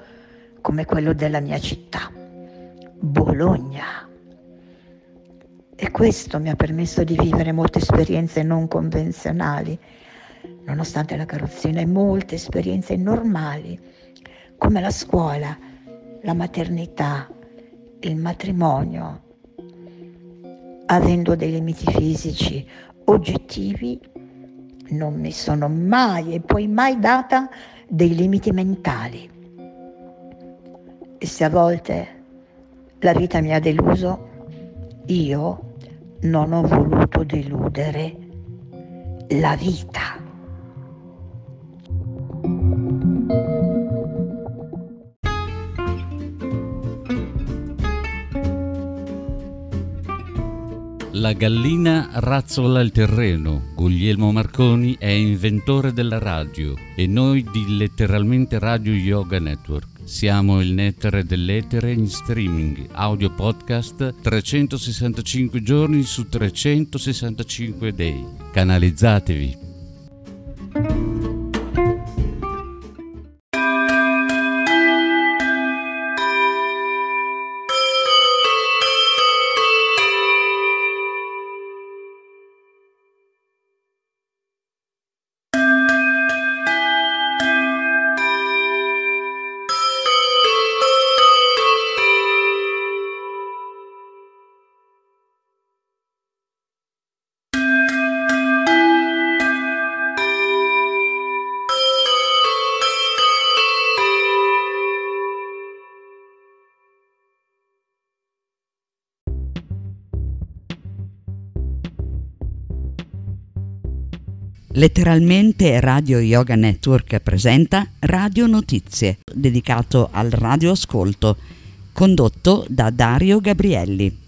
come 0.60 0.84
quello 0.84 1.12
della 1.12 1.40
mia 1.40 1.58
città, 1.58 2.10
Bologna. 2.98 4.08
E 5.76 5.90
questo 5.90 6.40
mi 6.40 6.50
ha 6.50 6.56
permesso 6.56 7.04
di 7.04 7.16
vivere 7.16 7.52
molte 7.52 7.78
esperienze 7.78 8.42
non 8.42 8.66
convenzionali, 8.66 9.78
nonostante 10.64 11.16
la 11.16 11.26
carrozzina 11.26 11.80
e 11.80 11.86
molte 11.86 12.34
esperienze 12.34 12.96
normali, 12.96 13.78
come 14.56 14.80
la 14.80 14.90
scuola, 14.90 15.56
la 16.22 16.34
maternità, 16.34 17.28
il 18.08 18.16
matrimonio, 18.16 19.22
avendo 20.86 21.34
dei 21.34 21.52
limiti 21.52 21.86
fisici 21.90 22.66
oggettivi, 23.04 24.00
non 24.90 25.14
mi 25.14 25.32
sono 25.32 25.68
mai 25.68 26.34
e 26.34 26.40
poi 26.40 26.66
mai 26.68 26.98
data 26.98 27.48
dei 27.88 28.14
limiti 28.14 28.50
mentali. 28.50 29.30
E 31.18 31.26
se 31.26 31.44
a 31.44 31.50
volte 31.50 32.22
la 32.98 33.12
vita 33.12 33.40
mi 33.40 33.54
ha 33.54 33.60
deluso, 33.60 34.28
io 35.06 35.74
non 36.22 36.52
ho 36.52 36.62
voluto 36.62 37.24
deludere 37.24 38.16
la 39.28 39.56
vita. 39.56 40.23
La 51.16 51.32
gallina 51.32 52.08
razzola 52.14 52.80
il 52.80 52.90
terreno. 52.90 53.68
Guglielmo 53.76 54.32
Marconi 54.32 54.96
è 54.98 55.10
inventore 55.10 55.92
della 55.92 56.18
radio 56.18 56.74
e 56.96 57.06
noi 57.06 57.46
di 57.52 57.76
letteralmente 57.76 58.58
Radio 58.58 58.92
Yoga 58.92 59.38
Network. 59.38 59.86
Siamo 60.02 60.60
il 60.60 60.72
nettare 60.72 61.22
dell'etere 61.22 61.92
in 61.92 62.08
streaming, 62.08 62.88
audio 62.94 63.30
podcast 63.30 64.22
365 64.22 65.62
giorni 65.62 66.02
su 66.02 66.28
365 66.28 67.92
day. 67.92 68.26
Canalizzatevi. 68.50 69.63
Letteralmente 114.76 115.78
Radio 115.78 116.18
Yoga 116.18 116.56
Network 116.56 117.20
presenta 117.20 117.86
Radio 118.00 118.48
Notizie, 118.48 119.18
dedicato 119.32 120.08
al 120.10 120.30
radioascolto, 120.30 121.36
condotto 121.92 122.66
da 122.68 122.90
Dario 122.90 123.38
Gabrielli. 123.38 124.23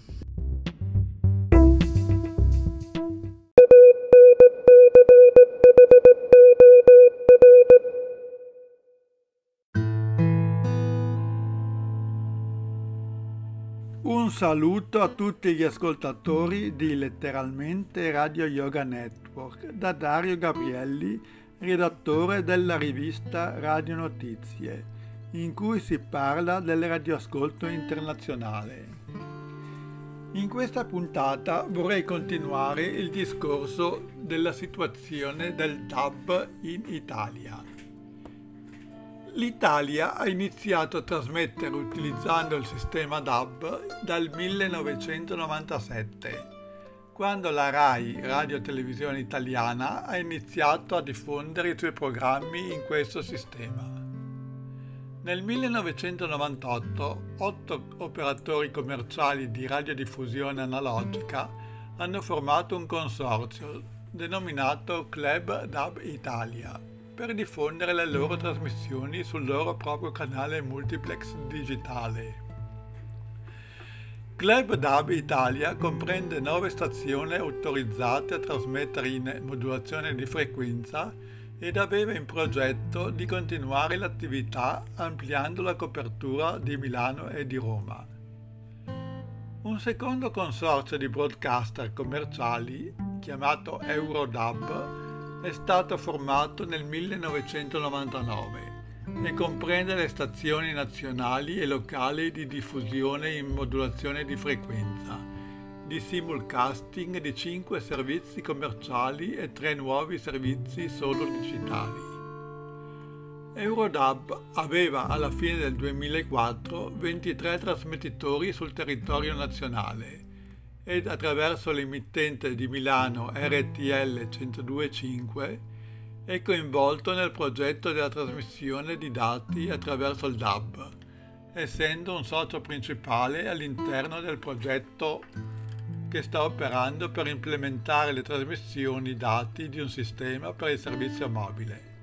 Saluto 14.37 15.01
a 15.01 15.07
tutti 15.07 15.55
gli 15.55 15.63
ascoltatori 15.63 16.75
di 16.75 16.93
Letteralmente 16.93 18.11
Radio 18.11 18.45
Yoga 18.45 18.83
Network 18.83 19.71
da 19.71 19.93
Dario 19.93 20.37
Gabrielli, 20.37 21.19
redattore 21.57 22.43
della 22.43 22.77
rivista 22.77 23.57
Radio 23.57 23.95
Notizie, 23.95 24.85
in 25.31 25.55
cui 25.55 25.79
si 25.79 25.97
parla 25.97 26.59
del 26.59 26.87
radioascolto 26.87 27.65
internazionale. 27.65 28.87
In 30.33 30.47
questa 30.47 30.85
puntata 30.85 31.65
vorrei 31.67 32.03
continuare 32.03 32.83
il 32.83 33.09
discorso 33.09 34.07
della 34.19 34.51
situazione 34.51 35.55
del 35.55 35.87
DAB 35.87 36.49
in 36.61 36.83
Italia. 36.85 37.76
L'Italia 39.37 40.15
ha 40.15 40.27
iniziato 40.27 40.97
a 40.97 41.03
trasmettere 41.03 41.69
utilizzando 41.69 42.55
il 42.55 42.65
sistema 42.65 43.19
DAB 43.19 44.01
dal 44.01 44.31
1997, 44.33 46.47
quando 47.13 47.51
la 47.51 47.69
RAI, 47.69 48.19
Radio 48.21 48.59
Televisione 48.61 49.19
Italiana, 49.19 50.05
ha 50.05 50.17
iniziato 50.17 50.95
a 50.95 51.03
diffondere 51.03 51.69
i 51.69 51.77
suoi 51.77 51.91
programmi 51.91 52.73
in 52.73 52.81
questo 52.87 53.21
sistema. 53.21 53.87
Nel 55.21 55.43
1998, 55.43 57.21
otto 57.37 57.83
operatori 57.97 58.71
commerciali 58.71 59.51
di 59.51 59.67
radiodiffusione 59.67 60.63
analogica 60.63 61.47
hanno 61.97 62.23
formato 62.23 62.75
un 62.75 62.87
consorzio 62.87 63.83
denominato 64.09 65.07
Club 65.09 65.65
DAB 65.65 65.99
Italia 66.05 66.95
per 67.17 67.33
diffondere 67.33 67.93
le 67.93 68.05
loro 68.05 68.37
trasmissioni 68.37 69.23
sul 69.23 69.43
loro 69.43 69.75
proprio 69.75 70.11
canale 70.11 70.61
multiplex 70.61 71.33
digitale. 71.47 72.45
Club 74.35 74.75
DAB 74.75 75.09
Italia 75.09 75.75
comprende 75.77 76.39
nove 76.39 76.69
stazioni 76.69 77.33
autorizzate 77.33 78.35
a 78.35 78.39
trasmettere 78.39 79.07
in 79.07 79.41
modulazione 79.43 80.13
di 80.13 80.27
frequenza 80.27 81.11
ed 81.57 81.77
aveva 81.77 82.13
in 82.13 82.25
progetto 82.25 83.09
di 83.09 83.25
continuare 83.25 83.97
l'attività 83.97 84.83
ampliando 84.97 85.63
la 85.63 85.73
copertura 85.73 86.59
di 86.59 86.77
Milano 86.77 87.29
e 87.29 87.47
di 87.47 87.55
Roma. 87.55 88.05
Un 89.63 89.79
secondo 89.79 90.29
consorzio 90.29 90.97
di 90.97 91.09
broadcaster 91.09 91.93
commerciali, 91.93 92.93
chiamato 93.19 93.79
Eurodub, 93.81 95.06
è 95.41 95.51
stato 95.51 95.97
formato 95.97 96.65
nel 96.65 96.83
1999 96.83 98.75
e 99.23 99.33
comprende 99.33 99.93
le 99.95 100.07
stazioni 100.07 100.73
nazionali 100.73 101.59
e 101.59 101.65
locali 101.65 102.31
di 102.31 102.47
diffusione 102.47 103.35
in 103.35 103.47
modulazione 103.47 104.25
di 104.25 104.35
frequenza, 104.35 105.23
di 105.85 105.99
simulcasting 105.99 107.21
di 107.21 107.35
5 107.35 107.79
servizi 107.79 108.41
commerciali 108.41 109.33
e 109.33 109.51
3 109.51 109.75
nuovi 109.75 110.17
servizi 110.17 110.89
solo 110.89 111.25
digitali. 111.25 112.15
Eurodub 113.53 114.41
aveva 114.55 115.07
alla 115.07 115.31
fine 115.31 115.57
del 115.57 115.75
2004 115.75 116.91
23 116.95 117.57
trasmettitori 117.59 118.51
sul 118.51 118.73
territorio 118.73 119.33
nazionale 119.35 120.26
ed 120.89 121.05
attraverso 121.05 121.71
l'emittente 121.71 122.55
di 122.55 122.69
Milano 122.69 123.29
RTL 123.33 124.29
1025 124.31 125.59
è 126.23 126.41
coinvolto 126.41 127.13
nel 127.13 127.31
progetto 127.31 127.91
della 127.91 128.07
trasmissione 128.07 128.97
di 128.97 129.11
dati 129.11 129.69
attraverso 129.69 130.27
il 130.27 130.35
DAB, 130.35 130.89
essendo 131.51 132.15
un 132.15 132.23
socio 132.23 132.61
principale 132.61 133.49
all'interno 133.49 134.21
del 134.21 134.37
progetto 134.37 135.23
che 136.07 136.21
sta 136.21 136.45
operando 136.45 137.11
per 137.11 137.27
implementare 137.27 138.13
le 138.13 138.21
trasmissioni 138.21 139.17
dati 139.17 139.67
di 139.67 139.81
un 139.81 139.89
sistema 139.89 140.53
per 140.53 140.69
il 140.69 140.79
servizio 140.79 141.27
mobile. 141.27 141.95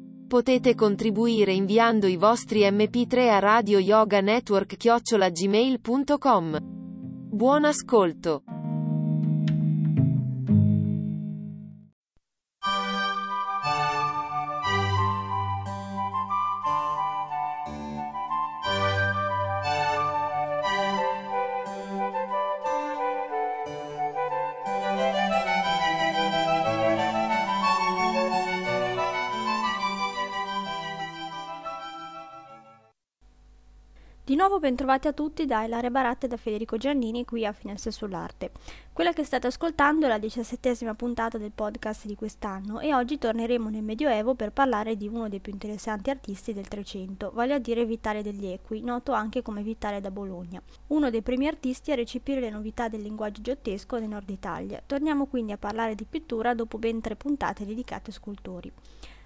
Potete 0.31 0.75
contribuire 0.75 1.51
inviando 1.51 2.07
i 2.07 2.15
vostri 2.15 2.61
mp3 2.61 3.27
a 3.31 3.39
Radio 3.39 3.79
Yoga 3.79 4.21
Network 4.21 4.77
chiocciolagmail.com. 4.77 6.57
Buon 7.29 7.65
ascolto! 7.65 8.60
Nuovo 34.51 34.67
bentrovati 34.67 35.07
a 35.07 35.13
tutti 35.13 35.45
da 35.45 35.63
Ilaria 35.63 35.89
Baratte 35.89 36.27
da 36.27 36.35
Federico 36.35 36.75
Giannini 36.75 37.23
qui 37.23 37.45
a 37.45 37.53
Finestre 37.53 37.89
sull'Arte. 37.89 38.51
Quella 38.91 39.13
che 39.13 39.23
state 39.23 39.47
ascoltando 39.47 40.05
è 40.05 40.09
la 40.09 40.17
diciassettesima 40.17 40.93
puntata 40.93 41.37
del 41.37 41.53
podcast 41.55 42.05
di 42.05 42.15
quest'anno 42.15 42.81
e 42.81 42.93
oggi 42.93 43.17
torneremo 43.17 43.69
nel 43.69 43.81
Medioevo 43.81 44.35
per 44.35 44.51
parlare 44.51 44.97
di 44.97 45.07
uno 45.07 45.29
dei 45.29 45.39
più 45.39 45.53
interessanti 45.53 46.09
artisti 46.09 46.51
del 46.51 46.67
Trecento, 46.67 47.31
vale 47.33 47.53
a 47.53 47.59
dire 47.59 47.85
Vitale 47.85 48.21
degli 48.21 48.45
Equi, 48.45 48.81
noto 48.81 49.13
anche 49.13 49.41
come 49.41 49.63
Vitale 49.63 50.01
da 50.01 50.11
Bologna, 50.11 50.61
uno 50.87 51.09
dei 51.09 51.21
primi 51.21 51.47
artisti 51.47 51.93
a 51.93 51.95
recepire 51.95 52.41
le 52.41 52.49
novità 52.49 52.89
del 52.89 53.03
linguaggio 53.03 53.41
giottesco 53.41 53.99
nel 53.99 54.09
nord 54.09 54.29
Italia. 54.29 54.83
Torniamo 54.85 55.27
quindi 55.27 55.53
a 55.53 55.57
parlare 55.57 55.95
di 55.95 56.03
pittura 56.03 56.53
dopo 56.53 56.77
ben 56.77 56.99
tre 56.99 57.15
puntate 57.15 57.65
dedicate 57.65 58.09
a 58.09 58.13
scultori. 58.13 58.69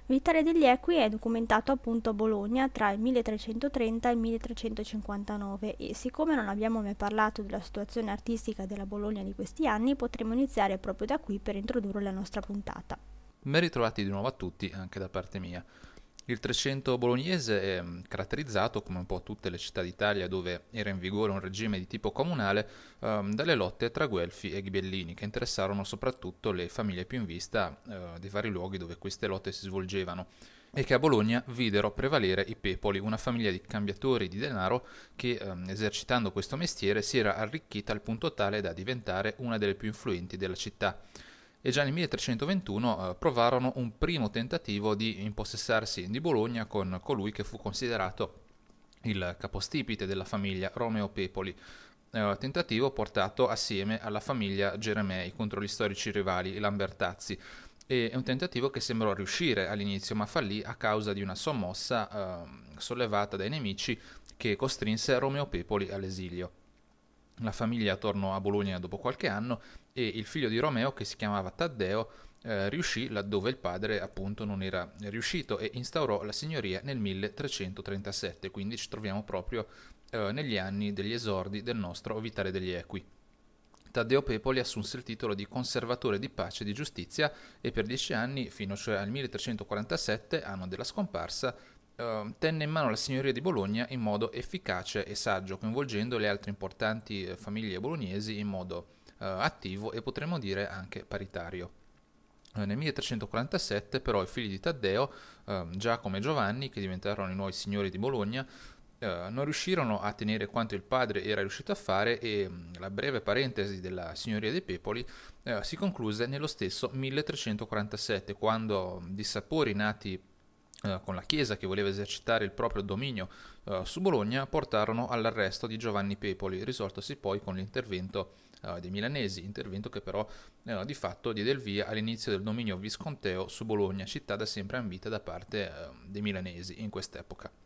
Vitale 0.07 0.43
degli 0.43 0.63
Equi 0.63 0.97
è 0.97 1.09
documentato 1.09 1.71
appunto 1.71 2.11
a 2.11 2.13
Bologna 2.13 2.69
tra 2.69 2.91
il 2.91 2.99
1330 2.99 4.07
e 4.07 4.11
il 4.11 4.17
1359 4.19 5.77
e 5.77 5.95
siccome 5.95 6.35
non 6.35 6.47
abbiamo 6.47 6.79
mai 6.79 6.93
parlato 6.93 7.41
della 7.41 7.59
situazione 7.59 8.11
artistica 8.11 8.67
della 8.67 8.85
Bologna 8.85 9.23
di 9.23 9.33
questi 9.33 9.65
anni, 9.65 9.95
potremo 9.95 10.33
iniziare 10.33 10.77
proprio 10.77 11.07
da 11.07 11.17
qui 11.17 11.39
per 11.39 11.55
introdurre 11.55 12.03
la 12.03 12.11
nostra 12.11 12.39
puntata. 12.41 12.95
Ben 13.41 13.61
ritrovati 13.61 14.03
di 14.03 14.11
nuovo 14.11 14.27
a 14.27 14.31
tutti, 14.31 14.71
anche 14.75 14.99
da 14.99 15.09
parte 15.09 15.39
mia. 15.39 15.65
Il 16.27 16.39
Trecento 16.39 16.97
bolognese 16.97 17.61
è 17.61 17.81
mm, 17.83 18.01
caratterizzato, 18.07 18.81
come 18.81 18.97
un 18.97 19.05
po' 19.05 19.21
tutte 19.21 19.51
le 19.51 19.59
città 19.59 19.83
d'Italia 19.83 20.27
dove 20.27 20.63
era 20.71 20.89
in 20.89 20.97
vigore 20.97 21.31
un 21.31 21.39
regime 21.39 21.77
di 21.77 21.85
tipo 21.85 22.11
comunale, 22.11 22.67
ehm, 22.99 23.35
dalle 23.35 23.53
lotte 23.53 23.91
tra 23.91 24.07
Guelfi 24.07 24.51
e 24.51 24.63
Ghibellini, 24.63 25.13
che 25.13 25.23
interessarono 25.23 25.83
soprattutto 25.83 26.51
le 26.51 26.67
famiglie 26.67 27.05
più 27.05 27.19
in 27.19 27.25
vista 27.25 27.79
eh, 27.87 28.19
dei 28.19 28.31
vari 28.31 28.49
luoghi 28.49 28.79
dove 28.79 28.97
queste 28.97 29.27
lotte 29.27 29.51
si 29.51 29.65
svolgevano 29.65 30.25
e 30.73 30.83
che 30.83 30.95
a 30.95 30.99
Bologna 30.99 31.43
videro 31.49 31.91
prevalere 31.91 32.41
i 32.41 32.55
Pepoli, 32.55 32.97
una 32.97 33.17
famiglia 33.17 33.51
di 33.51 33.61
cambiatori 33.61 34.27
di 34.27 34.39
denaro 34.39 34.87
che, 35.15 35.37
ehm, 35.39 35.69
esercitando 35.69 36.31
questo 36.31 36.57
mestiere, 36.57 37.03
si 37.03 37.19
era 37.19 37.35
arricchita 37.35 37.91
al 37.91 38.01
punto 38.01 38.33
tale 38.33 38.61
da 38.61 38.73
diventare 38.73 39.35
una 39.37 39.59
delle 39.59 39.75
più 39.75 39.87
influenti 39.87 40.37
della 40.37 40.55
città 40.55 40.99
e 41.65 41.71
già 41.71 41.81
nel 41.81 41.93
1321 41.93 43.09
eh, 43.09 43.15
provarono 43.15 43.71
un 43.77 43.97
primo 43.97 44.29
tentativo 44.29 44.93
di 44.93 45.23
impossessarsi 45.23 46.07
di 46.11 46.21
Bologna 46.21 46.67
con 46.67 46.99
colui 47.01 47.31
che 47.31 47.43
fu 47.43 47.57
considerato 47.57 48.41
il 49.01 49.35
capostipite 49.39 50.05
della 50.05 50.25
famiglia 50.25 50.69
Romeo 50.71 51.09
Pepoli, 51.09 51.55
eh, 52.11 52.35
tentativo 52.39 52.91
portato 52.91 53.47
assieme 53.47 53.99
alla 53.99 54.19
famiglia 54.19 54.77
Geremei 54.77 55.33
contro 55.33 55.59
gli 55.59 55.67
storici 55.67 56.11
rivali 56.11 56.59
Lambertazzi. 56.59 57.35
E 57.87 58.11
è 58.11 58.15
un 58.15 58.23
tentativo 58.23 58.69
che 58.69 58.79
sembrò 58.79 59.13
riuscire 59.13 59.67
all'inizio, 59.67 60.13
ma 60.13 60.27
fallì 60.27 60.61
a 60.61 60.75
causa 60.75 61.13
di 61.13 61.23
una 61.23 61.33
sommossa 61.33 62.43
eh, 62.43 62.47
sollevata 62.77 63.37
dai 63.37 63.49
nemici 63.49 63.99
che 64.37 64.55
costrinse 64.55 65.17
Romeo 65.17 65.47
Pepoli 65.47 65.89
all'esilio. 65.89 66.64
La 67.39 67.51
famiglia 67.51 67.97
tornò 67.97 68.33
a 68.33 68.39
Bologna 68.39 68.79
dopo 68.79 68.97
qualche 68.97 69.27
anno 69.27 69.61
e 69.91 70.05
il 70.05 70.25
figlio 70.25 70.47
di 70.47 70.57
Romeo, 70.57 70.93
che 70.93 71.03
si 71.03 71.17
chiamava 71.17 71.51
Taddeo, 71.51 72.09
eh, 72.43 72.69
riuscì 72.69 73.09
laddove 73.09 73.49
il 73.49 73.57
padre 73.57 73.99
appunto 73.99 74.45
non 74.45 74.61
era 74.61 74.89
riuscito 75.01 75.57
e 75.57 75.71
instaurò 75.73 76.21
la 76.23 76.31
signoria 76.31 76.79
nel 76.83 76.99
1337, 76.99 78.51
quindi 78.51 78.77
ci 78.77 78.87
troviamo 78.87 79.23
proprio 79.23 79.67
eh, 80.11 80.31
negli 80.31 80.57
anni 80.57 80.93
degli 80.93 81.11
esordi 81.11 81.63
del 81.63 81.75
nostro 81.75 82.19
Vitale 82.19 82.51
degli 82.51 82.69
Equi. 82.69 83.03
Taddeo 83.95 84.21
Pepoli 84.23 84.59
assunse 84.59 84.97
il 84.97 85.03
titolo 85.03 85.33
di 85.33 85.47
conservatore 85.47 86.19
di 86.19 86.29
pace 86.29 86.63
e 86.63 86.65
di 86.65 86.73
giustizia 86.73 87.31
e 87.61 87.71
per 87.71 87.85
dieci 87.85 88.11
anni, 88.11 88.49
fino 88.49 88.75
cioè 88.75 88.95
al 88.95 89.09
1347, 89.09 90.43
anno 90.43 90.67
della 90.67 90.83
scomparsa, 90.83 91.55
Uh, 91.95 92.33
tenne 92.37 92.65
in 92.65 92.69
mano 92.69 92.89
la 92.89 92.95
signoria 92.97 93.31
di 93.31 93.39
Bologna 93.39 93.85
in 93.89 94.01
modo 94.01 94.31
efficace 94.31 95.05
e 95.05 95.15
saggio, 95.15 95.57
coinvolgendo 95.57 96.17
le 96.17 96.27
altre 96.27 96.49
importanti 96.49 97.23
uh, 97.23 97.35
famiglie 97.37 97.79
bolognesi 97.79 98.37
in 98.37 98.47
modo 98.47 98.95
uh, 99.19 99.23
attivo 99.23 99.93
e 99.93 100.01
potremmo 100.01 100.37
dire 100.37 100.67
anche 100.67 101.05
paritario. 101.05 101.83
Eh, 102.57 102.65
nel 102.65 102.77
1347 102.77 103.99
però 103.99 104.21
i 104.21 104.27
figli 104.27 104.49
di 104.49 104.59
Taddeo, 104.59 105.11
eh, 105.45 105.67
Giacomo 105.71 106.17
e 106.17 106.19
Giovanni, 106.19 106.69
che 106.69 106.79
diventarono 106.79 107.31
i 107.31 107.35
nuovi 107.35 107.51
signori 107.51 107.89
di 107.89 107.97
Bologna, 107.97 108.45
eh, 108.97 109.27
non 109.29 109.43
riuscirono 109.43 109.99
a 109.99 110.13
tenere 110.13 110.45
quanto 110.45 110.73
il 110.73 110.81
padre 110.81 111.23
era 111.23 111.41
riuscito 111.41 111.73
a 111.73 111.75
fare 111.75 112.17
e 112.19 112.47
mh, 112.47 112.79
la 112.79 112.89
breve 112.89 113.19
parentesi 113.19 113.81
della 113.81 114.15
signoria 114.15 114.51
dei 114.51 114.61
Pepoli 114.61 115.05
eh, 115.43 115.63
si 115.63 115.75
concluse 115.75 116.27
nello 116.27 116.47
stesso 116.47 116.89
1347, 116.93 118.33
quando 118.33 119.03
dissapori 119.09 119.73
nati 119.73 120.21
eh, 120.85 121.01
con 121.03 121.15
la 121.15 121.21
Chiesa 121.21 121.57
che 121.57 121.67
voleva 121.67 121.89
esercitare 121.89 122.45
il 122.45 122.51
proprio 122.51 122.83
dominio 122.83 123.27
eh, 123.63 123.81
su 123.83 124.01
Bologna 124.01 124.45
portarono 124.45 125.07
all'arresto 125.07 125.67
di 125.67 125.77
Giovanni 125.77 126.15
Pepoli, 126.15 126.63
risoltosi 126.63 127.15
poi 127.15 127.41
con 127.41 127.55
l'intervento 127.55 128.33
uh, 128.61 128.79
dei 128.79 128.91
milanesi, 128.91 129.43
intervento 129.43 129.89
che 129.89 130.01
però 130.01 130.27
uh, 130.63 130.85
di 130.85 130.93
fatto 130.93 131.33
diede 131.33 131.51
il 131.51 131.59
via 131.59 131.87
all'inizio 131.87 132.31
del 132.31 132.43
dominio 132.43 132.77
visconteo 132.77 133.47
su 133.47 133.65
Bologna, 133.65 134.05
città 134.05 134.35
da 134.35 134.45
sempre 134.45 134.77
ambita 134.77 135.09
da 135.09 135.19
parte 135.19 135.71
dei 136.05 136.21
milanesi 136.21 136.81
in 136.81 136.89
quest'epoca. 136.89 137.64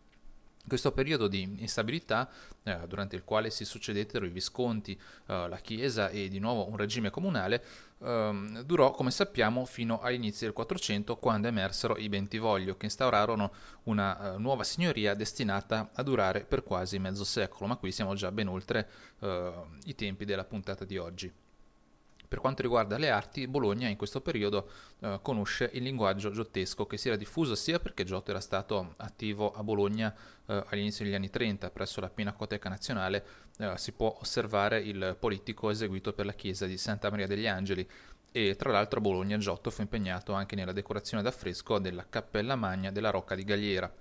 Questo 0.69 0.91
periodo 0.91 1.27
di 1.27 1.41
instabilità, 1.57 2.29
eh, 2.63 2.77
durante 2.88 3.15
il 3.15 3.23
quale 3.23 3.49
si 3.49 3.65
succedettero 3.65 4.25
i 4.25 4.29
visconti, 4.29 4.91
eh, 5.27 5.47
la 5.47 5.57
Chiesa 5.57 6.09
e 6.09 6.29
di 6.29 6.38
nuovo 6.38 6.69
un 6.69 6.77
regime 6.77 7.09
comunale, 7.09 7.63
eh, 8.01 8.63
durò, 8.63 8.91
come 8.91 9.09
sappiamo, 9.09 9.65
fino 9.65 9.99
agli 9.99 10.15
inizi 10.15 10.45
del 10.45 10.53
400, 10.53 11.17
quando 11.17 11.47
emersero 11.47 11.97
i 11.97 12.07
Bentivoglio, 12.07 12.77
che 12.77 12.85
instaurarono 12.85 13.51
una 13.85 14.35
eh, 14.35 14.38
nuova 14.38 14.63
signoria 14.63 15.15
destinata 15.15 15.89
a 15.93 16.03
durare 16.03 16.45
per 16.45 16.63
quasi 16.63 16.99
mezzo 16.99 17.23
secolo, 17.23 17.65
ma 17.65 17.75
qui 17.75 17.91
siamo 17.91 18.13
già 18.13 18.31
ben 18.31 18.47
oltre 18.47 18.88
eh, 19.21 19.51
i 19.85 19.95
tempi 19.95 20.23
della 20.23 20.45
puntata 20.45 20.85
di 20.85 20.97
oggi. 20.97 21.49
Per 22.29 22.39
quanto 22.39 22.62
riguarda 22.62 23.00
le 23.00 23.09
arti, 23.09 23.48
Bologna 23.48 23.88
in 23.88 23.98
questo 23.98 24.21
periodo 24.21 24.69
eh, 25.00 25.17
conosce 25.24 25.67
il 25.74 25.81
linguaggio 25.81 26.29
giottesco 26.29 26.86
che 26.86 26.95
si 26.95 27.07
era 27.07 27.17
diffuso 27.17 27.55
sia 27.55 27.79
perché 27.79 28.03
Giotto 28.03 28.29
era 28.29 28.39
stato 28.39 28.93
attivo 28.98 29.51
a 29.51 29.63
Bologna 29.63 30.15
eh, 30.45 30.63
all'inizio 30.67 31.03
degli 31.03 31.15
anni 31.15 31.31
30 31.31 31.71
presso 31.71 32.00
la 32.00 32.09
Pinacoteca 32.12 32.69
Nazionale, 32.69 33.25
eh, 33.57 33.75
si 33.77 33.93
può 33.93 34.15
osservare 34.19 34.79
il 34.79 35.17
politico 35.19 35.71
eseguito 35.71 36.13
per 36.13 36.27
la 36.27 36.33
chiesa 36.33 36.67
di 36.67 36.77
Santa 36.77 37.09
Maria 37.09 37.25
degli 37.25 37.48
Angeli. 37.48 37.89
E 38.31 38.55
tra 38.55 38.69
l'altro 38.69 39.00
a 39.00 39.01
Bologna 39.01 39.39
Giotto 39.39 39.71
fu 39.71 39.81
impegnato 39.81 40.33
anche 40.33 40.55
nella 40.55 40.71
decorazione 40.71 41.24
d'affresco 41.24 41.79
della 41.79 42.05
Cappella 42.07 42.55
Magna 42.55 42.91
della 42.91 43.09
Rocca 43.09 43.33
di 43.33 43.43
Galliera, 43.43 43.91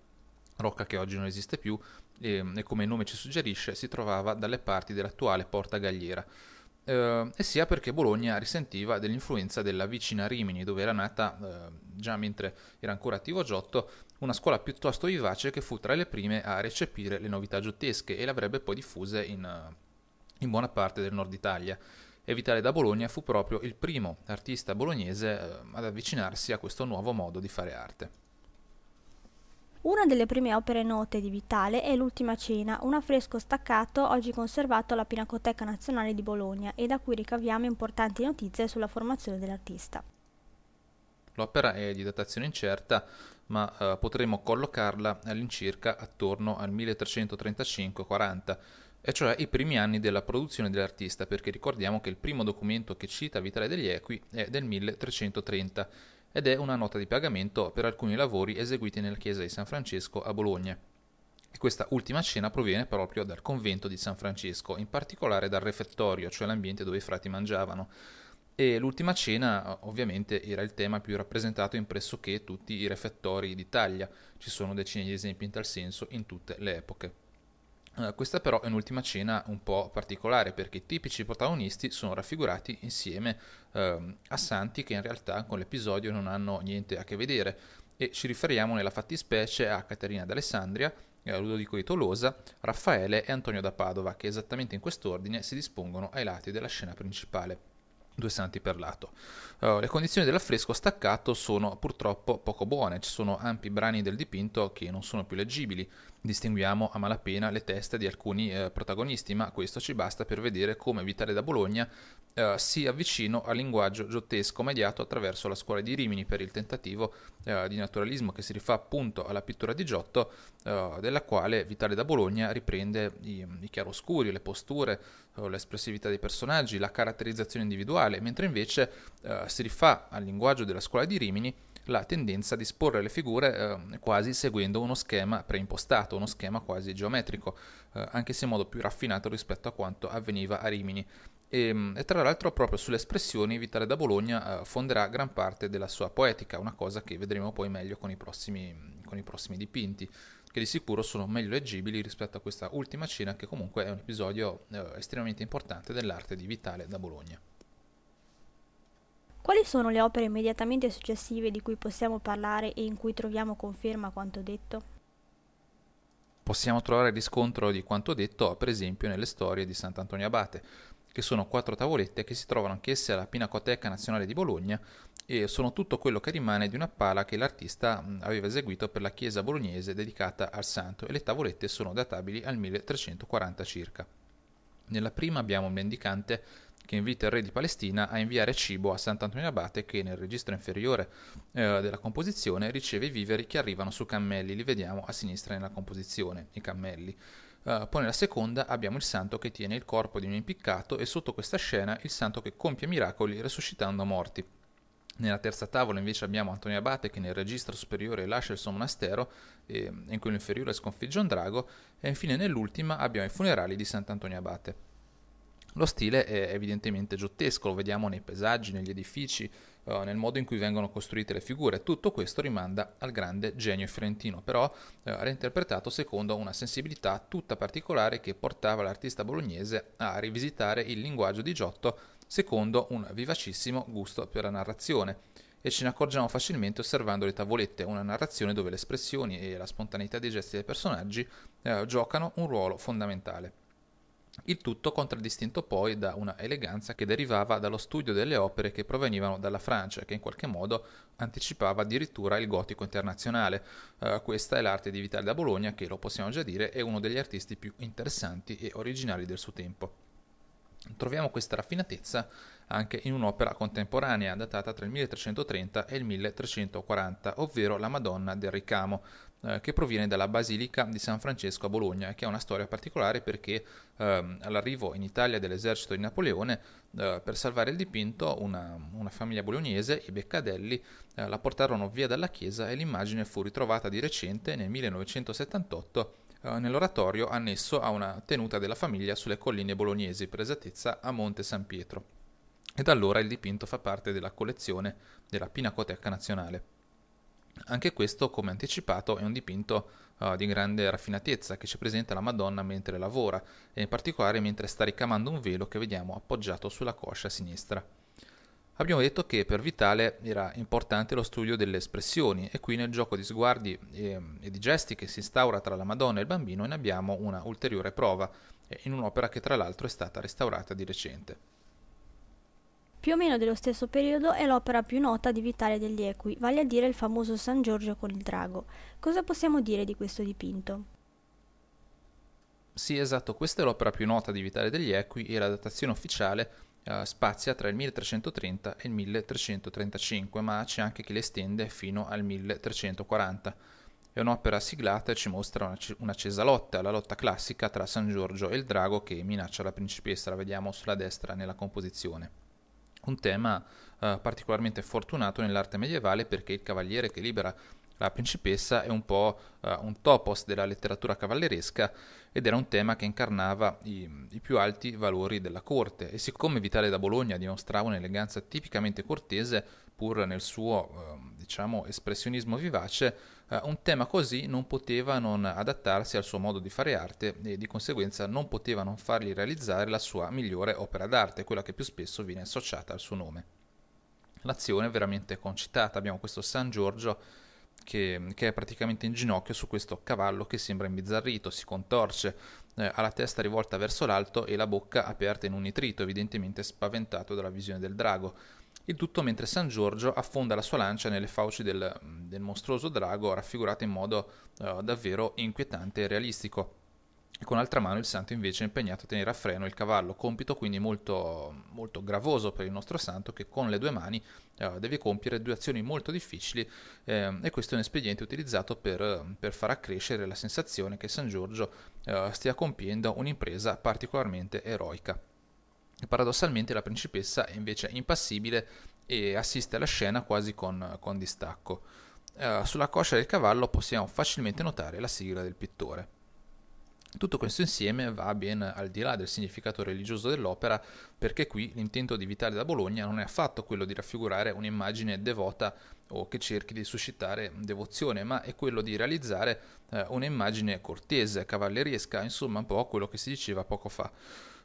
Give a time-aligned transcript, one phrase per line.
[0.56, 1.78] rocca che oggi non esiste più
[2.20, 6.23] e, e come il nome ci suggerisce si trovava dalle parti dell'attuale Porta Galliera
[6.88, 12.16] eh, e sia perché Bologna risentiva dell'influenza della vicina Rimini, dove era nata, eh, già
[12.16, 13.90] mentre era ancora attivo Giotto,
[14.21, 18.25] una scuola piuttosto vivace che fu tra le prime a recepire le novità giottesche e
[18.25, 19.76] le avrebbe poi diffuse in, eh,
[20.38, 21.78] in buona parte del nord Italia.
[22.25, 26.84] E Vitale da Bologna fu proprio il primo artista bolognese eh, ad avvicinarsi a questo
[26.84, 28.10] nuovo modo di fare arte.
[29.80, 34.93] Una delle prime opere note di Vitale è L'Ultima Cena, un affresco staccato oggi conservato
[34.93, 40.02] alla Pinacoteca Nazionale di Bologna e da cui ricaviamo importanti notizie sulla formazione dell'artista.
[41.34, 43.06] L'opera è di datazione incerta,
[43.47, 48.58] ma eh, potremmo collocarla all'incirca attorno al 1335-40,
[49.00, 53.06] e cioè i primi anni della produzione dell'artista, perché ricordiamo che il primo documento che
[53.06, 58.14] cita Vitale degli Equi è del 1330 ed è una nota di pagamento per alcuni
[58.14, 60.78] lavori eseguiti nella chiesa di San Francesco a Bologna.
[61.50, 66.30] E questa ultima cena proviene proprio dal convento di San Francesco, in particolare dal refettorio,
[66.30, 67.88] cioè l'ambiente dove i frati mangiavano.
[68.54, 74.10] E l'ultima cena ovviamente era il tema più rappresentato in pressoché tutti i refettori d'Italia,
[74.36, 77.27] ci sono decine di esempi in tal senso in tutte le epoche.
[77.99, 82.78] Uh, questa però è un'ultima cena un po' particolare perché i tipici protagonisti sono raffigurati
[82.82, 83.37] insieme
[83.73, 87.58] uh, a santi che in realtà con l'episodio non hanno niente a che vedere.
[87.97, 90.95] E ci riferiamo nella fattispecie a Caterina d'Alessandria,
[91.26, 96.08] a Ludovico di Tolosa, Raffaele e Antonio da Padova che esattamente in quest'ordine si dispongono
[96.13, 97.58] ai lati della scena principale.
[98.15, 99.13] Due santi per lato.
[99.61, 104.73] Uh, le condizioni dell'affresco staccato sono purtroppo poco buone, ci sono ampi brani del dipinto
[104.73, 105.89] che non sono più leggibili,
[106.21, 110.76] distinguiamo a malapena le teste di alcuni eh, protagonisti, ma questo ci basta per vedere
[110.76, 111.89] come Vitale da Bologna
[112.35, 117.13] eh, sia vicino al linguaggio giottesco mediato attraverso la scuola di Rimini per il tentativo
[117.45, 120.33] eh, di naturalismo che si rifà appunto alla pittura di Giotto,
[120.65, 125.00] eh, della quale Vitale da Bologna riprende i, i chiaroscuri, le posture,
[125.37, 128.91] eh, l'espressività dei personaggi, la caratterizzazione individuale, mentre invece
[129.23, 131.54] eh, si rifà al linguaggio della scuola di Rimini
[131.88, 136.94] la tendenza a disporre le figure eh, quasi seguendo uno schema preimpostato, uno schema quasi
[136.94, 137.56] geometrico,
[137.94, 141.04] eh, anche se in modo più raffinato rispetto a quanto avveniva a Rimini.
[141.48, 145.68] E, ehm, e tra l'altro proprio sulle espressioni Vitale da Bologna eh, fonderà gran parte
[145.68, 149.56] della sua poetica, una cosa che vedremo poi meglio con i prossimi, con i prossimi
[149.56, 150.08] dipinti
[150.50, 153.98] che di sicuro sono meglio leggibili rispetto a questa ultima cena che comunque è un
[153.98, 157.38] episodio eh, estremamente importante dell'arte di Vitale da Bologna.
[159.49, 164.11] Quali sono le opere immediatamente successive di cui possiamo parlare e in cui troviamo conferma
[164.11, 164.82] quanto detto?
[166.43, 170.63] Possiamo trovare riscontro di quanto detto, per esempio, nelle storie di Sant'Antonio Abate,
[171.11, 174.78] che sono quattro tavolette che si trovano anch'esse alla Pinacoteca Nazionale di Bologna
[175.25, 179.13] e sono tutto quello che rimane di una pala che l'artista aveva eseguito per la
[179.13, 184.06] chiesa bolognese dedicata al santo e le tavolette sono databili al 1340 circa.
[184.91, 186.43] Nella prima abbiamo un mendicante
[186.88, 190.54] che invita il re di Palestina a inviare cibo a Sant'Antonio Abate che nel registro
[190.54, 191.10] inferiore
[191.52, 195.68] eh, della composizione riceve i viveri che arrivano su cammelli, li vediamo a sinistra nella
[195.68, 197.14] composizione, i cammelli.
[197.64, 201.04] Uh, poi nella seconda abbiamo il santo che tiene il corpo di un impiccato e
[201.04, 204.42] sotto questa scena il santo che compie miracoli resuscitando morti.
[205.18, 209.30] Nella terza tavola invece abbiamo Antonio Abate che nel registro superiore lascia il suo monastero
[209.66, 211.68] e in quello inferiore sconfigge un drago
[212.00, 214.87] e infine nell'ultima abbiamo i funerali di Sant'Antonio Abate.
[215.78, 219.49] Lo stile è evidentemente giottesco, lo vediamo nei paesaggi, negli edifici,
[219.84, 221.84] uh, nel modo in cui vengono costruite le figure.
[221.84, 224.71] Tutto questo rimanda al grande genio fiorentino, però uh,
[225.02, 231.54] reinterpretato secondo una sensibilità tutta particolare che portava l'artista bolognese a rivisitare il linguaggio di
[231.54, 235.17] Giotto secondo un vivacissimo gusto per la narrazione
[235.60, 239.67] e ce ne accorgiamo facilmente osservando le tavolette, una narrazione dove le espressioni e la
[239.67, 241.25] spontaneità dei gesti dei personaggi
[241.62, 243.67] eh, giocano un ruolo fondamentale.
[244.44, 249.38] Il tutto contraddistinto poi da una eleganza che derivava dallo studio delle opere che provenivano
[249.38, 250.84] dalla Francia, che in qualche modo
[251.16, 253.62] anticipava addirittura il gotico internazionale.
[253.98, 257.00] Uh, questa è l'arte di Vitale da Bologna, che lo possiamo già dire è uno
[257.00, 260.06] degli artisti più interessanti e originali del suo tempo.
[260.96, 262.28] Troviamo questa raffinatezza
[262.68, 268.50] anche in un'opera contemporanea datata tra il 1330 e il 1340, ovvero La Madonna del
[268.50, 269.02] Ricamo,
[269.42, 273.20] eh, che proviene dalla Basilica di San Francesco a Bologna, che ha una storia particolare
[273.20, 273.64] perché
[273.96, 276.60] eh, all'arrivo in Italia dell'esercito di Napoleone,
[276.96, 280.82] eh, per salvare il dipinto, una, una famiglia bolognese, i Beccadelli,
[281.14, 286.58] eh, la portarono via dalla chiesa e l'immagine fu ritrovata di recente nel 1978 eh,
[286.58, 291.66] nell'oratorio annesso a una tenuta della famiglia sulle colline bolognesi, per esattezza a Monte San
[291.66, 292.16] Pietro
[292.78, 294.94] e da allora il dipinto fa parte della collezione
[295.28, 296.77] della Pinacoteca Nazionale.
[297.66, 302.21] Anche questo, come anticipato, è un dipinto uh, di grande raffinatezza che ci presenta la
[302.21, 303.42] Madonna mentre lavora
[303.73, 307.84] e in particolare mentre sta ricamando un velo che vediamo appoggiato sulla coscia sinistra.
[308.80, 313.16] Abbiamo detto che per Vitale era importante lo studio delle espressioni e qui nel gioco
[313.16, 316.64] di sguardi e, e di gesti che si instaura tra la Madonna e il bambino
[316.64, 318.30] ne abbiamo una ulteriore prova
[318.82, 321.57] in un'opera che tra l'altro è stata restaurata di recente.
[323.08, 326.60] Più o meno dello stesso periodo è l'opera più nota di Vitale degli Equi, vale
[326.60, 328.66] a dire il famoso San Giorgio con il drago.
[329.00, 330.84] Cosa possiamo dire di questo dipinto?
[332.75, 336.50] Sì, esatto, questa è l'opera più nota di Vitale degli Equi e la datazione ufficiale
[336.82, 342.23] eh, spazia tra il 1330 e il 1335, ma c'è anche chi l'estende fino al
[342.23, 343.56] 1340.
[344.12, 348.50] È un'opera siglata e ci mostra una, un'accesa lotta, la lotta classica tra San Giorgio
[348.50, 352.48] e il drago che minaccia la principessa, la vediamo sulla destra nella composizione
[353.04, 353.65] un tema
[354.00, 357.54] eh, particolarmente fortunato nell'arte medievale perché il cavaliere che libera
[357.99, 361.93] la principessa è un po' uh, un topos della letteratura cavalleresca
[362.30, 366.11] ed era un tema che incarnava i, i, più alti valori della corte.
[366.11, 372.56] E siccome Vitale da Bologna dimostrava un'eleganza tipicamente cortese pur nel suo uh, diciamo espressionismo
[372.56, 373.17] vivace
[373.49, 377.56] uh, un tema così non poteva non adattarsi al suo modo di fare arte e
[377.56, 381.84] di conseguenza non poteva non fargli realizzare la sua migliore opera d'arte quella che più
[381.84, 383.45] spesso viene associata al suo nome
[384.43, 387.47] l'azione è veramente concitata abbiamo questo San Giorgio
[387.84, 392.37] che, che, è praticamente in ginocchio su questo cavallo che sembra imbizzarrito, si contorce,
[392.76, 396.63] eh, ha la testa rivolta verso l'alto e la bocca aperta in un nitrito, evidentemente
[396.63, 398.34] spaventato dalla visione del drago.
[398.88, 403.34] Il tutto mentre San Giorgio affonda la sua lancia nelle fauci del, del mostruoso drago,
[403.34, 406.76] raffigurato in modo eh, davvero inquietante e realistico
[407.38, 410.14] e con l'altra mano il santo invece è impegnato a tenere a freno il cavallo,
[410.14, 414.24] compito quindi molto, molto gravoso per il nostro santo che con le due mani
[414.56, 416.66] eh, deve compiere due azioni molto difficili
[417.04, 421.28] eh, e questo è un espediente utilizzato per, per, far accrescere la sensazione che San
[421.28, 421.70] Giorgio
[422.06, 425.20] eh, stia compiendo un'impresa particolarmente eroica.
[426.06, 428.67] Paradossalmente la principessa è invece impassibile
[429.06, 431.82] e assiste alla scena quasi con, con distacco.
[432.37, 436.17] Eh, sulla coscia del cavallo possiamo facilmente notare la sigla del pittore.
[437.17, 440.80] Tutto questo insieme va ben al di là del significato religioso dell'opera,
[441.17, 445.75] perché qui l'intento di Vitale da Bologna non è affatto quello di raffigurare un'immagine devota
[446.11, 452.23] o che cerchi di suscitare devozione, ma è quello di realizzare eh, un'immagine cortese, cavalleresca,
[452.23, 454.13] insomma un po' quello che si diceva poco fa.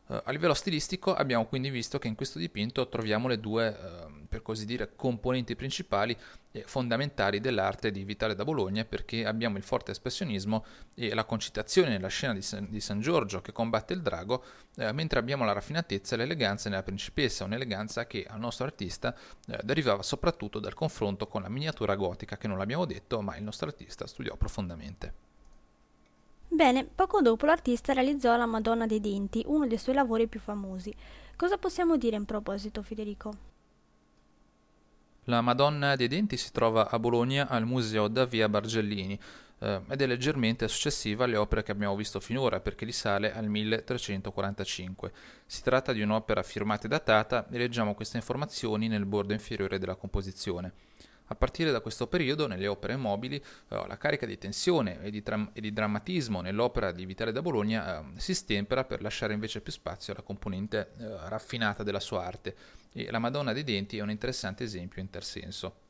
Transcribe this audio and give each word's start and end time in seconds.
Uh, 0.06 0.20
a 0.26 0.32
livello 0.32 0.54
stilistico 0.54 1.14
abbiamo 1.14 1.46
quindi 1.46 1.70
visto 1.70 1.98
che 1.98 2.10
in 2.10 2.16
questo 2.16 2.38
dipinto 2.38 2.90
troviamo 2.90 3.30
le 3.30 3.40
due, 3.40 3.70
uh, 3.70 4.28
per 4.28 4.42
così 4.42 4.66
dire, 4.66 4.96
componenti 4.98 5.56
principali 5.56 6.16
e 6.52 6.64
fondamentali 6.66 7.40
dell'arte 7.40 7.90
di 7.90 8.04
Vitale 8.04 8.36
da 8.36 8.44
Bologna 8.44 8.84
perché 8.84 9.26
abbiamo 9.26 9.56
il 9.56 9.64
forte 9.64 9.92
espressionismo 9.92 10.66
e 10.94 11.14
la 11.14 11.24
concitazione 11.24 11.90
nella 11.90 12.10
scena 12.10 12.34
di 12.34 12.42
San, 12.42 12.68
di 12.70 12.82
San 12.82 13.00
Giorgio 13.00 13.40
che 13.40 13.54
combatte 13.54 13.94
il 13.94 14.02
drago, 14.02 14.44
uh, 14.76 14.92
mentre 14.92 15.20
abbiamo 15.20 15.46
la 15.46 15.54
raffinatezza 15.54 16.16
e 16.16 16.18
l'eleganza 16.18 16.68
nella 16.68 16.84
principessa, 16.84 17.46
un'eleganza 17.46 18.06
che 18.06 18.26
al 18.28 18.40
nostro 18.40 18.66
artista 18.66 19.16
derivava 19.64 20.04
soprattutto 20.04 20.60
dal 20.60 20.74
confronto 20.74 21.28
con 21.28 21.44
la 21.44 21.50
miniatura 21.50 21.96
gotica 21.96 22.36
che 22.36 22.50
non 22.50 22.58
l'abbiamo 22.58 22.84
detto 22.84 23.22
ma 23.22 23.38
il 23.38 23.44
nostro 23.44 23.68
artista 23.68 24.06
studiò 24.06 24.36
profondamente. 24.36 25.33
Bene, 26.54 26.86
poco 26.86 27.20
dopo 27.22 27.48
l'artista 27.48 27.94
realizzò 27.94 28.38
la 28.38 28.46
Madonna 28.46 28.86
dei 28.86 29.00
Denti, 29.00 29.44
uno 29.48 29.66
dei 29.66 29.80
suoi 29.80 29.96
lavori 29.96 30.28
più 30.28 30.40
famosi. 30.40 30.94
Cosa 31.36 31.58
possiamo 31.58 31.98
dire 31.98 32.16
in 32.16 32.26
proposito, 32.26 32.84
Federico? 32.84 33.34
La 35.24 35.42
Madonna 35.42 35.96
dei 35.96 36.08
Denti 36.08 36.38
si 36.38 36.52
trova 36.52 36.92
a 36.92 37.00
Bologna 37.00 37.48
al 37.48 37.66
Museo 37.66 38.08
da 38.08 38.26
Via 38.26 38.48
Bargellini 38.50 39.20
eh, 39.58 39.82
ed 39.90 40.00
è 40.00 40.06
leggermente 40.06 40.68
successiva 40.68 41.24
alle 41.24 41.38
opere 41.38 41.64
che 41.64 41.72
abbiamo 41.72 41.96
visto 41.96 42.20
finora 42.20 42.60
perché 42.60 42.86
risale 42.86 43.34
al 43.34 43.48
1345. 43.48 45.12
Si 45.48 45.64
tratta 45.64 45.92
di 45.92 46.04
un'opera 46.04 46.44
firmata 46.44 46.86
e 46.86 46.90
datata 46.90 47.48
e 47.50 47.58
leggiamo 47.58 47.96
queste 47.96 48.18
informazioni 48.18 48.88
nel 48.88 49.08
bordo 49.08 49.34
inferiore 49.34 49.80
della 49.80 49.96
composizione. 49.96 50.72
A 51.28 51.36
partire 51.36 51.72
da 51.72 51.80
questo 51.80 52.08
periodo, 52.08 52.48
nelle 52.48 52.68
opere 52.68 52.98
mobili, 52.98 53.38
eh, 53.38 53.88
la 53.88 53.98
carica 53.98 54.26
di 54.26 54.38
tensione 54.38 55.02
e 55.02 55.10
di, 55.10 55.24
tra- 55.24 55.50
e 55.54 55.62
di 55.62 55.72
drammatismo 55.72 56.42
nell'opera 56.42 56.92
di 56.92 57.06
Vitale 57.06 57.32
da 57.32 57.42
Bologna 57.42 58.00
eh, 58.00 58.20
si 58.20 58.34
stempera 58.34 58.84
per 58.84 59.02
lasciare 59.02 59.34
invece 59.34 59.62
più 59.62 59.72
spazio 59.72 60.14
alla 60.14 60.22
componente 60.22 60.92
eh, 60.98 61.30
raffinata 61.30 61.82
della 61.84 62.02
sua 62.02 62.26
arte. 62.26 62.56
E 62.92 63.10
la 63.10 63.20
Madonna 63.20 63.54
dei 63.54 63.64
Denti 63.64 63.98
è 63.98 64.02
un 64.02 64.12
interessante 64.12 64.64
esempio 64.64 65.02
in 65.02 65.10
tal 65.10 65.24
senso. 65.24 65.82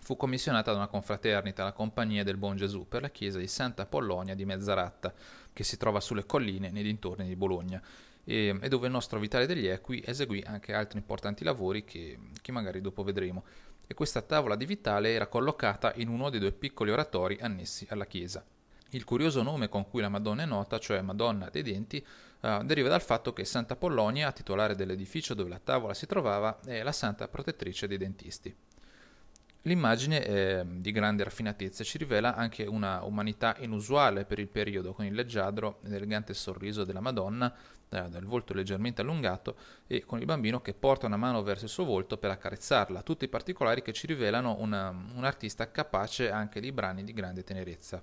Fu 0.00 0.16
commissionata 0.16 0.70
da 0.70 0.78
una 0.78 0.88
confraternita, 0.88 1.64
la 1.64 1.72
Compagnia 1.72 2.22
del 2.24 2.36
Buon 2.36 2.56
Gesù, 2.56 2.86
per 2.88 3.02
la 3.02 3.10
chiesa 3.10 3.38
di 3.38 3.48
Santa 3.48 3.82
Apollonia 3.82 4.34
di 4.34 4.44
Mezzaratta, 4.44 5.12
che 5.52 5.64
si 5.64 5.76
trova 5.76 6.00
sulle 6.00 6.26
colline 6.26 6.70
nei 6.70 6.82
dintorni 6.82 7.26
di 7.26 7.36
Bologna. 7.36 7.82
E, 8.24 8.58
e 8.60 8.68
dove 8.68 8.86
il 8.86 8.92
nostro 8.92 9.18
Vitale 9.20 9.46
degli 9.46 9.66
Equi 9.66 10.02
eseguì 10.04 10.42
anche 10.44 10.74
altri 10.74 10.98
importanti 10.98 11.44
lavori 11.44 11.84
che, 11.84 12.18
che 12.42 12.52
magari 12.52 12.80
dopo 12.80 13.04
vedremo 13.04 13.44
e 13.86 13.94
questa 13.94 14.22
tavola 14.22 14.56
di 14.56 14.66
Vitale 14.66 15.12
era 15.12 15.26
collocata 15.26 15.92
in 15.96 16.08
uno 16.08 16.30
dei 16.30 16.40
due 16.40 16.52
piccoli 16.52 16.90
oratori 16.90 17.38
annessi 17.40 17.86
alla 17.90 18.06
chiesa. 18.06 18.44
Il 18.90 19.04
curioso 19.04 19.42
nome 19.42 19.68
con 19.68 19.88
cui 19.88 20.00
la 20.00 20.08
Madonna 20.08 20.42
è 20.42 20.46
nota, 20.46 20.78
cioè 20.78 21.00
Madonna 21.00 21.48
dei 21.50 21.62
Denti, 21.62 22.04
uh, 22.40 22.62
deriva 22.64 22.88
dal 22.88 23.02
fatto 23.02 23.32
che 23.32 23.44
Santa 23.44 23.76
Pollonia, 23.76 24.32
titolare 24.32 24.74
dell'edificio 24.74 25.34
dove 25.34 25.50
la 25.50 25.60
tavola 25.62 25.94
si 25.94 26.06
trovava, 26.06 26.60
è 26.64 26.82
la 26.82 26.92
santa 26.92 27.28
protettrice 27.28 27.86
dei 27.88 27.98
dentisti. 27.98 28.54
L'immagine 29.62 30.22
è 30.22 30.64
di 30.64 30.92
grande 30.92 31.24
raffinatezza 31.24 31.82
ci 31.82 31.98
rivela 31.98 32.36
anche 32.36 32.62
una 32.62 33.02
umanità 33.02 33.56
inusuale 33.58 34.24
per 34.24 34.38
il 34.38 34.46
periodo, 34.46 34.92
con 34.92 35.04
il 35.04 35.14
leggiadro 35.14 35.80
ed 35.84 35.92
elegante 35.92 36.34
sorriso 36.34 36.84
della 36.84 37.00
Madonna, 37.00 37.52
eh, 37.96 38.08
dal 38.08 38.24
volto 38.24 38.52
leggermente 38.52 39.00
allungato, 39.00 39.56
e 39.86 40.04
con 40.04 40.18
il 40.18 40.26
bambino 40.26 40.60
che 40.60 40.74
porta 40.74 41.06
una 41.06 41.16
mano 41.16 41.42
verso 41.42 41.64
il 41.64 41.70
suo 41.70 41.84
volto 41.84 42.18
per 42.18 42.30
accarezzarla, 42.30 43.02
tutti 43.02 43.28
particolari 43.28 43.82
che 43.82 43.92
ci 43.92 44.06
rivelano 44.06 44.56
una, 44.58 44.90
un 44.90 45.24
artista 45.24 45.70
capace 45.70 46.30
anche 46.30 46.60
di 46.60 46.72
brani 46.72 47.04
di 47.04 47.12
grande 47.12 47.42
tenerezza. 47.42 48.02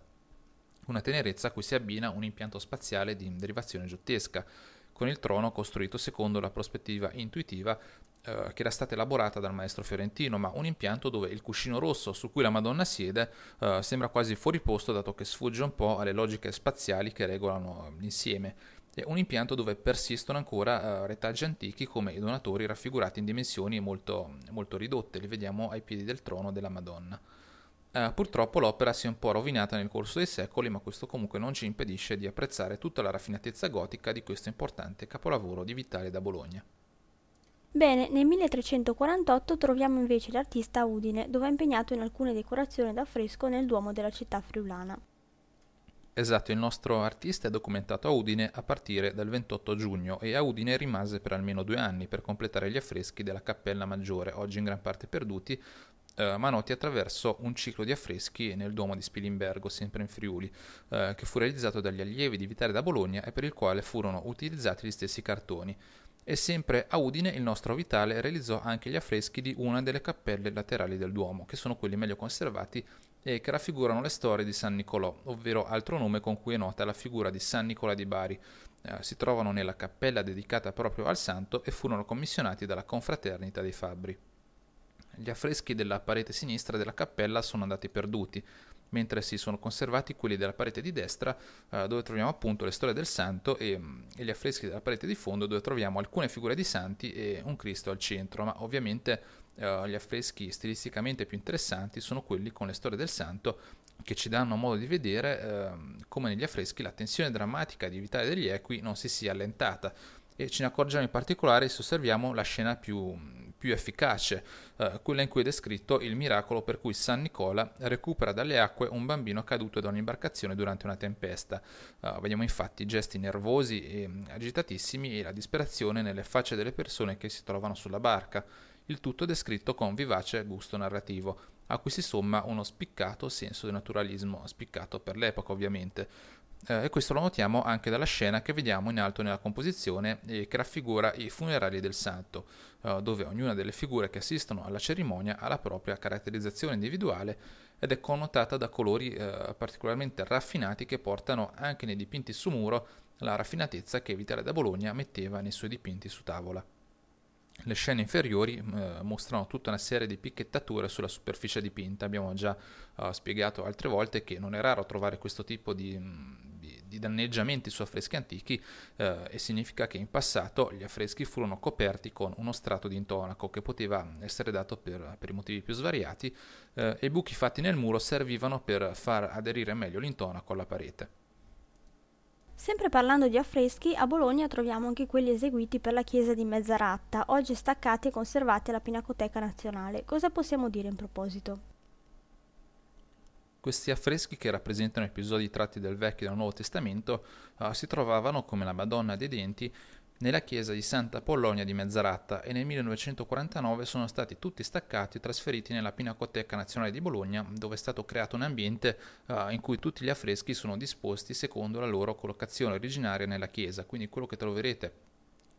Una 0.85 1.01
tenerezza 1.01 1.47
a 1.47 1.51
cui 1.51 1.63
si 1.63 1.75
abbina 1.75 2.09
un 2.09 2.23
impianto 2.23 2.59
spaziale 2.59 3.15
di 3.15 3.33
derivazione 3.35 3.85
giottesca, 3.85 4.45
con 4.93 5.07
il 5.07 5.19
trono 5.19 5.51
costruito 5.51 5.97
secondo 5.97 6.39
la 6.39 6.51
prospettiva 6.51 7.09
intuitiva 7.13 7.77
eh, 8.25 8.51
che 8.53 8.61
era 8.61 8.69
stata 8.69 8.93
elaborata 8.93 9.41
dal 9.41 9.53
maestro 9.53 9.83
fiorentino, 9.83 10.37
ma 10.37 10.51
un 10.53 10.65
impianto 10.65 11.09
dove 11.09 11.27
il 11.29 11.41
cuscino 11.41 11.79
rosso 11.79 12.13
su 12.13 12.31
cui 12.31 12.41
la 12.41 12.49
Madonna 12.49 12.85
siede 12.85 13.29
eh, 13.59 13.79
sembra 13.81 14.07
quasi 14.07 14.35
fuori 14.35 14.61
posto 14.61 14.93
dato 14.93 15.13
che 15.13 15.25
sfugge 15.25 15.63
un 15.63 15.75
po' 15.75 15.97
alle 15.97 16.13
logiche 16.13 16.51
spaziali 16.51 17.11
che 17.11 17.25
regolano 17.25 17.87
eh, 17.87 17.99
l'insieme. 17.99 18.55
Un 19.05 19.17
impianto 19.17 19.55
dove 19.55 19.75
persistono 19.75 20.37
ancora 20.37 21.01
uh, 21.01 21.05
retaggi 21.07 21.45
antichi 21.45 21.85
come 21.85 22.13
i 22.13 22.19
donatori 22.19 22.67
raffigurati 22.67 23.17
in 23.17 23.25
dimensioni 23.25 23.79
molto, 23.79 24.37
molto 24.51 24.77
ridotte, 24.77 25.17
li 25.17 25.25
vediamo 25.25 25.69
ai 25.69 25.81
piedi 25.81 26.03
del 26.03 26.21
trono 26.21 26.51
della 26.51 26.69
Madonna. 26.69 27.19
Uh, 27.91 28.13
purtroppo 28.13 28.59
l'opera 28.59 28.93
si 28.93 29.07
è 29.07 29.09
un 29.09 29.17
po' 29.17 29.31
rovinata 29.31 29.77
nel 29.77 29.87
corso 29.87 30.19
dei 30.19 30.27
secoli, 30.27 30.69
ma 30.69 30.77
questo 30.77 31.07
comunque 31.07 31.39
non 31.39 31.53
ci 31.53 31.65
impedisce 31.65 32.17
di 32.17 32.27
apprezzare 32.27 32.77
tutta 32.77 33.01
la 33.01 33.09
raffinatezza 33.09 33.67
gotica 33.67 34.11
di 34.11 34.21
questo 34.21 34.49
importante 34.49 35.07
capolavoro 35.07 35.63
di 35.63 35.73
Vitale 35.73 36.11
da 36.11 36.21
Bologna. 36.21 36.63
Bene, 37.75 38.07
nel 38.09 38.27
1348 38.27 39.57
troviamo 39.57 39.99
invece 39.99 40.31
l'artista 40.31 40.85
Udine, 40.85 41.27
dove 41.31 41.47
è 41.47 41.49
impegnato 41.49 41.95
in 41.95 42.01
alcune 42.01 42.31
decorazioni 42.31 42.93
d'affresco 42.93 43.47
nel 43.47 43.65
Duomo 43.65 43.91
della 43.91 44.11
città 44.11 44.39
friulana. 44.41 44.95
Esatto, 46.15 46.51
il 46.51 46.59
nostro 46.59 47.01
artista 47.01 47.47
è 47.47 47.51
documentato 47.51 48.07
a 48.07 48.11
Udine 48.11 48.51
a 48.53 48.61
partire 48.61 49.15
dal 49.15 49.29
28 49.29 49.75
giugno 49.75 50.19
e 50.19 50.35
a 50.35 50.43
Udine 50.43 50.77
rimase 50.77 51.19
per 51.19 51.33
almeno 51.33 51.63
due 51.63 51.77
anni 51.77 52.07
per 52.07 52.21
completare 52.21 52.69
gli 52.69 52.77
affreschi 52.77 53.23
della 53.23 53.41
Cappella 53.41 53.85
Maggiore, 53.85 54.31
oggi 54.31 54.59
in 54.59 54.65
gran 54.65 54.79
parte 54.79 55.07
perduti, 55.07 55.59
eh, 56.15 56.37
ma 56.37 56.51
noti 56.51 56.71
attraverso 56.71 57.37
un 57.39 57.55
ciclo 57.55 57.83
di 57.83 57.91
affreschi 57.91 58.53
nel 58.53 58.73
Duomo 58.73 58.93
di 58.93 59.01
Spilimbergo, 59.01 59.69
sempre 59.69 60.03
in 60.03 60.07
Friuli, 60.07 60.53
eh, 60.89 61.15
che 61.17 61.25
fu 61.25 61.39
realizzato 61.39 61.81
dagli 61.81 62.01
allievi 62.01 62.37
di 62.37 62.45
Vitale 62.45 62.71
da 62.71 62.83
Bologna 62.83 63.23
e 63.23 63.31
per 63.31 63.43
il 63.45 63.53
quale 63.53 63.81
furono 63.81 64.21
utilizzati 64.25 64.85
gli 64.85 64.91
stessi 64.91 65.23
cartoni. 65.23 65.75
E 66.23 66.35
sempre 66.35 66.85
a 66.89 66.97
Udine 66.97 67.29
il 67.29 67.41
nostro 67.41 67.73
Vitale 67.73 68.21
realizzò 68.21 68.61
anche 68.61 68.91
gli 68.91 68.95
affreschi 68.95 69.41
di 69.41 69.55
una 69.57 69.81
delle 69.81 69.99
cappelle 69.99 70.51
laterali 70.51 70.97
del 70.99 71.11
Duomo, 71.11 71.47
che 71.47 71.55
sono 71.55 71.75
quelli 71.75 71.95
meglio 71.95 72.15
conservati 72.15 72.85
e 73.23 73.39
che 73.39 73.51
raffigurano 73.51 74.01
le 74.01 74.09
storie 74.09 74.45
di 74.45 74.53
San 74.53 74.75
Nicolò, 74.75 75.21
ovvero 75.23 75.65
altro 75.65 75.97
nome 75.97 76.19
con 76.19 76.39
cui 76.39 76.55
è 76.55 76.57
nota 76.57 76.85
la 76.85 76.93
figura 76.93 77.29
di 77.29 77.39
San 77.39 77.65
Nicola 77.65 77.93
di 77.93 78.05
Bari. 78.05 78.39
Eh, 78.85 78.97
si 79.01 79.15
trovano 79.15 79.51
nella 79.51 79.77
cappella 79.77 80.21
dedicata 80.21 80.73
proprio 80.73 81.05
al 81.05 81.17
santo 81.17 81.63
e 81.63 81.71
furono 81.71 82.03
commissionati 82.03 82.65
dalla 82.65 82.83
confraternita 82.83 83.61
dei 83.61 83.71
Fabbri. 83.71 84.17
Gli 85.15 85.29
affreschi 85.29 85.73
della 85.73 85.99
parete 85.99 86.33
sinistra 86.33 86.77
della 86.77 86.93
cappella 86.93 87.41
sono 87.41 87.63
andati 87.63 87.87
perduti, 87.87 88.43
mentre 88.89 89.21
si 89.21 89.37
sono 89.37 89.59
conservati 89.59 90.15
quelli 90.15 90.37
della 90.37 90.53
parete 90.53 90.81
di 90.81 90.91
destra 90.91 91.35
eh, 91.69 91.87
dove 91.87 92.03
troviamo 92.03 92.29
appunto 92.29 92.65
le 92.65 92.71
storie 92.71 92.93
del 92.93 93.05
santo 93.05 93.57
e, 93.57 93.77
mm, 93.77 94.01
e, 94.17 94.23
gli 94.23 94.29
affreschi 94.29 94.67
della 94.67 94.81
parete 94.81 95.07
di 95.07 95.15
fondo 95.15 95.45
dove 95.45 95.61
troviamo 95.61 95.99
alcune 95.99 96.29
figure 96.29 96.55
di 96.55 96.63
santi 96.63 97.11
e 97.11 97.41
un 97.43 97.55
Cristo 97.55 97.89
al 97.89 97.97
centro, 97.97 98.43
ma 98.43 98.63
ovviamente 98.63 99.21
eh, 99.55 99.89
gli 99.89 99.93
affreschi 99.93 100.51
stilisticamente 100.51 101.25
più 101.25 101.37
interessanti 101.37 101.99
sono 101.99 102.21
quelli 102.21 102.51
con 102.51 102.67
le 102.67 102.73
storie 102.73 102.97
del 102.97 103.09
santo 103.09 103.81
che 104.03 104.15
ci 104.15 104.29
danno 104.29 104.55
modo 104.55 104.75
di 104.75 104.87
vedere 104.87 105.41
eh, 105.41 105.71
come 106.07 106.29
negli 106.29 106.43
affreschi 106.43 106.81
la 106.81 106.91
tensione 106.91 107.31
drammatica 107.31 107.87
di 107.87 107.99
Vitale 107.99 108.27
degli 108.27 108.47
Equi 108.47 108.81
non 108.81 108.95
si 108.95 109.07
sia 109.07 109.31
allentata 109.31 109.93
e 110.35 110.49
ce 110.49 110.63
ne 110.63 110.69
accorgiamo 110.69 111.03
in 111.03 111.11
particolare 111.11 111.69
se 111.69 111.81
osserviamo 111.81 112.33
la 112.33 112.41
scena 112.41 112.75
più, 112.75 113.15
più 113.55 113.71
efficace, 113.71 114.43
eh, 114.77 114.99
quella 115.01 115.21
in 115.21 115.27
cui 115.27 115.41
è 115.41 115.43
descritto 115.43 115.99
il 115.99 116.15
miracolo 116.15 116.63
per 116.63 116.79
cui 116.79 116.93
San 116.93 117.21
Nicola 117.21 117.71
recupera 117.77 118.33
dalle 118.33 118.59
acque 118.59 118.87
un 118.89 119.05
bambino 119.05 119.43
caduto 119.43 119.79
da 119.79 119.89
un'imbarcazione 119.89 120.55
durante 120.55 120.85
una 120.85 120.95
tempesta. 120.95 121.61
Uh, 121.99 122.19
vediamo 122.19 122.43
infatti 122.43 122.85
gesti 122.85 123.17
nervosi 123.17 123.81
e 123.81 124.09
agitatissimi 124.29 125.19
e 125.19 125.23
la 125.23 125.31
disperazione 125.31 126.01
nelle 126.01 126.23
facce 126.23 126.55
delle 126.55 126.73
persone 126.73 127.15
che 127.15 127.29
si 127.29 127.43
trovano 127.43 127.75
sulla 127.75 128.01
barca, 128.01 128.43
il 128.85 128.99
tutto 128.99 129.25
descritto 129.25 129.75
con 129.75 129.95
vivace 129.95 130.43
gusto 130.45 130.77
narrativo 130.77 131.39
a 131.67 131.77
cui 131.77 131.91
si 131.91 132.01
somma 132.01 132.43
uno 132.45 132.63
spiccato 132.63 133.29
senso 133.29 133.65
di 133.65 133.71
naturalismo, 133.71 134.45
spiccato 134.45 134.99
per 134.99 135.15
l'epoca 135.15 135.53
ovviamente, 135.53 136.07
eh, 136.67 136.85
e 136.85 136.89
questo 136.89 137.13
lo 137.13 137.19
notiamo 137.19 137.61
anche 137.61 137.89
dalla 137.89 138.05
scena 138.05 138.41
che 138.41 138.53
vediamo 138.53 138.89
in 138.89 138.99
alto 138.99 139.21
nella 139.21 139.37
composizione 139.37 140.19
e 140.25 140.47
che 140.47 140.57
raffigura 140.57 141.13
i 141.15 141.29
funerali 141.29 141.79
del 141.79 141.93
santo, 141.93 142.45
eh, 142.81 143.01
dove 143.01 143.25
ognuna 143.25 143.53
delle 143.53 143.71
figure 143.71 144.09
che 144.09 144.19
assistono 144.19 144.63
alla 144.63 144.79
cerimonia 144.79 145.37
ha 145.39 145.47
la 145.47 145.57
propria 145.57 145.97
caratterizzazione 145.97 146.75
individuale 146.75 147.37
ed 147.79 147.91
è 147.91 147.99
connotata 147.99 148.55
da 148.55 148.69
colori 148.69 149.13
eh, 149.13 149.53
particolarmente 149.57 150.23
raffinati 150.23 150.85
che 150.85 150.99
portano 150.99 151.51
anche 151.55 151.85
nei 151.85 151.97
dipinti 151.97 152.31
su 152.31 152.49
muro 152.49 152.87
la 153.17 153.35
raffinatezza 153.35 154.01
che 154.01 154.15
Vitale 154.15 154.41
da 154.41 154.53
Bologna 154.53 154.93
metteva 154.93 155.41
nei 155.41 155.51
suoi 155.51 155.69
dipinti 155.69 156.07
su 156.07 156.23
tavola. 156.23 156.63
Le 157.65 157.75
scene 157.75 158.01
inferiori 158.01 158.57
eh, 158.57 159.01
mostrano 159.03 159.47
tutta 159.47 159.69
una 159.69 159.77
serie 159.77 160.07
di 160.07 160.17
picchettature 160.17 160.89
sulla 160.89 161.07
superficie 161.07 161.61
dipinta. 161.61 162.05
Abbiamo 162.05 162.33
già 162.33 162.57
eh, 162.97 163.13
spiegato 163.13 163.63
altre 163.63 163.87
volte 163.87 164.23
che 164.23 164.37
non 164.39 164.53
è 164.55 164.59
raro 164.59 164.85
trovare 164.85 165.17
questo 165.17 165.45
tipo 165.45 165.73
di, 165.73 165.97
di, 166.59 166.81
di 166.85 166.99
danneggiamenti 166.99 167.69
su 167.69 167.81
affreschi 167.81 168.17
antichi 168.17 168.61
eh, 168.97 169.27
e 169.29 169.37
significa 169.37 169.87
che 169.87 169.97
in 169.97 170.09
passato 170.09 170.73
gli 170.73 170.83
affreschi 170.83 171.23
furono 171.23 171.57
coperti 171.59 172.11
con 172.11 172.33
uno 172.37 172.51
strato 172.51 172.89
di 172.89 172.97
intonaco 172.97 173.49
che 173.49 173.61
poteva 173.61 174.17
essere 174.19 174.51
dato 174.51 174.75
per, 174.75 175.15
per 175.17 175.29
i 175.29 175.33
motivi 175.33 175.61
più 175.61 175.73
svariati 175.73 176.35
eh, 176.73 176.97
e 176.99 177.05
i 177.05 177.09
buchi 177.09 177.33
fatti 177.33 177.61
nel 177.61 177.77
muro 177.77 177.99
servivano 177.99 178.59
per 178.61 178.93
far 178.93 179.29
aderire 179.31 179.73
meglio 179.73 179.99
l'intonaco 179.99 180.51
alla 180.51 180.65
parete. 180.65 181.22
Sempre 182.63 182.87
parlando 182.87 183.27
di 183.27 183.37
affreschi, 183.37 183.93
a 183.93 184.07
Bologna 184.07 184.47
troviamo 184.47 184.87
anche 184.87 185.05
quelli 185.05 185.31
eseguiti 185.31 185.81
per 185.81 185.91
la 185.91 186.01
chiesa 186.01 186.33
di 186.33 186.45
Mezzaratta, 186.45 187.25
oggi 187.27 187.55
staccati 187.55 188.07
e 188.07 188.11
conservati 188.11 188.69
alla 188.69 188.79
Pinacoteca 188.79 189.41
Nazionale. 189.41 190.05
Cosa 190.05 190.29
possiamo 190.29 190.69
dire 190.69 190.87
in 190.87 190.95
proposito? 190.95 191.59
Questi 193.59 193.91
affreschi, 193.91 194.37
che 194.37 194.49
rappresentano 194.49 195.05
episodi 195.05 195.49
tratti 195.49 195.81
del 195.81 195.97
Vecchio 195.97 196.25
e 196.25 196.29
del 196.29 196.37
Nuovo 196.37 196.53
Testamento, 196.53 197.25
uh, 197.59 197.73
si 197.73 197.85
trovavano 197.85 198.45
come 198.45 198.63
la 198.63 198.71
Madonna 198.71 199.17
dei 199.17 199.27
Denti 199.27 199.69
nella 200.23 200.39
chiesa 200.39 200.71
di 200.71 200.81
Santa 200.81 201.19
Polonia 201.19 201.65
di 201.65 201.73
Mezzaratta 201.73 202.43
e 202.43 202.53
nel 202.53 202.65
1949 202.65 203.83
sono 203.83 204.07
stati 204.07 204.39
tutti 204.39 204.63
staccati 204.63 205.17
e 205.17 205.19
trasferiti 205.19 205.73
nella 205.73 205.91
Pinacoteca 205.91 206.55
Nazionale 206.55 206.93
di 206.93 207.01
Bologna, 207.01 207.45
dove 207.51 207.75
è 207.75 207.77
stato 207.77 208.05
creato 208.05 208.37
un 208.37 208.43
ambiente 208.43 208.97
uh, 209.27 209.49
in 209.49 209.59
cui 209.59 209.79
tutti 209.79 210.05
gli 210.05 210.09
affreschi 210.09 210.53
sono 210.53 210.77
disposti 210.77 211.33
secondo 211.33 211.81
la 211.81 211.87
loro 211.87 212.15
collocazione 212.15 212.75
originaria 212.75 213.27
nella 213.27 213.49
chiesa. 213.49 213.83
Quindi 213.83 214.07
quello 214.07 214.25
che 214.25 214.37
troverete 214.37 214.93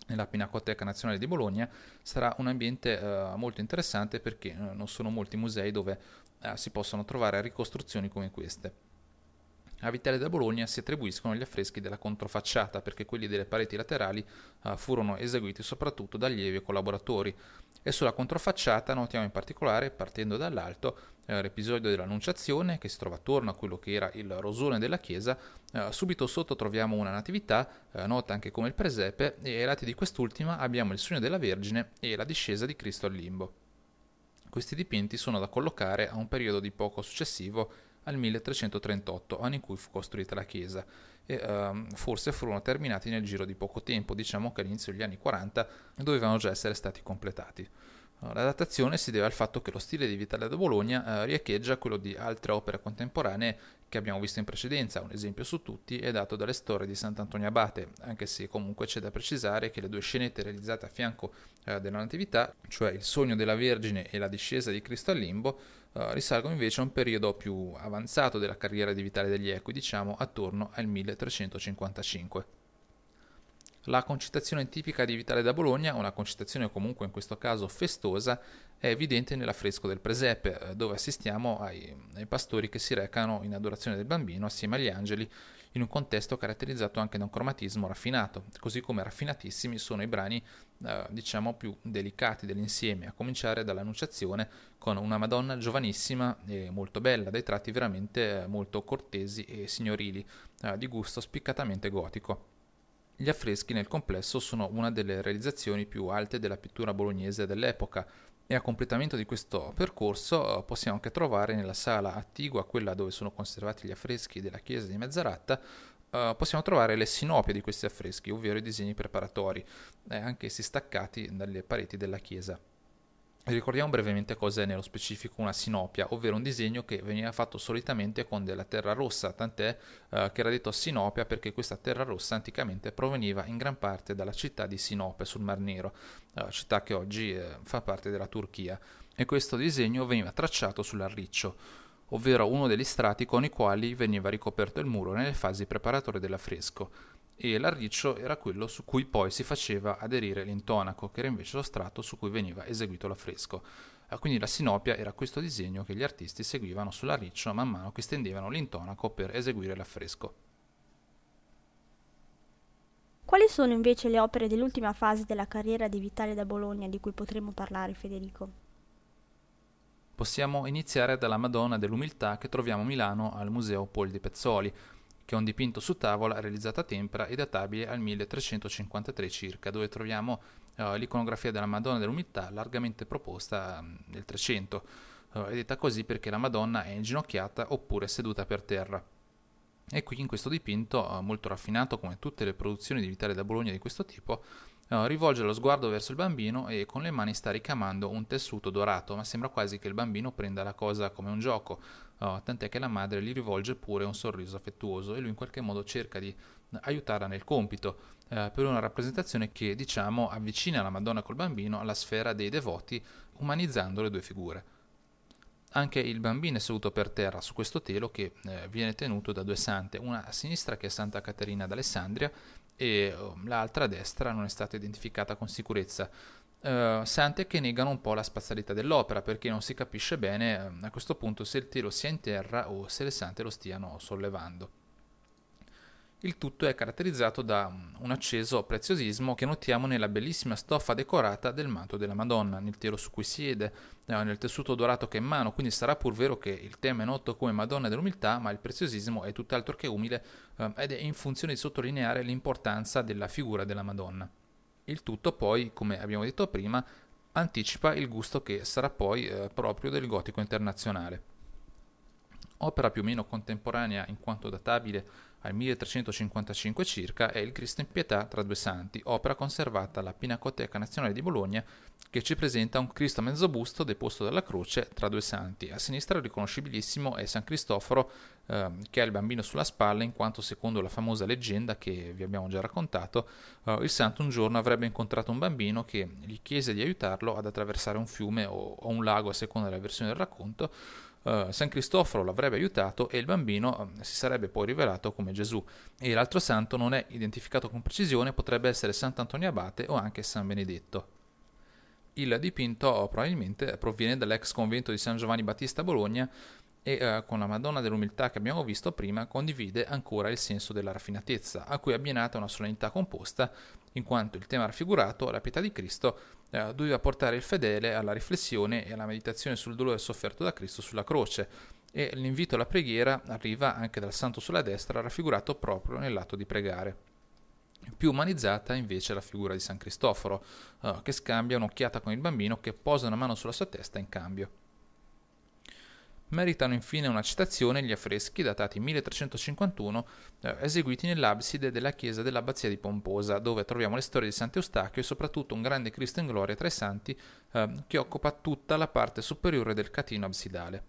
nella 0.06 0.26
Pinacoteca 0.26 0.82
Nazionale 0.82 1.18
di 1.18 1.26
Bologna 1.26 1.68
sarà 2.00 2.34
un 2.38 2.46
ambiente 2.46 2.94
uh, 2.94 3.36
molto 3.36 3.60
interessante 3.60 4.18
perché 4.18 4.56
uh, 4.58 4.74
non 4.74 4.88
sono 4.88 5.10
molti 5.10 5.36
musei 5.36 5.72
dove 5.72 6.22
si 6.54 6.68
possono 6.68 7.06
trovare 7.06 7.40
ricostruzioni 7.40 8.08
come 8.08 8.30
queste. 8.30 8.93
A 9.84 9.90
Vitale 9.90 10.16
da 10.16 10.30
Bologna 10.30 10.66
si 10.66 10.80
attribuiscono 10.80 11.34
gli 11.34 11.42
affreschi 11.42 11.78
della 11.78 11.98
controfacciata 11.98 12.80
perché 12.80 13.04
quelli 13.04 13.26
delle 13.26 13.44
pareti 13.44 13.76
laterali 13.76 14.24
uh, 14.62 14.76
furono 14.76 15.18
eseguiti 15.18 15.62
soprattutto 15.62 16.16
da 16.16 16.26
allievi 16.26 16.56
e 16.56 16.62
collaboratori 16.62 17.36
e 17.82 17.92
sulla 17.92 18.12
controfacciata 18.12 18.94
notiamo 18.94 19.26
in 19.26 19.30
particolare, 19.30 19.90
partendo 19.90 20.38
dall'alto, 20.38 20.96
eh, 21.26 21.42
l'episodio 21.42 21.90
dell'Annunciazione 21.90 22.78
che 22.78 22.88
si 22.88 22.96
trova 22.96 23.16
attorno 23.16 23.50
a 23.50 23.54
quello 23.54 23.78
che 23.78 23.92
era 23.92 24.10
il 24.14 24.32
rosone 24.32 24.78
della 24.78 24.98
chiesa, 24.98 25.36
eh, 25.70 25.88
subito 25.92 26.26
sotto 26.26 26.56
troviamo 26.56 26.96
una 26.96 27.10
natività, 27.10 27.68
eh, 27.92 28.06
nota 28.06 28.32
anche 28.32 28.50
come 28.50 28.68
il 28.68 28.74
presepe, 28.74 29.36
e 29.42 29.58
ai 29.58 29.66
lati 29.66 29.84
di 29.84 29.92
quest'ultima 29.92 30.56
abbiamo 30.56 30.94
il 30.94 30.98
sogno 30.98 31.20
della 31.20 31.36
Vergine 31.36 31.90
e 32.00 32.16
la 32.16 32.24
discesa 32.24 32.64
di 32.64 32.74
Cristo 32.74 33.04
al 33.04 33.12
limbo. 33.12 33.52
Questi 34.48 34.74
dipinti 34.74 35.18
sono 35.18 35.38
da 35.38 35.48
collocare 35.48 36.08
a 36.08 36.16
un 36.16 36.26
periodo 36.26 36.60
di 36.60 36.70
poco 36.70 37.02
successivo 37.02 37.70
al 38.04 38.16
1338, 38.16 39.40
anno 39.40 39.54
in 39.54 39.60
cui 39.60 39.76
fu 39.76 39.90
costruita 39.90 40.34
la 40.34 40.44
chiesa, 40.44 40.84
e 41.26 41.36
uh, 41.36 41.86
forse 41.94 42.32
furono 42.32 42.60
terminati 42.62 43.10
nel 43.10 43.24
giro 43.24 43.44
di 43.44 43.54
poco 43.54 43.82
tempo, 43.82 44.14
diciamo 44.14 44.52
che 44.52 44.60
all'inizio 44.60 44.92
degli 44.92 45.02
anni 45.02 45.18
40 45.18 45.66
dovevano 45.96 46.36
già 46.36 46.50
essere 46.50 46.74
stati 46.74 47.02
completati. 47.02 47.68
La 48.32 48.44
datazione 48.44 48.96
si 48.96 49.10
deve 49.10 49.26
al 49.26 49.32
fatto 49.32 49.60
che 49.60 49.70
lo 49.70 49.78
stile 49.78 50.06
di 50.06 50.16
Vitale 50.16 50.48
da 50.48 50.56
Bologna 50.56 51.04
eh, 51.22 51.26
riecheggia 51.26 51.76
quello 51.76 51.98
di 51.98 52.14
altre 52.14 52.52
opere 52.52 52.80
contemporanee 52.80 53.58
che 53.88 53.98
abbiamo 53.98 54.18
visto 54.18 54.38
in 54.38 54.46
precedenza. 54.46 55.02
Un 55.02 55.10
esempio 55.12 55.44
su 55.44 55.62
tutti 55.62 55.98
è 55.98 56.10
dato 56.10 56.34
dalle 56.34 56.54
storie 56.54 56.86
di 56.86 56.94
Sant'Antonio 56.94 57.46
Abate, 57.46 57.88
anche 58.00 58.24
se 58.24 58.48
comunque 58.48 58.86
c'è 58.86 59.00
da 59.00 59.10
precisare 59.10 59.70
che 59.70 59.82
le 59.82 59.90
due 59.90 60.00
scenette 60.00 60.42
realizzate 60.42 60.86
a 60.86 60.88
fianco 60.88 61.34
eh, 61.64 61.80
della 61.80 61.98
Natività, 61.98 62.54
cioè 62.68 62.92
il 62.92 63.02
sogno 63.02 63.36
della 63.36 63.54
Vergine 63.54 64.08
e 64.08 64.16
la 64.16 64.28
discesa 64.28 64.70
di 64.70 64.80
Cristo 64.80 65.10
al 65.10 65.18
limbo, 65.18 65.58
eh, 65.96 66.12
risalgono 66.14 66.52
invece 66.52 66.80
a 66.80 66.84
un 66.84 66.92
periodo 66.92 67.34
più 67.34 67.72
avanzato 67.76 68.38
della 68.38 68.56
carriera 68.56 68.92
di 68.92 69.02
Vitale 69.02 69.28
degli 69.28 69.48
Equi, 69.48 69.72
diciamo 69.72 70.14
attorno 70.18 70.70
al 70.74 70.86
1355. 70.86 72.46
La 73.88 74.02
concitazione 74.02 74.68
tipica 74.68 75.04
di 75.04 75.14
Vitale 75.14 75.42
da 75.42 75.52
Bologna, 75.52 75.94
una 75.94 76.10
concitazione 76.10 76.70
comunque 76.70 77.04
in 77.04 77.12
questo 77.12 77.36
caso 77.36 77.68
festosa, 77.68 78.40
è 78.78 78.88
evidente 78.88 79.36
nell'affresco 79.36 79.86
del 79.86 80.00
presepe, 80.00 80.58
eh, 80.58 80.74
dove 80.74 80.94
assistiamo 80.94 81.58
ai, 81.60 81.94
ai, 82.14 82.26
pastori 82.26 82.68
che 82.68 82.78
si 82.78 82.94
recano 82.94 83.40
in 83.42 83.54
adorazione 83.54 83.96
del 83.96 84.06
bambino 84.06 84.46
assieme 84.46 84.76
agli 84.76 84.88
angeli, 84.88 85.30
in 85.74 85.82
un 85.82 85.88
contesto 85.88 86.36
caratterizzato 86.36 87.00
anche 87.00 87.18
da 87.18 87.24
un 87.24 87.30
cromatismo 87.30 87.86
raffinato, 87.86 88.44
così 88.60 88.80
come 88.80 89.02
raffinatissimi 89.02 89.78
sono 89.78 90.02
i 90.02 90.06
brani 90.06 90.42
eh, 90.84 91.06
diciamo 91.10 91.54
più 91.54 91.76
delicati 91.82 92.46
dell'insieme, 92.46 93.06
a 93.06 93.12
cominciare 93.12 93.64
dall'Annunciazione 93.64 94.48
con 94.78 94.96
una 94.96 95.18
Madonna 95.18 95.56
giovanissima 95.56 96.36
e 96.46 96.70
molto 96.70 97.00
bella, 97.00 97.30
dai 97.30 97.42
tratti 97.42 97.70
veramente 97.72 98.42
eh, 98.42 98.46
molto 98.46 98.82
cortesi 98.82 99.44
e 99.44 99.66
signorili, 99.66 100.24
eh, 100.62 100.78
di 100.78 100.86
gusto 100.86 101.20
spiccatamente 101.20 101.90
gotico. 101.90 102.52
Gli 103.16 103.28
affreschi 103.28 103.72
nel 103.72 103.86
complesso 103.86 104.40
sono 104.40 104.68
una 104.72 104.90
delle 104.90 105.22
realizzazioni 105.22 105.86
più 105.86 106.06
alte 106.06 106.38
della 106.38 106.56
pittura 106.56 106.92
bolognese 106.92 107.46
dell'epoca 107.46 108.06
e 108.46 108.54
a 108.54 108.60
completamento 108.60 109.16
di 109.16 109.24
questo 109.24 109.72
percorso 109.74 110.58
eh, 110.58 110.62
possiamo 110.64 110.96
anche 110.96 111.10
trovare 111.10 111.54
nella 111.54 111.72
sala 111.72 112.14
attigua, 112.14 112.64
quella 112.64 112.94
dove 112.94 113.10
sono 113.10 113.32
conservati 113.32 113.86
gli 113.86 113.90
affreschi 113.90 114.40
della 114.40 114.58
chiesa 114.58 114.86
di 114.86 114.96
Mezzaratta, 114.96 115.60
Uh, 116.14 116.36
possiamo 116.36 116.62
trovare 116.62 116.94
le 116.94 117.06
sinopie 117.06 117.52
di 117.52 117.60
questi 117.60 117.86
affreschi, 117.86 118.30
ovvero 118.30 118.56
i 118.56 118.62
disegni 118.62 118.94
preparatori, 118.94 119.66
eh, 120.10 120.16
anch'essi 120.16 120.62
staccati 120.62 121.28
dalle 121.32 121.64
pareti 121.64 121.96
della 121.96 122.18
chiesa. 122.18 122.56
Ricordiamo 123.46 123.90
brevemente 123.90 124.36
cos'è 124.36 124.64
nello 124.64 124.80
specifico 124.80 125.42
una 125.42 125.52
sinopia, 125.52 126.06
ovvero 126.10 126.36
un 126.36 126.42
disegno 126.42 126.84
che 126.84 127.02
veniva 127.02 127.30
fatto 127.30 127.58
solitamente 127.58 128.26
con 128.26 128.42
della 128.42 128.64
terra 128.64 128.94
rossa, 128.94 129.32
tant'è 129.32 129.76
eh, 130.08 130.30
che 130.32 130.40
era 130.40 130.48
detto 130.48 130.72
sinopia 130.72 131.26
perché 131.26 131.52
questa 131.52 131.76
terra 131.76 132.04
rossa 132.04 132.36
anticamente 132.36 132.90
proveniva 132.90 133.44
in 133.44 133.58
gran 133.58 133.76
parte 133.76 134.14
dalla 134.14 134.32
città 134.32 134.66
di 134.66 134.78
Sinope 134.78 135.26
sul 135.26 135.42
Mar 135.42 135.58
Nero, 135.58 135.94
città 136.50 136.82
che 136.82 136.94
oggi 136.94 137.34
eh, 137.34 137.58
fa 137.62 137.80
parte 137.80 138.10
della 138.10 138.26
Turchia, 138.26 138.78
e 139.14 139.24
questo 139.24 139.56
disegno 139.56 140.06
veniva 140.06 140.32
tracciato 140.32 140.82
sull'arriccio, 140.82 141.56
ovvero 142.08 142.50
uno 142.50 142.66
degli 142.66 142.84
strati 142.84 143.24
con 143.24 143.44
i 143.44 143.50
quali 143.50 143.94
veniva 143.94 144.28
ricoperto 144.28 144.80
il 144.80 144.86
muro 144.86 145.12
nelle 145.12 145.34
fasi 145.34 145.66
preparatorie 145.66 146.20
dell'affresco 146.20 146.90
e 147.36 147.58
l'arriccio 147.58 148.16
era 148.16 148.36
quello 148.36 148.66
su 148.66 148.84
cui 148.84 149.04
poi 149.04 149.30
si 149.30 149.42
faceva 149.42 149.98
aderire 149.98 150.44
l'intonaco, 150.44 151.10
che 151.10 151.20
era 151.20 151.28
invece 151.28 151.56
lo 151.56 151.62
strato 151.62 152.00
su 152.02 152.16
cui 152.16 152.30
veniva 152.30 152.66
eseguito 152.66 153.08
l'affresco. 153.08 153.62
Eh, 154.08 154.18
quindi 154.18 154.38
la 154.38 154.46
sinopia 154.46 154.96
era 154.96 155.12
questo 155.12 155.40
disegno 155.40 155.82
che 155.82 155.94
gli 155.94 156.02
artisti 156.02 156.42
seguivano 156.42 156.90
sull'arriccio 156.90 157.52
man 157.52 157.68
mano 157.68 157.92
che 157.92 158.02
stendevano 158.02 158.50
l'intonaco 158.50 159.10
per 159.10 159.34
eseguire 159.34 159.74
l'affresco. 159.74 160.43
Quali 163.24 163.48
sono 163.48 163.72
invece 163.72 164.10
le 164.10 164.20
opere 164.20 164.48
dell'ultima 164.48 164.92
fase 164.92 165.24
della 165.24 165.48
carriera 165.48 165.88
di 165.88 165.98
Vitale 165.98 166.34
da 166.34 166.44
Bologna 166.44 166.88
di 166.88 167.00
cui 167.00 167.12
potremmo 167.12 167.52
parlare, 167.52 167.94
Federico? 167.94 168.62
Possiamo 170.14 170.66
iniziare 170.66 171.16
dalla 171.16 171.38
Madonna 171.38 171.78
dell'Umiltà 171.78 172.36
che 172.36 172.50
troviamo 172.50 172.82
a 172.82 172.84
Milano 172.84 173.32
al 173.34 173.50
Museo 173.50 173.86
Pol 173.86 174.10
di 174.10 174.20
Pezzoli, 174.20 174.72
che 175.24 175.34
è 175.34 175.38
un 175.38 175.44
dipinto 175.44 175.80
su 175.80 175.96
tavola 175.96 176.38
realizzato 176.38 176.80
a 176.80 176.84
tempera 176.84 177.26
e 177.26 177.34
databile 177.34 177.88
al 177.88 177.98
1353 177.98 179.28
circa, 179.30 179.70
dove 179.70 179.88
troviamo 179.88 180.40
uh, 180.76 180.94
l'iconografia 180.94 181.50
della 181.50 181.66
Madonna 181.66 181.98
dell'Umiltà 181.98 182.50
largamente 182.50 183.06
proposta 183.06 183.78
um, 183.80 183.98
nel 184.08 184.26
300. 184.26 184.82
Uh, 185.32 185.44
è 185.46 185.54
detta 185.54 185.76
così 185.76 186.04
perché 186.04 186.30
la 186.30 186.38
Madonna 186.38 186.84
è 186.84 186.90
inginocchiata 186.90 187.72
oppure 187.72 188.06
seduta 188.06 188.44
per 188.44 188.62
terra. 188.62 189.02
E 189.90 190.02
qui 190.02 190.20
in 190.20 190.26
questo 190.26 190.48
dipinto, 190.48 191.06
uh, 191.08 191.20
molto 191.20 191.48
raffinato 191.48 191.98
come 191.98 192.18
tutte 192.18 192.44
le 192.44 192.54
produzioni 192.54 193.00
di 193.00 193.06
Vitale 193.06 193.34
da 193.34 193.44
Bologna 193.44 193.72
di 193.72 193.78
questo 193.78 194.04
tipo, 194.04 194.42
Uh, 194.86 195.06
rivolge 195.06 195.42
lo 195.42 195.54
sguardo 195.54 195.88
verso 195.88 196.10
il 196.10 196.18
bambino 196.18 196.68
e 196.68 196.84
con 196.84 197.00
le 197.00 197.10
mani 197.10 197.32
sta 197.32 197.50
ricamando 197.50 198.10
un 198.10 198.26
tessuto 198.26 198.68
dorato, 198.68 199.16
ma 199.16 199.24
sembra 199.24 199.48
quasi 199.48 199.78
che 199.78 199.88
il 199.88 199.94
bambino 199.94 200.30
prenda 200.30 200.62
la 200.62 200.74
cosa 200.74 201.08
come 201.08 201.30
un 201.30 201.38
gioco, 201.38 201.80
uh, 202.18 202.42
tant'è 202.42 202.68
che 202.68 202.78
la 202.78 202.86
madre 202.86 203.22
gli 203.22 203.32
rivolge 203.32 203.76
pure 203.76 204.04
un 204.04 204.14
sorriso 204.14 204.56
affettuoso 204.56 205.14
e 205.14 205.20
lui 205.20 205.30
in 205.30 205.34
qualche 205.34 205.62
modo 205.62 205.84
cerca 205.84 206.18
di 206.18 206.36
aiutarla 206.82 207.26
nel 207.26 207.44
compito, 207.44 207.96
per 208.28 208.66
una 208.66 208.78
rappresentazione 208.78 209.52
che, 209.52 209.74
diciamo, 209.74 210.28
avvicina 210.28 210.82
la 210.82 210.90
Madonna 210.90 211.22
col 211.22 211.36
bambino 211.36 211.80
alla 211.80 211.94
sfera 211.94 212.34
dei 212.34 212.50
devoti, 212.50 213.02
umanizzando 213.38 214.02
le 214.02 214.10
due 214.10 214.22
figure. 214.22 214.64
Anche 215.76 215.98
il 215.98 216.20
bambino 216.20 216.56
è 216.56 216.60
seduto 216.60 216.92
per 216.92 217.10
terra 217.10 217.40
su 217.40 217.52
questo 217.52 217.82
telo 217.82 218.10
che 218.10 218.34
eh, 218.44 218.68
viene 218.68 218.94
tenuto 218.94 219.32
da 219.32 219.42
due 219.42 219.56
sante, 219.56 219.98
una 219.98 220.24
a 220.24 220.30
sinistra 220.30 220.76
che 220.76 220.86
è 220.86 220.88
Santa 220.88 221.20
Caterina 221.20 221.66
d'Alessandria 221.66 222.30
e 222.76 223.12
um, 223.12 223.48
l'altra 223.48 223.84
a 223.84 223.86
destra 223.88 224.30
non 224.30 224.44
è 224.44 224.48
stata 224.48 224.76
identificata 224.76 225.34
con 225.34 225.48
sicurezza. 225.48 226.08
Uh, 226.60 227.04
sante 227.04 227.46
che 227.46 227.58
negano 227.58 227.90
un 227.90 228.00
po' 228.00 228.14
la 228.14 228.22
spazialità 228.22 228.72
dell'opera 228.72 229.20
perché 229.20 229.50
non 229.50 229.60
si 229.62 229.74
capisce 229.74 230.16
bene 230.16 230.78
uh, 230.80 230.84
a 230.84 230.90
questo 230.90 231.16
punto 231.16 231.42
se 231.42 231.58
il 231.58 231.68
telo 231.68 231.90
sia 231.90 232.08
in 232.08 232.20
terra 232.20 232.70
o 232.70 232.86
se 232.86 233.02
le 233.02 233.10
sante 233.10 233.42
lo 233.42 233.50
stiano 233.50 233.98
sollevando. 233.98 234.83
Il 236.24 236.38
tutto 236.38 236.66
è 236.66 236.74
caratterizzato 236.74 237.42
da 237.42 237.70
un 237.98 238.10
acceso 238.10 238.62
preziosismo 238.62 239.34
che 239.34 239.44
notiamo 239.44 239.86
nella 239.86 240.08
bellissima 240.08 240.56
stoffa 240.56 240.94
decorata 240.94 241.50
del 241.50 241.68
manto 241.68 241.98
della 241.98 242.14
Madonna, 242.14 242.60
nel 242.60 242.78
telo 242.78 242.96
su 242.96 243.10
cui 243.10 243.24
siede, 243.24 243.70
eh, 244.06 244.24
nel 244.24 244.38
tessuto 244.38 244.74
dorato 244.74 245.06
che 245.06 245.18
è 245.18 245.20
in 245.20 245.26
mano, 245.26 245.52
quindi 245.52 245.70
sarà 245.70 245.96
pur 245.96 246.14
vero 246.14 246.38
che 246.38 246.48
il 246.48 246.78
tema 246.78 247.02
è 247.02 247.04
noto 247.04 247.36
come 247.36 247.52
Madonna 247.52 247.90
dell'umiltà, 247.90 248.38
ma 248.38 248.50
il 248.50 248.58
preziosismo 248.58 249.24
è 249.24 249.32
tutt'altro 249.32 249.76
che 249.76 249.86
umile 249.86 250.24
eh, 250.56 250.72
ed 250.78 250.92
è 250.92 250.98
in 250.98 251.12
funzione 251.12 251.52
di 251.52 251.58
sottolineare 251.58 252.22
l'importanza 252.22 253.02
della 253.02 253.28
figura 253.28 253.64
della 253.64 253.82
Madonna. 253.82 254.26
Il 254.84 255.02
tutto 255.02 255.32
poi, 255.32 255.72
come 255.74 256.00
abbiamo 256.00 256.24
detto 256.24 256.46
prima, 256.46 256.82
anticipa 257.32 257.94
il 257.94 258.08
gusto 258.08 258.42
che 258.42 258.64
sarà 258.64 258.88
poi 258.88 259.26
eh, 259.26 259.50
proprio 259.52 259.90
del 259.90 260.06
gotico 260.06 260.40
internazionale. 260.40 261.32
Opera 262.58 262.90
più 262.90 263.02
o 263.02 263.04
meno 263.04 263.26
contemporanea 263.26 264.06
in 264.08 264.18
quanto 264.18 264.48
databile 264.48 265.32
al 265.44 265.54
1355 265.54 266.84
circa 266.84 267.30
è 267.30 267.38
il 267.38 267.52
Cristo 267.52 267.82
in 267.82 267.88
pietà 267.90 268.24
tra 268.24 268.42
due 268.42 268.54
santi, 268.54 269.00
opera 269.04 269.34
conservata 269.34 270.00
alla 270.00 270.14
Pinacoteca 270.14 270.78
Nazionale 270.78 271.12
di 271.12 271.20
Bologna 271.20 271.62
che 272.08 272.22
ci 272.22 272.34
presenta 272.34 272.78
un 272.78 272.92
Cristo 272.92 273.20
a 273.20 273.24
mezzo 273.24 273.48
busto 273.48 273.84
deposto 273.84 274.24
dalla 274.24 274.42
croce 274.42 274.88
tra 274.94 275.08
due 275.08 275.20
santi. 275.20 275.70
A 275.70 275.78
sinistra 275.78 276.20
riconoscibilissimo 276.20 277.16
è 277.16 277.26
San 277.26 277.44
Cristoforo 277.44 278.10
eh, 278.46 278.70
che 278.88 279.00
ha 279.00 279.04
il 279.04 279.10
bambino 279.10 279.42
sulla 279.42 279.64
spalla 279.64 280.02
in 280.02 280.12
quanto 280.12 280.40
secondo 280.40 280.80
la 280.80 280.88
famosa 280.88 281.26
leggenda 281.26 281.76
che 281.76 282.12
vi 282.14 282.22
abbiamo 282.22 282.48
già 282.48 282.60
raccontato 282.60 283.28
eh, 283.64 283.78
il 283.82 283.90
santo 283.90 284.22
un 284.22 284.30
giorno 284.30 284.58
avrebbe 284.58 284.86
incontrato 284.86 285.30
un 285.30 285.38
bambino 285.38 285.84
che 285.84 286.08
gli 286.22 286.38
chiese 286.40 286.72
di 286.72 286.80
aiutarlo 286.80 287.36
ad 287.36 287.46
attraversare 287.46 287.98
un 287.98 288.06
fiume 288.06 288.44
o, 288.44 288.76
o 288.78 288.88
un 288.88 289.02
lago 289.02 289.30
a 289.30 289.34
seconda 289.34 289.68
della 289.68 289.80
versione 289.80 290.10
del 290.10 290.18
racconto 290.18 290.70
Uh, 291.24 291.50
San 291.50 291.68
Cristoforo 291.68 292.22
l'avrebbe 292.22 292.56
aiutato 292.56 293.08
e 293.08 293.16
il 293.16 293.24
bambino 293.24 293.80
uh, 293.80 294.02
si 294.02 294.14
sarebbe 294.14 294.48
poi 294.48 294.66
rivelato 294.66 295.12
come 295.12 295.32
Gesù. 295.32 295.62
E 295.98 296.12
l'altro 296.12 296.38
santo 296.38 296.76
non 296.76 296.92
è 296.92 297.06
identificato 297.08 297.70
con 297.70 297.80
precisione, 297.80 298.34
potrebbe 298.34 298.68
essere 298.68 298.92
Sant'Antonio 298.92 299.48
Abate 299.48 299.86
o 299.88 299.94
anche 299.94 300.22
San 300.22 300.46
Benedetto. 300.46 301.08
Il 302.14 302.36
dipinto 302.38 303.08
probabilmente 303.10 303.76
proviene 303.78 304.16
dall'ex 304.16 304.52
convento 304.52 304.90
di 304.90 304.98
San 304.98 305.16
Giovanni 305.16 305.42
Battista 305.42 305.80
a 305.80 305.84
Bologna 305.84 306.30
e 306.86 306.98
eh, 307.00 307.24
con 307.26 307.38
la 307.38 307.46
Madonna 307.46 307.80
dell'umiltà 307.80 308.30
che 308.30 308.38
abbiamo 308.38 308.62
visto 308.62 308.92
prima 308.92 309.26
condivide 309.26 309.86
ancora 309.86 310.28
il 310.28 310.36
senso 310.36 310.72
della 310.74 310.92
raffinatezza, 310.92 311.66
a 311.66 311.78
cui 311.78 311.92
è 311.92 311.94
abbinata 311.96 312.36
una 312.36 312.46
solennità 312.46 312.90
composta, 312.90 313.50
in 313.92 314.02
quanto 314.02 314.36
il 314.36 314.46
tema 314.46 314.66
raffigurato, 314.66 315.30
la 315.30 315.40
pietà 315.40 315.60
di 315.60 315.72
Cristo, 315.72 316.18
eh, 316.54 316.72
doveva 316.72 317.00
portare 317.00 317.34
il 317.34 317.42
fedele 317.42 317.94
alla 317.94 318.12
riflessione 318.12 318.86
e 318.86 318.92
alla 318.92 319.06
meditazione 319.06 319.56
sul 319.56 319.74
dolore 319.74 319.98
sofferto 319.98 320.44
da 320.44 320.52
Cristo 320.52 320.82
sulla 320.82 321.02
croce, 321.02 321.48
e 321.92 322.10
l'invito 322.14 322.54
alla 322.54 322.66
preghiera 322.66 323.22
arriva 323.26 323.74
anche 323.74 323.98
dal 323.98 324.12
santo 324.12 324.40
sulla 324.40 324.62
destra, 324.62 325.00
raffigurato 325.00 325.56
proprio 325.56 325.98
nell'atto 325.98 326.36
di 326.36 326.46
pregare. 326.46 326.96
Più 327.96 328.10
umanizzata 328.10 328.74
invece 328.74 329.14
la 329.14 329.20
figura 329.20 329.52
di 329.52 329.60
San 329.60 329.78
Cristoforo, 329.78 330.44
eh, 330.82 331.00
che 331.02 331.12
scambia 331.12 331.56
un'occhiata 331.56 332.00
con 332.00 332.12
il 332.12 332.18
bambino 332.18 332.60
che 332.60 332.72
posa 332.72 333.08
una 333.08 333.16
mano 333.16 333.34
sulla 333.34 333.52
sua 333.52 333.66
testa 333.66 333.98
in 333.98 334.08
cambio. 334.08 334.62
Meritano 336.34 336.74
infine 336.74 337.06
una 337.06 337.22
citazione 337.22 337.80
gli 337.84 337.92
affreschi 337.92 338.42
datati 338.42 338.80
1351 338.80 340.06
eh, 340.40 340.56
eseguiti 340.62 341.06
nell'abside 341.06 341.70
della 341.70 341.92
chiesa 341.92 342.22
dell'abbazia 342.22 342.68
di 342.68 342.76
Pomposa, 342.76 343.38
dove 343.38 343.64
troviamo 343.64 343.94
le 343.94 344.00
storie 344.00 344.28
di 344.28 344.34
Sant'Eustachio 344.34 345.00
e 345.00 345.04
soprattutto 345.04 345.54
un 345.54 345.62
grande 345.62 345.90
Cristo 345.90 346.18
in 346.18 346.26
gloria 346.26 346.56
tra 346.56 346.66
i 346.66 346.72
santi 346.72 347.16
eh, 347.52 347.84
che 347.86 347.98
occupa 347.98 348.32
tutta 348.32 348.76
la 348.76 348.88
parte 348.88 349.22
superiore 349.22 349.74
del 349.74 349.90
catino 349.90 350.26
absidale. 350.26 350.82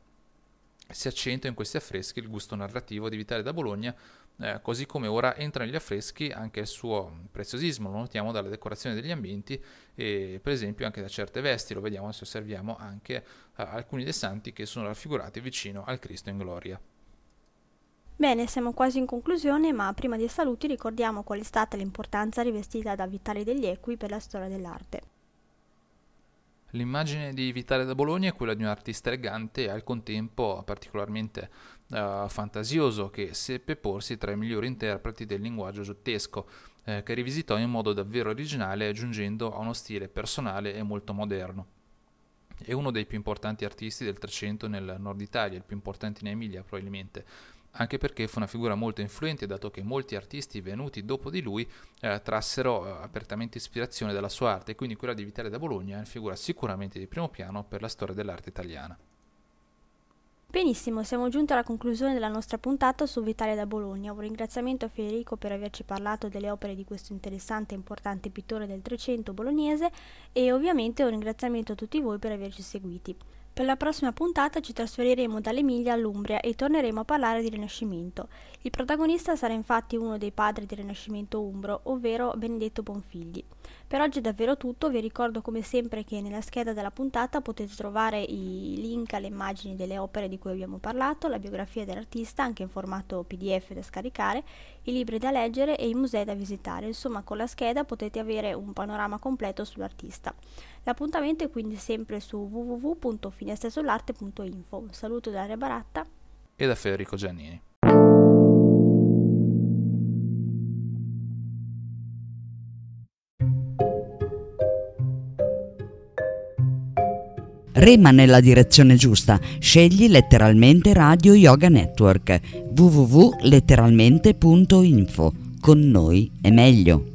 Si 0.90 1.08
accentua 1.08 1.50
in 1.50 1.56
questi 1.56 1.78
affreschi 1.78 2.18
il 2.18 2.28
gusto 2.28 2.56
narrativo 2.56 3.08
di 3.08 3.16
Vitale 3.16 3.44
da 3.44 3.54
Bologna, 3.54 3.96
eh, 4.40 4.60
così 4.62 4.86
come 4.86 5.08
ora 5.08 5.36
entra 5.36 5.64
negli 5.64 5.76
affreschi 5.76 6.30
anche 6.30 6.62
il 6.62 6.68
suo 6.68 7.28
preziosismo, 7.32 7.90
lo 7.90 7.98
notiamo 7.98 8.32
dalla 8.32 8.50
decorazione 8.50 8.96
degli 8.96 9.12
ambienti 9.12 9.62
e 9.94 10.40
per 10.42 10.52
esempio 10.52 10.86
anche 10.86 11.02
da 11.02 11.08
certe 11.08 11.42
vesti, 11.42 11.74
lo 11.74 11.82
vediamo 11.82 12.12
se 12.12 12.24
osserviamo 12.24 12.76
anche 12.78 13.16
eh, 13.16 13.24
alcuni 13.64 14.04
dei 14.04 14.14
santi 14.14 14.52
che 14.52 14.66
sono 14.66 14.88
raffigurati 14.88 15.40
vicino 15.40 15.84
al 15.86 16.00
Cristo 16.00 16.30
in 16.30 16.38
gloria. 16.38 16.80
Bene, 18.18 18.48
siamo 18.48 18.72
quasi 18.72 18.98
in 18.98 19.06
conclusione, 19.06 19.74
ma 19.74 19.92
prima 19.94 20.16
dei 20.16 20.30
saluti 20.30 20.68
ricordiamo 20.68 21.24
qual 21.24 21.42
è 21.42 21.44
stata 21.44 21.76
l'importanza 21.76 22.42
rivestita 22.42 22.96
da 22.96 23.08
Vitale 23.08 23.44
degli 23.44 23.66
Equi 23.66 23.98
per 23.98 24.10
la 24.10 24.20
storia 24.20 24.48
dell'arte. 24.48 25.02
L'immagine 26.76 27.34
di 27.34 27.52
Vitale 27.54 27.86
da 27.86 27.96
Bologna 27.96 28.30
è 28.30 28.34
quella 28.34 28.54
di 28.54 28.64
un 28.64 28.70
artista 28.70 29.10
elegante 29.10 29.64
e 29.64 29.70
al 29.70 29.84
contempo 29.84 30.62
particolarmente 30.66 31.50
uh, 31.90 32.28
fantasioso 32.28 33.10
che 33.10 33.34
seppe 33.34 33.76
porsi 33.76 34.18
tra 34.18 34.32
i 34.32 34.38
migliori 34.38 34.68
interpreti 34.68 35.26
del 35.26 35.42
linguaggio 35.42 35.82
giottesco, 35.82 36.48
eh, 36.86 37.04
che 37.04 37.14
rivisitò 37.14 37.58
in 37.58 37.70
modo 37.70 37.94
davvero 37.94 38.30
originale 38.30 38.88
aggiungendo 38.88 39.54
a 39.54 39.60
uno 39.60 39.74
stile 39.74 40.08
personale 40.08 40.74
e 40.76 40.84
molto 40.84 41.14
moderno. 41.14 41.68
È 42.58 42.72
uno 42.72 42.92
dei 42.92 43.06
più 43.06 43.18
importanti 43.18 43.66
artisti 43.66 44.06
del 44.06 44.18
Trecento 44.18 44.68
nel 44.68 44.96
nord 45.00 45.20
Italia, 45.20 45.58
il 45.58 45.64
più 45.64 45.76
importante 45.76 46.22
in 46.22 46.28
Emilia 46.28 46.64
probabilmente, 46.64 47.26
anche 47.78 47.98
perché 47.98 48.28
fu 48.28 48.38
una 48.38 48.48
figura 48.48 48.76
molto 48.76 49.02
influente 49.02 49.46
dato 49.46 49.70
che 49.70 49.84
molti 49.84 50.16
artisti 50.16 50.62
venuti 50.62 51.04
dopo 51.04 51.30
di 51.30 51.42
lui 51.42 51.70
eh, 52.00 52.22
trassero 52.24 52.86
eh, 52.86 53.04
apertamente 53.04 53.58
ispirazione 53.58 54.14
dalla 54.14 54.30
sua 54.30 54.54
arte 54.54 54.76
quindi 54.76 54.96
quella 54.96 55.14
di 55.14 55.26
Vitale 55.26 55.50
da 55.50 55.60
Bologna 55.60 55.96
è 55.96 55.98
una 55.98 56.06
figura 56.06 56.36
sicuramente 56.36 57.00
di 57.00 57.08
primo 57.08 57.28
piano 57.30 57.64
per 57.66 57.82
la 57.82 57.90
storia 57.90 58.16
dell'arte 58.16 58.50
italiana. 58.50 58.98
Benissimo, 60.56 61.04
siamo 61.04 61.28
giunti 61.28 61.52
alla 61.52 61.66
conclusione 61.66 62.14
della 62.14 62.30
nostra 62.30 62.58
puntata 62.58 63.06
su 63.06 63.22
Vitale 63.22 63.56
da 63.56 63.66
Bologna. 63.66 64.14
Un 64.14 64.22
ringraziamento 64.22 64.86
a 64.86 64.88
Federico 64.88 65.36
per 65.36 65.52
averci 65.52 65.84
parlato 65.84 66.30
delle 66.30 66.50
opere 66.50 66.76
di 66.76 66.86
questo 66.86 67.12
interessante 67.12 67.74
e 67.74 67.78
importante 67.78 68.30
pittore 68.30 68.66
del 68.66 68.82
Trecento 68.82 69.34
bolognese 69.34 69.92
e 70.32 70.54
ovviamente 70.54 71.04
un 71.04 71.10
ringraziamento 71.10 71.74
a 71.74 71.76
tutti 71.76 72.00
voi 72.00 72.20
per 72.20 72.32
averci 72.32 72.62
seguiti. 72.62 73.14
Per 73.56 73.64
la 73.64 73.78
prossima 73.78 74.12
puntata 74.12 74.60
ci 74.60 74.74
trasferiremo 74.74 75.40
dall'Emilia 75.40 75.94
all'Umbria 75.94 76.42
e 76.42 76.56
torneremo 76.56 77.00
a 77.00 77.06
parlare 77.06 77.42
di 77.42 77.48
Rinascimento. 77.48 78.28
Il 78.64 78.70
protagonista 78.70 79.38
sarà 79.38 79.54
infatti 79.54 79.96
uno 79.96 80.18
dei 80.18 80.34
padri 80.34 80.66
del 80.66 80.80
Rinascimento 80.80 81.42
umbro, 81.42 81.80
ovvero 81.84 82.34
Benedetto 82.36 82.84
Bonfigli. 82.84 83.42
Per 83.88 84.02
oggi 84.02 84.20
è 84.20 84.22
davvero 84.22 84.58
tutto, 84.58 84.90
vi 84.90 85.00
ricordo 85.00 85.42
come 85.42 85.62
sempre 85.62 86.04
che 86.04 86.20
nella 86.20 86.42
scheda 86.42 86.74
della 86.74 86.92
puntata 86.92 87.40
potete 87.40 87.74
trovare 87.76 88.22
i 88.22 88.76
link 88.76 89.14
alle 89.14 89.28
immagini 89.28 89.78
delle 89.78 90.00
opere 90.00 90.28
di 90.28 90.38
cui 90.38 90.52
abbiamo 90.52 90.80
parlato, 90.80 91.30
la 91.30 91.40
biografia 91.40 91.86
dell'artista 91.86 92.44
anche 92.44 92.64
in 92.64 92.70
formato 92.70 93.24
PDF 93.24 93.72
da 93.72 93.82
scaricare, 93.82 94.44
i 94.82 94.92
libri 94.92 95.18
da 95.18 95.32
leggere 95.32 95.78
e 95.78 95.88
i 95.88 95.94
musei 95.94 96.26
da 96.26 96.34
visitare. 96.34 96.88
Insomma, 96.88 97.22
con 97.22 97.38
la 97.38 97.48
scheda 97.48 97.86
potete 97.86 98.20
avere 98.20 98.54
un 98.54 98.74
panorama 98.74 99.18
completo 99.18 99.64
sull'artista. 99.64 100.36
L'appuntamento 100.86 101.44
è 101.44 101.50
quindi 101.50 101.78
sempre 101.78 102.20
su 102.20 102.38
www.finestrasull'arte.info. 102.38 104.78
Un 104.78 104.90
saluto 104.92 105.32
da 105.32 105.40
Daria 105.40 105.58
Baratta 105.58 106.06
e 106.56 106.68
da 106.68 106.76
Federico 106.76 107.16
Giannini. 107.16 107.60
Rema 117.78 118.12
nella 118.12 118.40
direzione 118.40 118.96
giusta, 118.96 119.38
scegli 119.60 120.08
letteralmente 120.08 120.94
Radio 120.94 121.34
Yoga 121.34 121.68
Network 121.68 122.40
www.letteralmente.info. 122.78 125.34
Con 125.60 125.80
noi 125.80 126.32
è 126.40 126.52
meglio. 126.52 127.15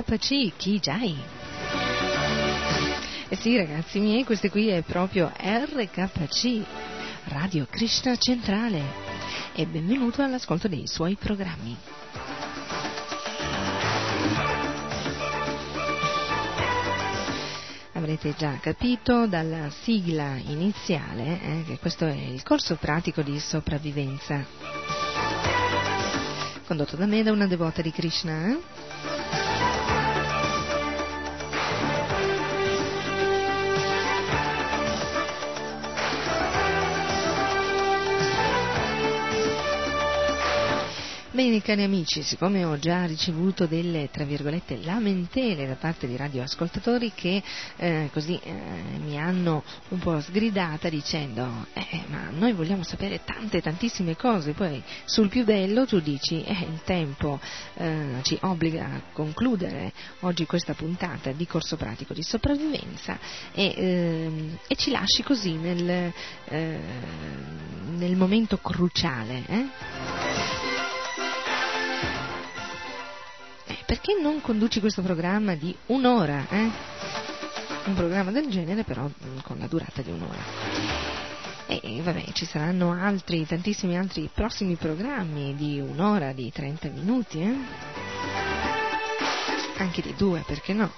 RKC 0.00 0.56
Kijai. 0.56 1.14
Eh 3.28 3.36
sì 3.36 3.56
ragazzi 3.56 4.00
miei, 4.00 4.24
questo 4.24 4.48
qui 4.48 4.68
è 4.68 4.80
proprio 4.80 5.30
RKC, 5.36 6.64
Radio 7.24 7.66
Krishna 7.68 8.16
Centrale 8.16 8.82
e 9.54 9.66
benvenuto 9.66 10.22
all'ascolto 10.22 10.68
dei 10.68 10.86
suoi 10.86 11.16
programmi. 11.16 11.76
Avrete 17.92 18.34
già 18.38 18.56
capito 18.58 19.26
dalla 19.26 19.68
sigla 19.68 20.36
iniziale 20.36 21.42
eh, 21.42 21.64
che 21.66 21.78
questo 21.78 22.06
è 22.06 22.14
il 22.14 22.42
corso 22.42 22.76
pratico 22.76 23.20
di 23.20 23.38
sopravvivenza, 23.38 24.46
condotto 26.66 26.96
da 26.96 27.04
me 27.04 27.22
da 27.22 27.32
una 27.32 27.46
devota 27.46 27.82
di 27.82 27.90
Krishna. 27.92 28.48
Eh? 28.48 28.79
Bene 41.40 41.62
cari 41.62 41.84
amici, 41.84 42.22
siccome 42.22 42.66
ho 42.66 42.78
già 42.78 43.06
ricevuto 43.06 43.64
delle 43.64 44.10
tra 44.12 44.24
virgolette 44.24 44.78
lamentele 44.82 45.66
da 45.66 45.76
parte 45.76 46.06
di 46.06 46.14
radioascoltatori 46.14 47.12
che 47.14 47.42
eh, 47.76 48.10
così 48.12 48.38
eh, 48.42 48.52
mi 49.02 49.18
hanno 49.18 49.64
un 49.88 50.00
po' 50.00 50.20
sgridata 50.20 50.90
dicendo 50.90 51.64
eh, 51.72 52.02
ma 52.08 52.28
noi 52.28 52.52
vogliamo 52.52 52.82
sapere 52.82 53.22
tante 53.24 53.62
tantissime 53.62 54.16
cose, 54.16 54.52
poi 54.52 54.82
sul 55.06 55.30
più 55.30 55.46
bello 55.46 55.86
tu 55.86 55.98
dici 56.00 56.42
eh, 56.42 56.66
il 56.70 56.82
tempo 56.84 57.40
eh, 57.72 58.18
ci 58.20 58.36
obbliga 58.42 58.84
a 58.84 59.00
concludere 59.10 59.94
oggi 60.20 60.44
questa 60.44 60.74
puntata 60.74 61.32
di 61.32 61.46
corso 61.46 61.78
pratico 61.78 62.12
di 62.12 62.22
sopravvivenza 62.22 63.18
e, 63.54 63.72
ehm, 63.74 64.58
e 64.68 64.76
ci 64.76 64.90
lasci 64.90 65.22
così 65.22 65.54
nel, 65.54 66.12
eh, 66.44 66.80
nel 67.96 68.14
momento 68.14 68.58
cruciale. 68.58 70.68
Perché 73.86 74.18
non 74.20 74.40
conduci 74.40 74.80
questo 74.80 75.02
programma 75.02 75.54
di 75.54 75.74
un'ora? 75.86 76.46
Eh? 76.48 76.70
Un 77.86 77.94
programma 77.94 78.30
del 78.30 78.48
genere 78.48 78.84
però 78.84 79.02
mm, 79.02 79.38
con 79.42 79.58
la 79.58 79.66
durata 79.66 80.02
di 80.02 80.10
un'ora. 80.10 80.98
E 81.66 82.00
vabbè, 82.02 82.24
ci 82.32 82.46
saranno 82.46 82.92
altri, 82.92 83.46
tantissimi 83.46 83.96
altri 83.96 84.28
prossimi 84.34 84.74
programmi 84.74 85.54
di 85.54 85.78
un'ora, 85.78 86.32
di 86.32 86.50
30 86.50 86.88
minuti, 86.88 87.40
eh? 87.40 87.54
Anche 89.78 90.02
di 90.02 90.14
due, 90.16 90.42
perché 90.46 90.72
no? 90.72 90.90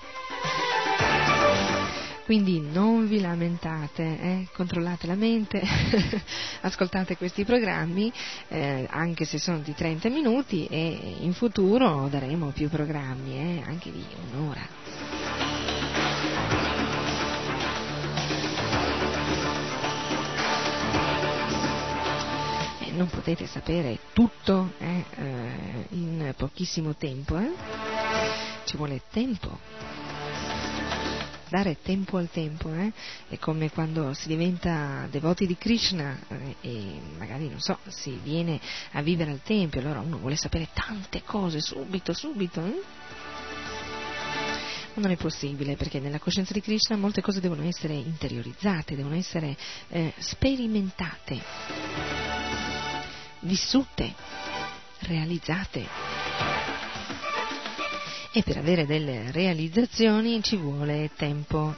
Quindi 2.32 2.60
non 2.60 3.06
vi 3.08 3.20
lamentate, 3.20 4.02
eh? 4.02 4.48
controllate 4.54 5.06
la 5.06 5.16
mente, 5.16 5.60
ascoltate 6.62 7.18
questi 7.18 7.44
programmi, 7.44 8.10
eh, 8.48 8.86
anche 8.88 9.26
se 9.26 9.36
sono 9.36 9.58
di 9.58 9.74
30 9.74 10.08
minuti 10.08 10.64
e 10.64 11.16
in 11.20 11.34
futuro 11.34 12.08
daremo 12.10 12.46
più 12.52 12.70
programmi, 12.70 13.36
eh? 13.36 13.62
anche 13.66 13.92
di 13.92 14.02
un'ora. 14.32 14.66
non 22.94 23.08
potete 23.08 23.46
sapere 23.46 23.98
tutto 24.12 24.72
eh, 24.78 25.04
eh, 25.16 25.86
in 25.90 26.32
pochissimo 26.36 26.94
tempo, 26.94 27.36
eh? 27.36 27.50
ci 28.64 28.76
vuole 28.78 29.02
tempo 29.10 30.01
dare 31.52 31.76
tempo 31.82 32.16
al 32.16 32.30
tempo, 32.30 32.72
eh? 32.72 32.90
è 33.28 33.38
come 33.38 33.70
quando 33.70 34.14
si 34.14 34.26
diventa 34.26 35.06
devoti 35.10 35.46
di 35.46 35.58
Krishna 35.58 36.18
eh, 36.28 36.56
e 36.62 37.00
magari, 37.18 37.46
non 37.50 37.60
so, 37.60 37.78
si 37.88 38.18
viene 38.22 38.58
a 38.92 39.02
vivere 39.02 39.32
al 39.32 39.42
Tempio, 39.42 39.80
allora 39.80 40.00
uno 40.00 40.16
vuole 40.16 40.34
sapere 40.34 40.68
tante 40.72 41.22
cose 41.22 41.60
subito, 41.60 42.14
subito. 42.14 42.64
Eh? 42.64 42.82
Non 44.94 45.10
è 45.10 45.16
possibile 45.16 45.76
perché 45.76 46.00
nella 46.00 46.18
coscienza 46.18 46.54
di 46.54 46.62
Krishna 46.62 46.96
molte 46.96 47.20
cose 47.20 47.40
devono 47.40 47.64
essere 47.64 47.92
interiorizzate, 47.92 48.96
devono 48.96 49.16
essere 49.16 49.54
eh, 49.88 50.14
sperimentate, 50.16 51.38
vissute, 53.40 54.14
realizzate 55.00 56.31
e 58.32 58.42
per 58.42 58.56
avere 58.56 58.86
delle 58.86 59.30
realizzazioni 59.30 60.42
ci 60.42 60.56
vuole 60.56 61.10
tempo. 61.16 61.74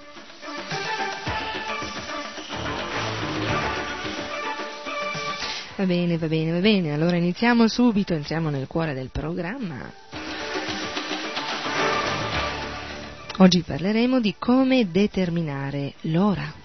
Va 5.76 5.84
bene, 5.86 6.16
va 6.16 6.28
bene, 6.28 6.52
va 6.52 6.60
bene, 6.60 6.92
allora 6.92 7.16
iniziamo 7.16 7.66
subito, 7.66 8.14
entriamo 8.14 8.48
nel 8.48 8.68
cuore 8.68 8.94
del 8.94 9.10
programma. 9.10 9.90
Oggi 13.38 13.62
parleremo 13.62 14.20
di 14.20 14.36
come 14.38 14.88
determinare 14.88 15.94
l'ora. 16.02 16.63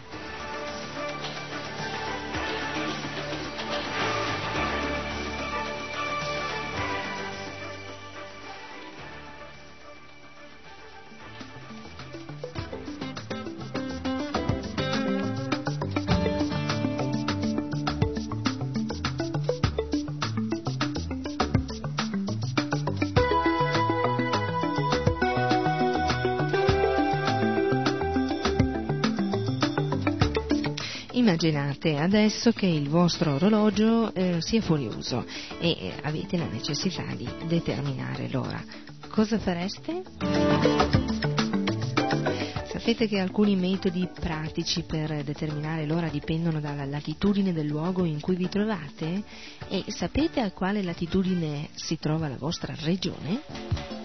Immaginate 31.40 31.96
adesso 31.98 32.52
che 32.52 32.66
il 32.66 32.90
vostro 32.90 33.36
orologio 33.36 34.14
eh, 34.14 34.42
sia 34.42 34.62
fuori 34.62 34.88
uso 34.88 35.26
e 35.58 35.70
eh, 35.70 35.94
avete 36.02 36.36
la 36.36 36.48
necessità 36.48 37.06
di 37.16 37.28
determinare 37.48 38.28
l'ora. 38.30 38.62
Cosa 39.08 39.40
fareste? 39.40 40.04
Sapete 42.66 43.08
che 43.08 43.20
alcuni 43.20 43.56
metodi 43.56 44.06
pratici 44.14 44.82
per 44.82 45.24
determinare 45.24 45.86
l'ora 45.86 46.10
dipendono 46.10 46.60
dalla 46.60 46.86
latitudine 46.86 47.54
del 47.54 47.68
luogo 47.68 48.04
in 48.04 48.20
cui 48.20 48.36
vi 48.36 48.50
trovate? 48.50 49.24
E 49.70 49.86
sapete 49.88 50.42
a 50.42 50.52
quale 50.52 50.84
latitudine 50.84 51.70
si 51.74 51.98
trova 51.98 52.28
la 52.28 52.38
vostra 52.38 52.76
regione? 52.82 53.99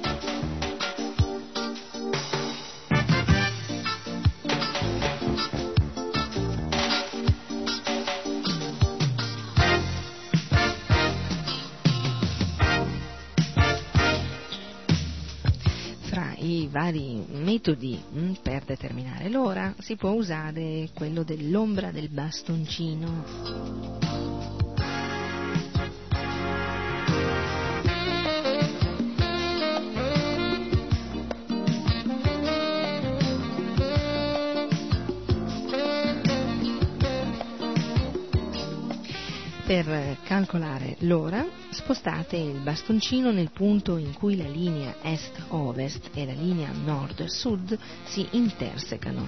Vari 16.74 17.24
metodi 17.28 17.96
mm, 18.12 18.32
per 18.42 18.64
determinare 18.64 19.28
l'ora, 19.28 19.72
si 19.78 19.94
può 19.94 20.10
usare 20.10 20.88
quello 20.92 21.22
dell'ombra 21.22 21.92
del 21.92 22.08
bastoncino. 22.08 24.03
Per 39.66 40.18
calcolare 40.24 40.96
l'ora 41.00 41.42
spostate 41.70 42.36
il 42.36 42.58
bastoncino 42.58 43.32
nel 43.32 43.50
punto 43.50 43.96
in 43.96 44.12
cui 44.12 44.36
la 44.36 44.46
linea 44.46 44.96
est-ovest 45.00 46.10
e 46.12 46.26
la 46.26 46.34
linea 46.34 46.70
nord-sud 46.70 47.78
si 48.04 48.28
intersecano. 48.32 49.26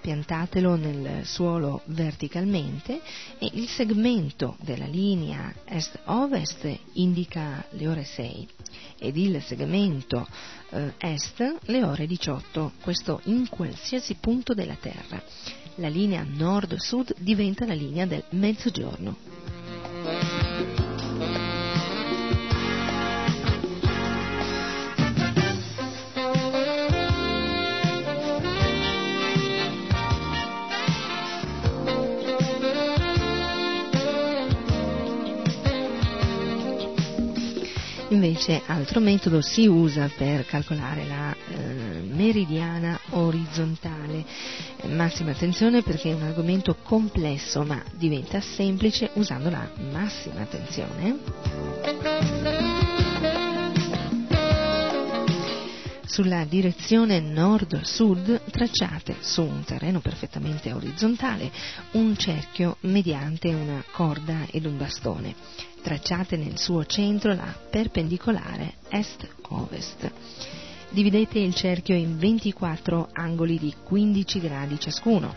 Piantatelo 0.00 0.74
nel 0.76 1.26
suolo 1.26 1.82
verticalmente 1.86 3.02
e 3.38 3.50
il 3.52 3.68
segmento 3.68 4.56
della 4.62 4.86
linea 4.86 5.52
est-ovest 5.66 6.66
indica 6.94 7.62
le 7.72 7.88
ore 7.88 8.04
6 8.04 8.48
ed 8.98 9.18
il 9.18 9.42
segmento 9.42 10.26
eh, 10.70 10.94
est 10.96 11.58
le 11.66 11.84
ore 11.84 12.06
18, 12.06 12.72
questo 12.80 13.20
in 13.24 13.50
qualsiasi 13.50 14.14
punto 14.14 14.54
della 14.54 14.76
Terra 14.80 15.22
la 15.76 15.88
linea 15.88 16.24
nord-sud 16.24 17.14
diventa 17.18 17.66
la 17.66 17.74
linea 17.74 18.06
del 18.06 18.24
mezzogiorno. 18.30 19.16
Invece 38.16 38.62
altro 38.66 39.00
metodo 39.00 39.40
si 39.40 39.66
usa 39.66 40.10
per 40.16 40.46
calcolare 40.46 41.06
la 41.06 41.34
eh, 41.34 42.02
meridiana 42.02 42.98
orizzontale. 43.10 44.24
Eh, 44.80 44.88
massima 44.88 45.32
attenzione 45.32 45.82
perché 45.82 46.10
è 46.10 46.14
un 46.14 46.22
argomento 46.22 46.76
complesso 46.82 47.62
ma 47.62 47.82
diventa 47.92 48.40
semplice 48.40 49.10
usando 49.14 49.50
la 49.50 49.68
massima 49.90 50.40
attenzione. 50.40 52.55
Sulla 56.16 56.46
direzione 56.46 57.20
nord-sud 57.20 58.44
tracciate 58.50 59.16
su 59.20 59.42
un 59.42 59.64
terreno 59.64 60.00
perfettamente 60.00 60.72
orizzontale 60.72 61.52
un 61.90 62.16
cerchio 62.16 62.78
mediante 62.80 63.52
una 63.52 63.84
corda 63.92 64.46
ed 64.50 64.64
un 64.64 64.78
bastone. 64.78 65.34
Tracciate 65.82 66.38
nel 66.38 66.56
suo 66.56 66.86
centro 66.86 67.34
la 67.34 67.54
perpendicolare 67.68 68.76
est-ovest. 68.88 70.10
Dividete 70.88 71.38
il 71.38 71.54
cerchio 71.54 71.94
in 71.94 72.16
24 72.16 73.10
angoli 73.12 73.58
di 73.58 73.74
15 73.84 74.40
gradi 74.40 74.80
ciascuno 74.80 75.34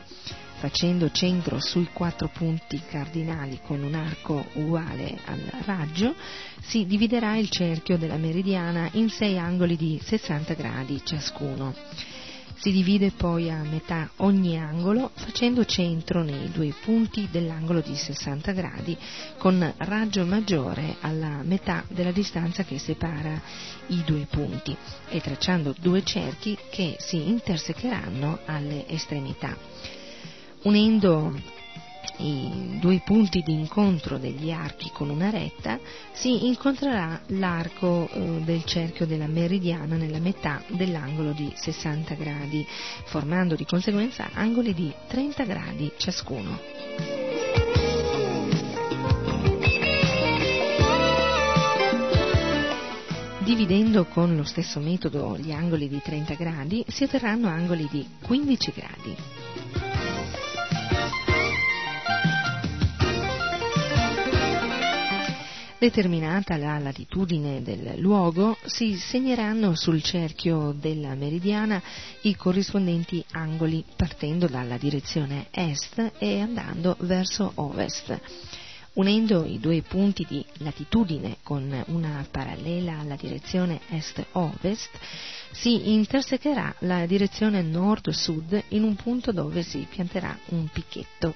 facendo 0.59 1.09
centro 1.09 1.61
sui 1.61 1.87
quattro 1.93 2.27
punti 2.27 2.81
cardinali 2.85 3.61
con 3.65 3.81
un 3.81 3.95
arco 3.95 4.45
uguale 4.55 5.17
al 5.25 5.39
raggio, 5.63 6.13
si 6.61 6.85
dividerà 6.85 7.37
il 7.37 7.49
cerchio 7.49 7.97
della 7.97 8.17
meridiana 8.17 8.89
in 8.93 9.09
sei 9.09 9.39
angoli 9.39 9.77
di 9.77 9.99
60 10.03 10.53
gradi 10.55 11.01
ciascuno. 11.03 11.73
Si 12.55 12.73
divide 12.73 13.11
poi 13.11 13.49
a 13.49 13.63
metà 13.63 14.09
ogni 14.17 14.59
angolo 14.59 15.11
facendo 15.13 15.63
centro 15.63 16.23
nei 16.23 16.51
due 16.51 16.73
punti 16.83 17.29
dell'angolo 17.31 17.79
di 17.79 17.95
60 17.95 18.51
gradi 18.51 18.97
con 19.37 19.73
raggio 19.77 20.25
maggiore 20.25 20.97
alla 20.99 21.41
metà 21.43 21.85
della 21.87 22.11
distanza 22.11 22.65
che 22.65 22.77
separa 22.77 23.41
i 23.87 24.03
due 24.05 24.27
punti 24.29 24.75
e 25.07 25.21
tracciando 25.21 25.73
due 25.79 26.03
cerchi 26.03 26.57
che 26.69 26.97
si 26.99 27.29
intersecheranno 27.29 28.39
alle 28.43 28.85
estremità 28.89 29.78
unendo 30.63 31.33
i 32.17 32.77
due 32.79 33.01
punti 33.05 33.41
di 33.41 33.53
incontro 33.53 34.17
degli 34.17 34.51
archi 34.51 34.89
con 34.91 35.09
una 35.09 35.29
retta, 35.29 35.79
si 36.11 36.47
incontrerà 36.47 37.21
l'arco 37.27 38.09
eh, 38.09 38.41
del 38.43 38.63
cerchio 38.65 39.05
della 39.05 39.27
meridiana 39.27 39.95
nella 39.95 40.19
metà 40.19 40.61
dell'angolo 40.67 41.31
di 41.31 41.51
60 41.55 42.15
gradi, 42.15 42.65
formando 43.05 43.55
di 43.55 43.65
conseguenza 43.65 44.29
angoli 44.33 44.73
di 44.73 44.93
30 45.07 45.43
gradi 45.45 45.91
ciascuno. 45.97 46.59
Dividendo 53.39 54.05
con 54.05 54.35
lo 54.35 54.43
stesso 54.43 54.79
metodo 54.79 55.35
gli 55.37 55.51
angoli 55.51 55.89
di 55.89 55.99
30 56.03 56.35
gradi, 56.35 56.85
si 56.87 57.03
otterranno 57.03 57.47
angoli 57.47 57.87
di 57.89 58.07
15 58.21 58.73
gradi. 58.75 59.15
Determinata 65.79 66.57
la 66.57 66.77
latitudine 66.77 67.61
del 67.61 67.93
luogo, 67.99 68.57
si 68.65 68.97
segneranno 68.97 69.75
sul 69.75 70.03
cerchio 70.03 70.75
della 70.77 71.15
meridiana 71.15 71.81
i 72.23 72.35
corrispondenti 72.35 73.23
angoli 73.31 73.85
partendo 73.95 74.47
dalla 74.47 74.75
direzione 74.75 75.47
est 75.51 76.11
e 76.17 76.41
andando 76.41 76.97
verso 76.99 77.53
ovest. 77.55 78.19
Unendo 78.95 79.45
i 79.45 79.57
due 79.57 79.81
punti 79.81 80.25
di 80.27 80.45
latitudine 80.57 81.37
con 81.43 81.73
una 81.87 82.27
parallela 82.29 82.99
alla 82.99 83.15
direzione 83.15 83.79
est-ovest, 83.87 84.89
si 85.51 85.93
intersecherà 85.93 86.75
la 86.79 87.05
direzione 87.05 87.61
nord-sud 87.61 88.63
in 88.69 88.83
un 88.83 88.95
punto 88.95 89.31
dove 89.31 89.63
si 89.63 89.87
pianterà 89.89 90.37
un 90.47 90.67
picchetto 90.67 91.35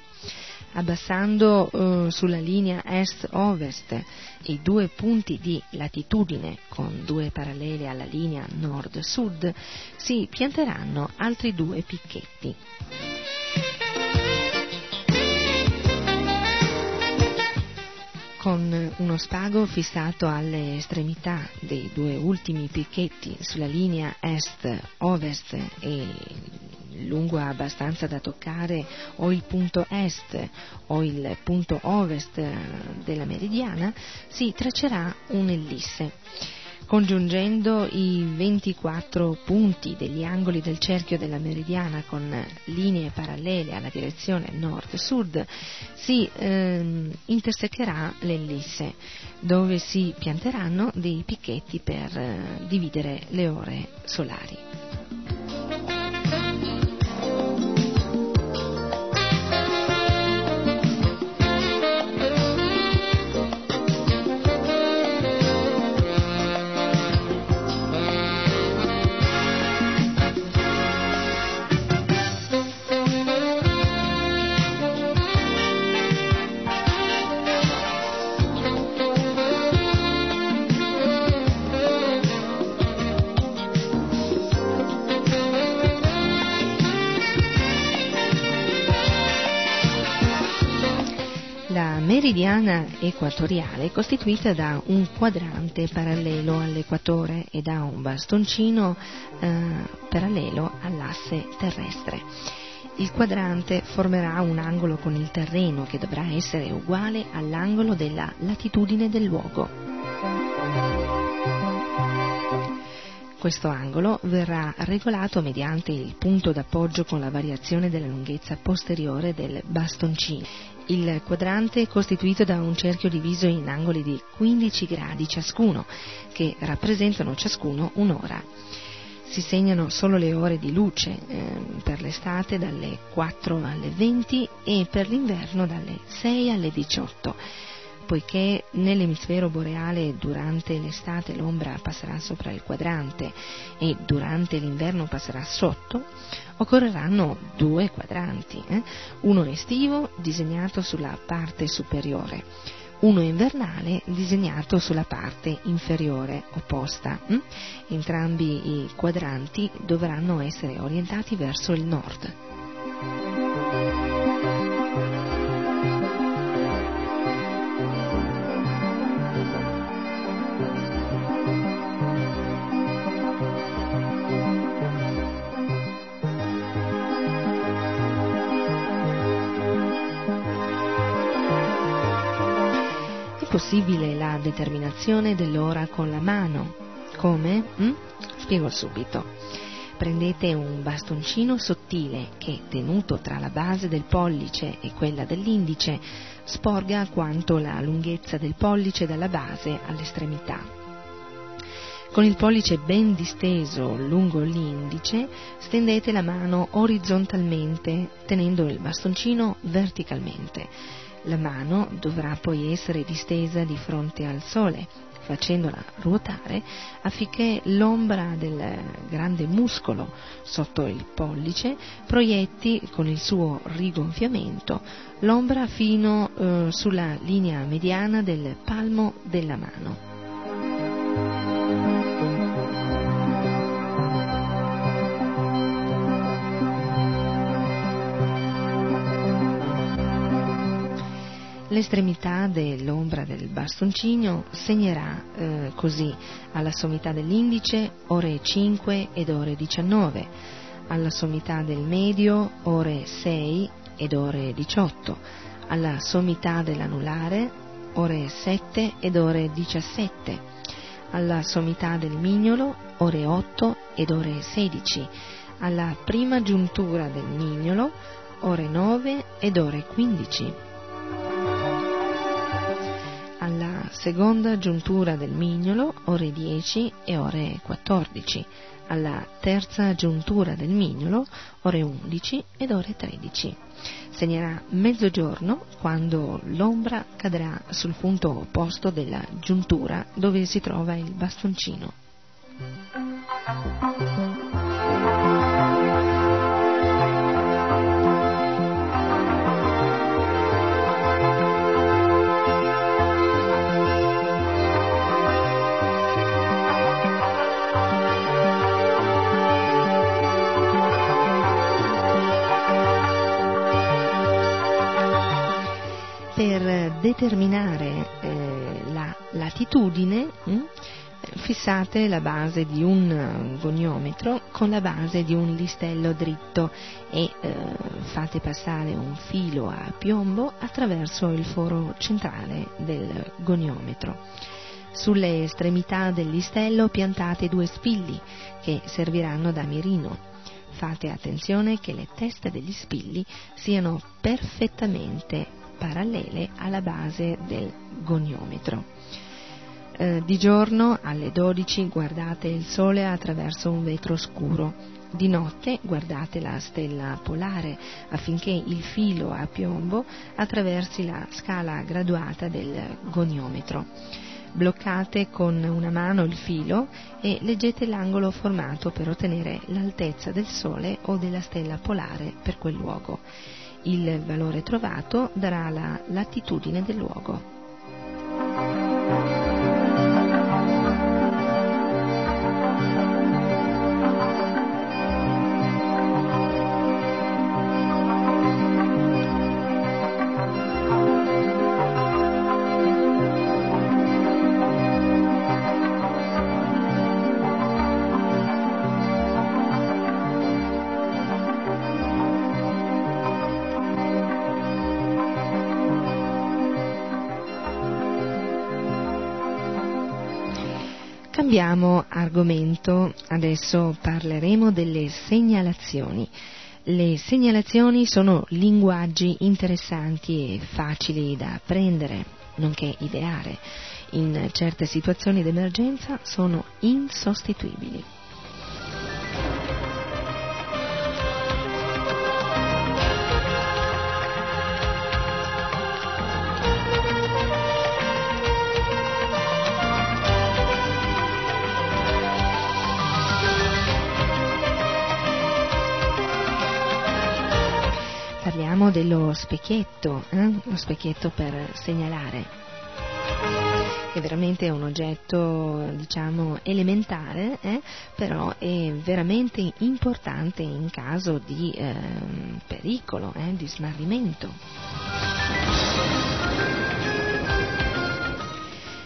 abbassando 0.73 1.69
eh, 1.71 2.11
sulla 2.11 2.39
linea 2.39 2.83
est-ovest 2.83 4.03
i 4.43 4.59
due 4.61 4.87
punti 4.87 5.39
di 5.41 5.61
latitudine 5.71 6.57
con 6.67 7.03
due 7.05 7.31
parallele 7.31 7.87
alla 7.87 8.05
linea 8.05 8.45
nord-sud, 8.59 9.53
si 9.95 10.27
pianteranno 10.29 11.09
altri 11.15 11.53
due 11.53 11.81
picchetti. 11.81 12.55
Con 18.43 18.93
uno 18.97 19.17
spago 19.17 19.65
fissato 19.65 20.27
alle 20.27 20.75
estremità 20.75 21.47
dei 21.61 21.89
due 21.93 22.17
ultimi 22.17 22.67
picchetti 22.69 23.37
sulla 23.39 23.67
linea 23.67 24.17
est-ovest 24.19 25.57
e 25.79 26.05
lungo 27.07 27.37
abbastanza 27.37 28.05
da 28.05 28.19
toccare 28.19 28.85
o 29.15 29.31
il 29.31 29.43
punto 29.47 29.85
est 29.89 30.49
o 30.87 31.01
il 31.03 31.37
punto 31.41 31.79
ovest 31.83 32.37
della 33.05 33.23
meridiana, 33.23 33.93
si 34.27 34.51
traccerà 34.53 35.15
un'ellisse. 35.27 36.11
Congiungendo 36.85 37.87
i 37.89 38.23
24 38.35 39.37
punti 39.45 39.95
degli 39.97 40.23
angoli 40.23 40.61
del 40.61 40.77
cerchio 40.77 41.17
della 41.17 41.39
meridiana 41.39 42.03
con 42.05 42.45
linee 42.65 43.09
parallele 43.11 43.73
alla 43.73 43.89
direzione 43.89 44.49
nord-sud, 44.51 45.45
si 45.95 46.29
ehm, 46.35 47.11
intersecherà 47.25 48.13
l'ellisse, 48.19 48.93
dove 49.39 49.79
si 49.79 50.13
pianteranno 50.17 50.91
dei 50.93 51.23
picchetti 51.25 51.79
per 51.79 52.15
eh, 52.17 52.65
dividere 52.67 53.21
le 53.29 53.47
ore 53.47 53.87
solari. 54.03 54.57
Meridiana 92.33 92.87
equatoriale 92.99 93.85
è 93.85 93.91
costituita 93.91 94.53
da 94.53 94.81
un 94.87 95.07
quadrante 95.15 95.87
parallelo 95.87 96.57
all'equatore 96.57 97.45
e 97.51 97.61
da 97.61 97.83
un 97.83 98.01
bastoncino 98.01 98.95
eh, 99.39 99.61
parallelo 100.09 100.79
all'asse 100.81 101.47
terrestre. 101.59 102.19
Il 102.95 103.11
quadrante 103.11 103.83
formerà 103.83 104.41
un 104.41 104.57
angolo 104.57 104.97
con 104.97 105.13
il 105.13 105.29
terreno 105.29 105.85
che 105.85 105.99
dovrà 105.99 106.25
essere 106.31 106.71
uguale 106.71 107.25
all'angolo 107.33 107.93
della 107.93 108.33
latitudine 108.39 109.09
del 109.09 109.25
luogo. 109.25 109.69
Questo 113.37 113.67
angolo 113.67 114.19
verrà 114.23 114.73
regolato 114.77 115.41
mediante 115.41 115.91
il 115.91 116.15
punto 116.17 116.51
d'appoggio 116.51 117.03
con 117.03 117.19
la 117.19 117.29
variazione 117.29 117.91
della 117.91 118.07
lunghezza 118.07 118.57
posteriore 118.59 119.35
del 119.35 119.61
bastoncino 119.67 120.72
il 120.87 121.21
quadrante 121.23 121.81
è 121.81 121.87
costituito 121.87 122.43
da 122.43 122.61
un 122.61 122.75
cerchio 122.75 123.09
diviso 123.09 123.47
in 123.47 123.67
angoli 123.67 124.03
di 124.03 124.19
15 124.35 124.85
gradi 124.85 125.27
ciascuno, 125.27 125.85
che 126.31 126.55
rappresentano 126.59 127.35
ciascuno 127.35 127.91
un'ora. 127.95 128.41
Si 129.23 129.41
segnano 129.41 129.89
solo 129.89 130.17
le 130.17 130.33
ore 130.33 130.59
di 130.59 130.71
luce 130.71 131.17
eh, 131.27 131.61
per 131.83 132.01
l'estate 132.01 132.59
dalle 132.59 132.99
4 133.13 133.55
alle 133.63 133.89
20 133.89 134.47
e 134.63 134.87
per 134.89 135.09
l'inverno 135.09 135.65
dalle 135.65 135.99
6 136.05 136.51
alle 136.51 136.69
18 136.69 137.35
poiché 138.05 138.65
nell'emisfero 138.71 139.49
boreale 139.49 140.15
durante 140.17 140.77
l'estate 140.77 141.35
l'ombra 141.35 141.79
passerà 141.81 142.19
sopra 142.19 142.51
il 142.51 142.61
quadrante 142.61 143.31
e 143.77 143.95
durante 144.05 144.57
l'inverno 144.57 145.05
passerà 145.05 145.43
sotto, 145.43 146.03
occorreranno 146.57 147.37
due 147.55 147.89
quadranti, 147.89 148.63
eh? 148.67 148.81
uno 149.21 149.43
estivo 149.45 150.09
disegnato 150.17 150.81
sulla 150.81 151.17
parte 151.25 151.67
superiore, 151.67 152.43
uno 152.99 153.21
invernale 153.21 154.01
disegnato 154.05 154.79
sulla 154.79 155.03
parte 155.03 155.59
inferiore 155.63 156.43
opposta. 156.53 157.19
Hm? 157.25 157.37
Entrambi 157.89 158.83
i 158.83 158.89
quadranti 158.95 159.69
dovranno 159.85 160.39
essere 160.39 160.79
orientati 160.79 161.35
verso 161.35 161.73
il 161.73 161.83
nord. 161.83 163.22
Possibile 183.63 184.13
la 184.13 184.37
determinazione 184.41 185.35
dell'ora 185.35 185.87
con 185.87 186.09
la 186.09 186.19
mano. 186.19 186.75
Come? 187.15 187.63
Mm? 187.79 187.93
Spiego 188.39 188.67
subito. 188.67 189.23
Prendete 189.97 190.53
un 190.53 190.83
bastoncino 190.83 191.57
sottile 191.57 192.31
che, 192.37 192.63
tenuto 192.67 193.19
tra 193.19 193.39
la 193.39 193.49
base 193.49 193.87
del 193.87 194.03
pollice 194.03 194.79
e 194.81 194.91
quella 194.91 195.23
dell'indice, 195.23 195.97
sporga 196.43 197.07
quanto 197.07 197.57
la 197.57 197.79
lunghezza 197.79 198.37
del 198.37 198.53
pollice 198.57 199.07
dalla 199.07 199.29
base 199.29 199.79
all'estremità. 199.85 200.59
Con 202.11 202.25
il 202.25 202.35
pollice 202.35 202.77
ben 202.79 203.15
disteso 203.15 203.95
lungo 203.95 204.41
l'indice, 204.41 205.29
stendete 205.59 206.11
la 206.11 206.21
mano 206.21 206.67
orizzontalmente, 206.71 208.09
tenendo 208.25 208.67
il 208.67 208.79
bastoncino 208.79 209.55
verticalmente. 209.61 210.67
La 211.23 211.37
mano 211.37 211.87
dovrà 211.99 212.37
poi 212.39 212.71
essere 212.71 213.03
distesa 213.03 213.63
di 213.63 213.77
fronte 213.77 214.25
al 214.25 214.41
sole, 214.41 214.87
facendola 215.23 215.81
ruotare 216.01 216.61
affinché 217.01 217.61
l'ombra 217.65 218.35
del 218.37 218.77
grande 219.09 219.47
muscolo 219.47 220.11
sotto 220.43 220.85
il 220.85 221.05
pollice 221.13 221.77
proietti 222.05 222.81
con 222.91 223.07
il 223.07 223.19
suo 223.19 223.61
rigonfiamento 223.63 224.81
l'ombra 225.19 225.65
fino 225.67 226.29
eh, 226.35 226.67
sulla 226.71 227.17
linea 227.21 227.63
mediana 227.63 228.21
del 228.21 228.57
palmo 228.63 229.13
della 229.23 229.55
mano. 229.55 230.12
L'estremità 241.73 242.45
dell'ombra 242.45 243.23
del 243.23 243.47
bastoncino 243.47 244.43
segnerà 244.51 245.23
eh, 245.33 245.71
così 245.73 246.13
alla 246.51 246.71
sommità 246.71 247.11
dell'indice 247.11 247.93
ore 248.09 248.41
5 248.43 249.07
ed 249.11 249.29
ore 249.29 249.55
19, 249.55 250.27
alla 250.89 251.09
sommità 251.09 251.63
del 251.63 251.79
medio 251.79 252.51
ore 252.63 253.07
6 253.07 253.67
ed 253.95 254.13
ore 254.13 254.53
18, 254.53 255.17
alla 255.69 255.99
sommità 255.99 256.61
dell'anulare 256.61 257.49
ore 257.93 258.27
7 258.27 258.93
ed 258.99 259.15
ore 259.15 259.49
17, 259.51 260.39
alla 261.09 261.41
sommità 261.41 261.97
del 261.97 262.15
mignolo 262.15 262.75
ore 262.97 263.25
8 263.25 263.75
ed 263.95 264.11
ore 264.11 264.41
16, 264.41 265.07
alla 265.57 265.95
prima 266.05 266.43
giuntura 266.43 267.07
del 267.07 267.25
mignolo 267.25 267.91
ore 268.41 268.67
9 268.67 269.25
ed 269.39 269.57
ore 269.57 269.87
15 269.87 270.71
seconda 273.91 274.57
giuntura 274.57 275.15
del 275.15 275.31
mignolo 275.31 275.93
ore 276.05 276.31
10 276.31 276.93
e 277.05 277.17
ore 277.17 277.59
14, 277.63 278.45
alla 278.87 279.25
terza 279.39 279.93
giuntura 279.95 280.55
del 280.55 280.69
mignolo 280.69 281.25
ore 281.61 281.81
11 281.81 282.43
ed 282.57 282.71
ore 282.71 282.95
13. 282.95 283.55
Segnerà 284.11 284.61
mezzogiorno 284.69 285.65
quando 285.79 286.39
l'ombra 286.45 287.05
cadrà 287.15 287.61
sul 287.69 287.93
punto 287.99 288.29
opposto 288.29 288.89
della 288.89 289.23
giuntura 289.39 290.05
dove 290.13 290.45
si 290.45 290.59
trova 290.59 290.95
il 290.95 291.11
bastoncino. 291.11 291.91
Determinare 317.23 318.05
eh, 318.19 318.81
la 318.91 319.15
latitudine 319.31 320.29
mh, 320.43 320.51
hm, 320.51 320.65
fissate 321.37 322.09
la 322.09 322.19
base 322.19 322.65
di 322.65 322.83
un 322.83 323.57
goniometro 323.61 324.41
con 324.51 324.69
la 324.69 324.81
base 324.81 325.23
di 325.23 325.33
un 325.33 325.55
listello 325.55 326.11
dritto 326.11 326.69
e 327.09 327.31
eh, 327.39 327.55
fate 328.11 328.41
passare 328.41 328.91
un 328.91 329.15
filo 329.15 329.69
a 329.69 329.93
piombo 329.97 330.51
attraverso 330.59 331.29
il 331.29 331.45
foro 331.45 331.95
centrale 331.97 332.67
del 332.77 333.31
goniometro. 333.37 334.17
Sulle 334.91 335.43
estremità 335.43 336.11
del 336.11 336.29
listello 336.29 336.89
piantate 336.89 337.47
due 337.47 337.67
spilli 337.67 338.19
che 338.61 338.81
serviranno 338.83 339.53
da 339.53 339.63
mirino. 339.63 340.31
Fate 340.71 341.09
attenzione 341.09 341.79
che 341.79 341.93
le 341.93 342.07
teste 342.13 342.51
degli 342.51 342.73
spilli 342.73 343.25
siano 343.55 344.01
perfettamente 344.19 345.61
parallele 345.77 346.49
alla 346.57 346.81
base 346.81 347.37
del 347.47 347.71
goniometro. 348.03 348.83
Eh, 349.95 350.23
di 350.25 350.37
giorno 350.39 350.97
alle 351.01 351.31
12 351.31 351.87
guardate 351.87 352.47
il 352.47 352.65
Sole 352.65 353.05
attraverso 353.05 353.69
un 353.69 353.83
vetro 353.83 354.15
scuro, 354.15 354.73
di 355.11 355.27
notte 355.27 355.77
guardate 355.83 356.39
la 356.39 356.59
stella 356.59 357.19
polare 357.23 357.77
affinché 358.09 358.49
il 358.49 358.81
filo 358.81 359.31
a 359.31 359.45
piombo 359.45 360.03
attraversi 360.35 361.05
la 361.05 361.27
scala 361.29 361.83
graduata 361.83 362.47
del 362.47 362.97
goniometro. 363.11 363.85
Bloccate 364.55 365.29
con 365.29 365.63
una 365.63 365.89
mano 365.89 366.23
il 366.23 366.35
filo 366.35 366.87
e 367.21 367.37
leggete 367.41 367.85
l'angolo 367.85 368.31
formato 368.31 368.91
per 368.91 369.09
ottenere 369.09 369.61
l'altezza 369.67 370.31
del 370.31 370.45
Sole 370.45 370.97
o 371.03 371.17
della 371.17 371.41
stella 371.41 371.77
polare 371.77 372.33
per 372.41 372.57
quel 372.57 372.75
luogo. 372.75 373.19
Il 373.83 374.21
valore 374.21 374.63
trovato 374.63 375.29
darà 375.33 375.69
la 375.69 375.99
latitudine 376.07 376.83
del 376.83 376.95
luogo. 376.95 377.52
Cambiamo 411.53 412.03
argomento, 412.09 413.13
adesso 413.27 413.95
parleremo 414.01 414.71
delle 414.71 415.07
segnalazioni. 415.09 416.27
Le 416.81 417.15
segnalazioni 417.19 418.07
sono 418.07 418.43
linguaggi 418.47 419.35
interessanti 419.41 420.55
e 420.55 420.59
facili 420.59 421.37
da 421.37 421.53
apprendere, 421.53 422.25
nonché 422.55 422.95
ideare. 423.01 423.59
In 424.13 424.49
certe 424.51 424.87
situazioni 424.87 425.43
d'emergenza 425.43 426.17
sono 426.23 426.65
insostituibili. 426.79 428.03
Dello 448.93 449.33
specchietto, 449.33 450.23
eh? 450.29 450.53
lo 450.63 450.75
specchietto 450.75 451.31
per 451.33 451.71
segnalare, 451.73 452.45
che 454.13 454.21
veramente 454.21 454.67
è 454.67 454.69
un 454.69 454.83
oggetto 454.83 455.89
diciamo 455.95 456.59
elementare, 456.61 457.57
eh? 457.61 457.81
però 458.15 458.53
è 458.59 458.93
veramente 459.03 459.73
importante 459.79 460.61
in 460.61 460.91
caso 460.91 461.41
di 461.43 461.71
eh, 461.71 461.95
pericolo, 462.67 463.33
di 463.53 463.67
smarrimento. 463.67 465.12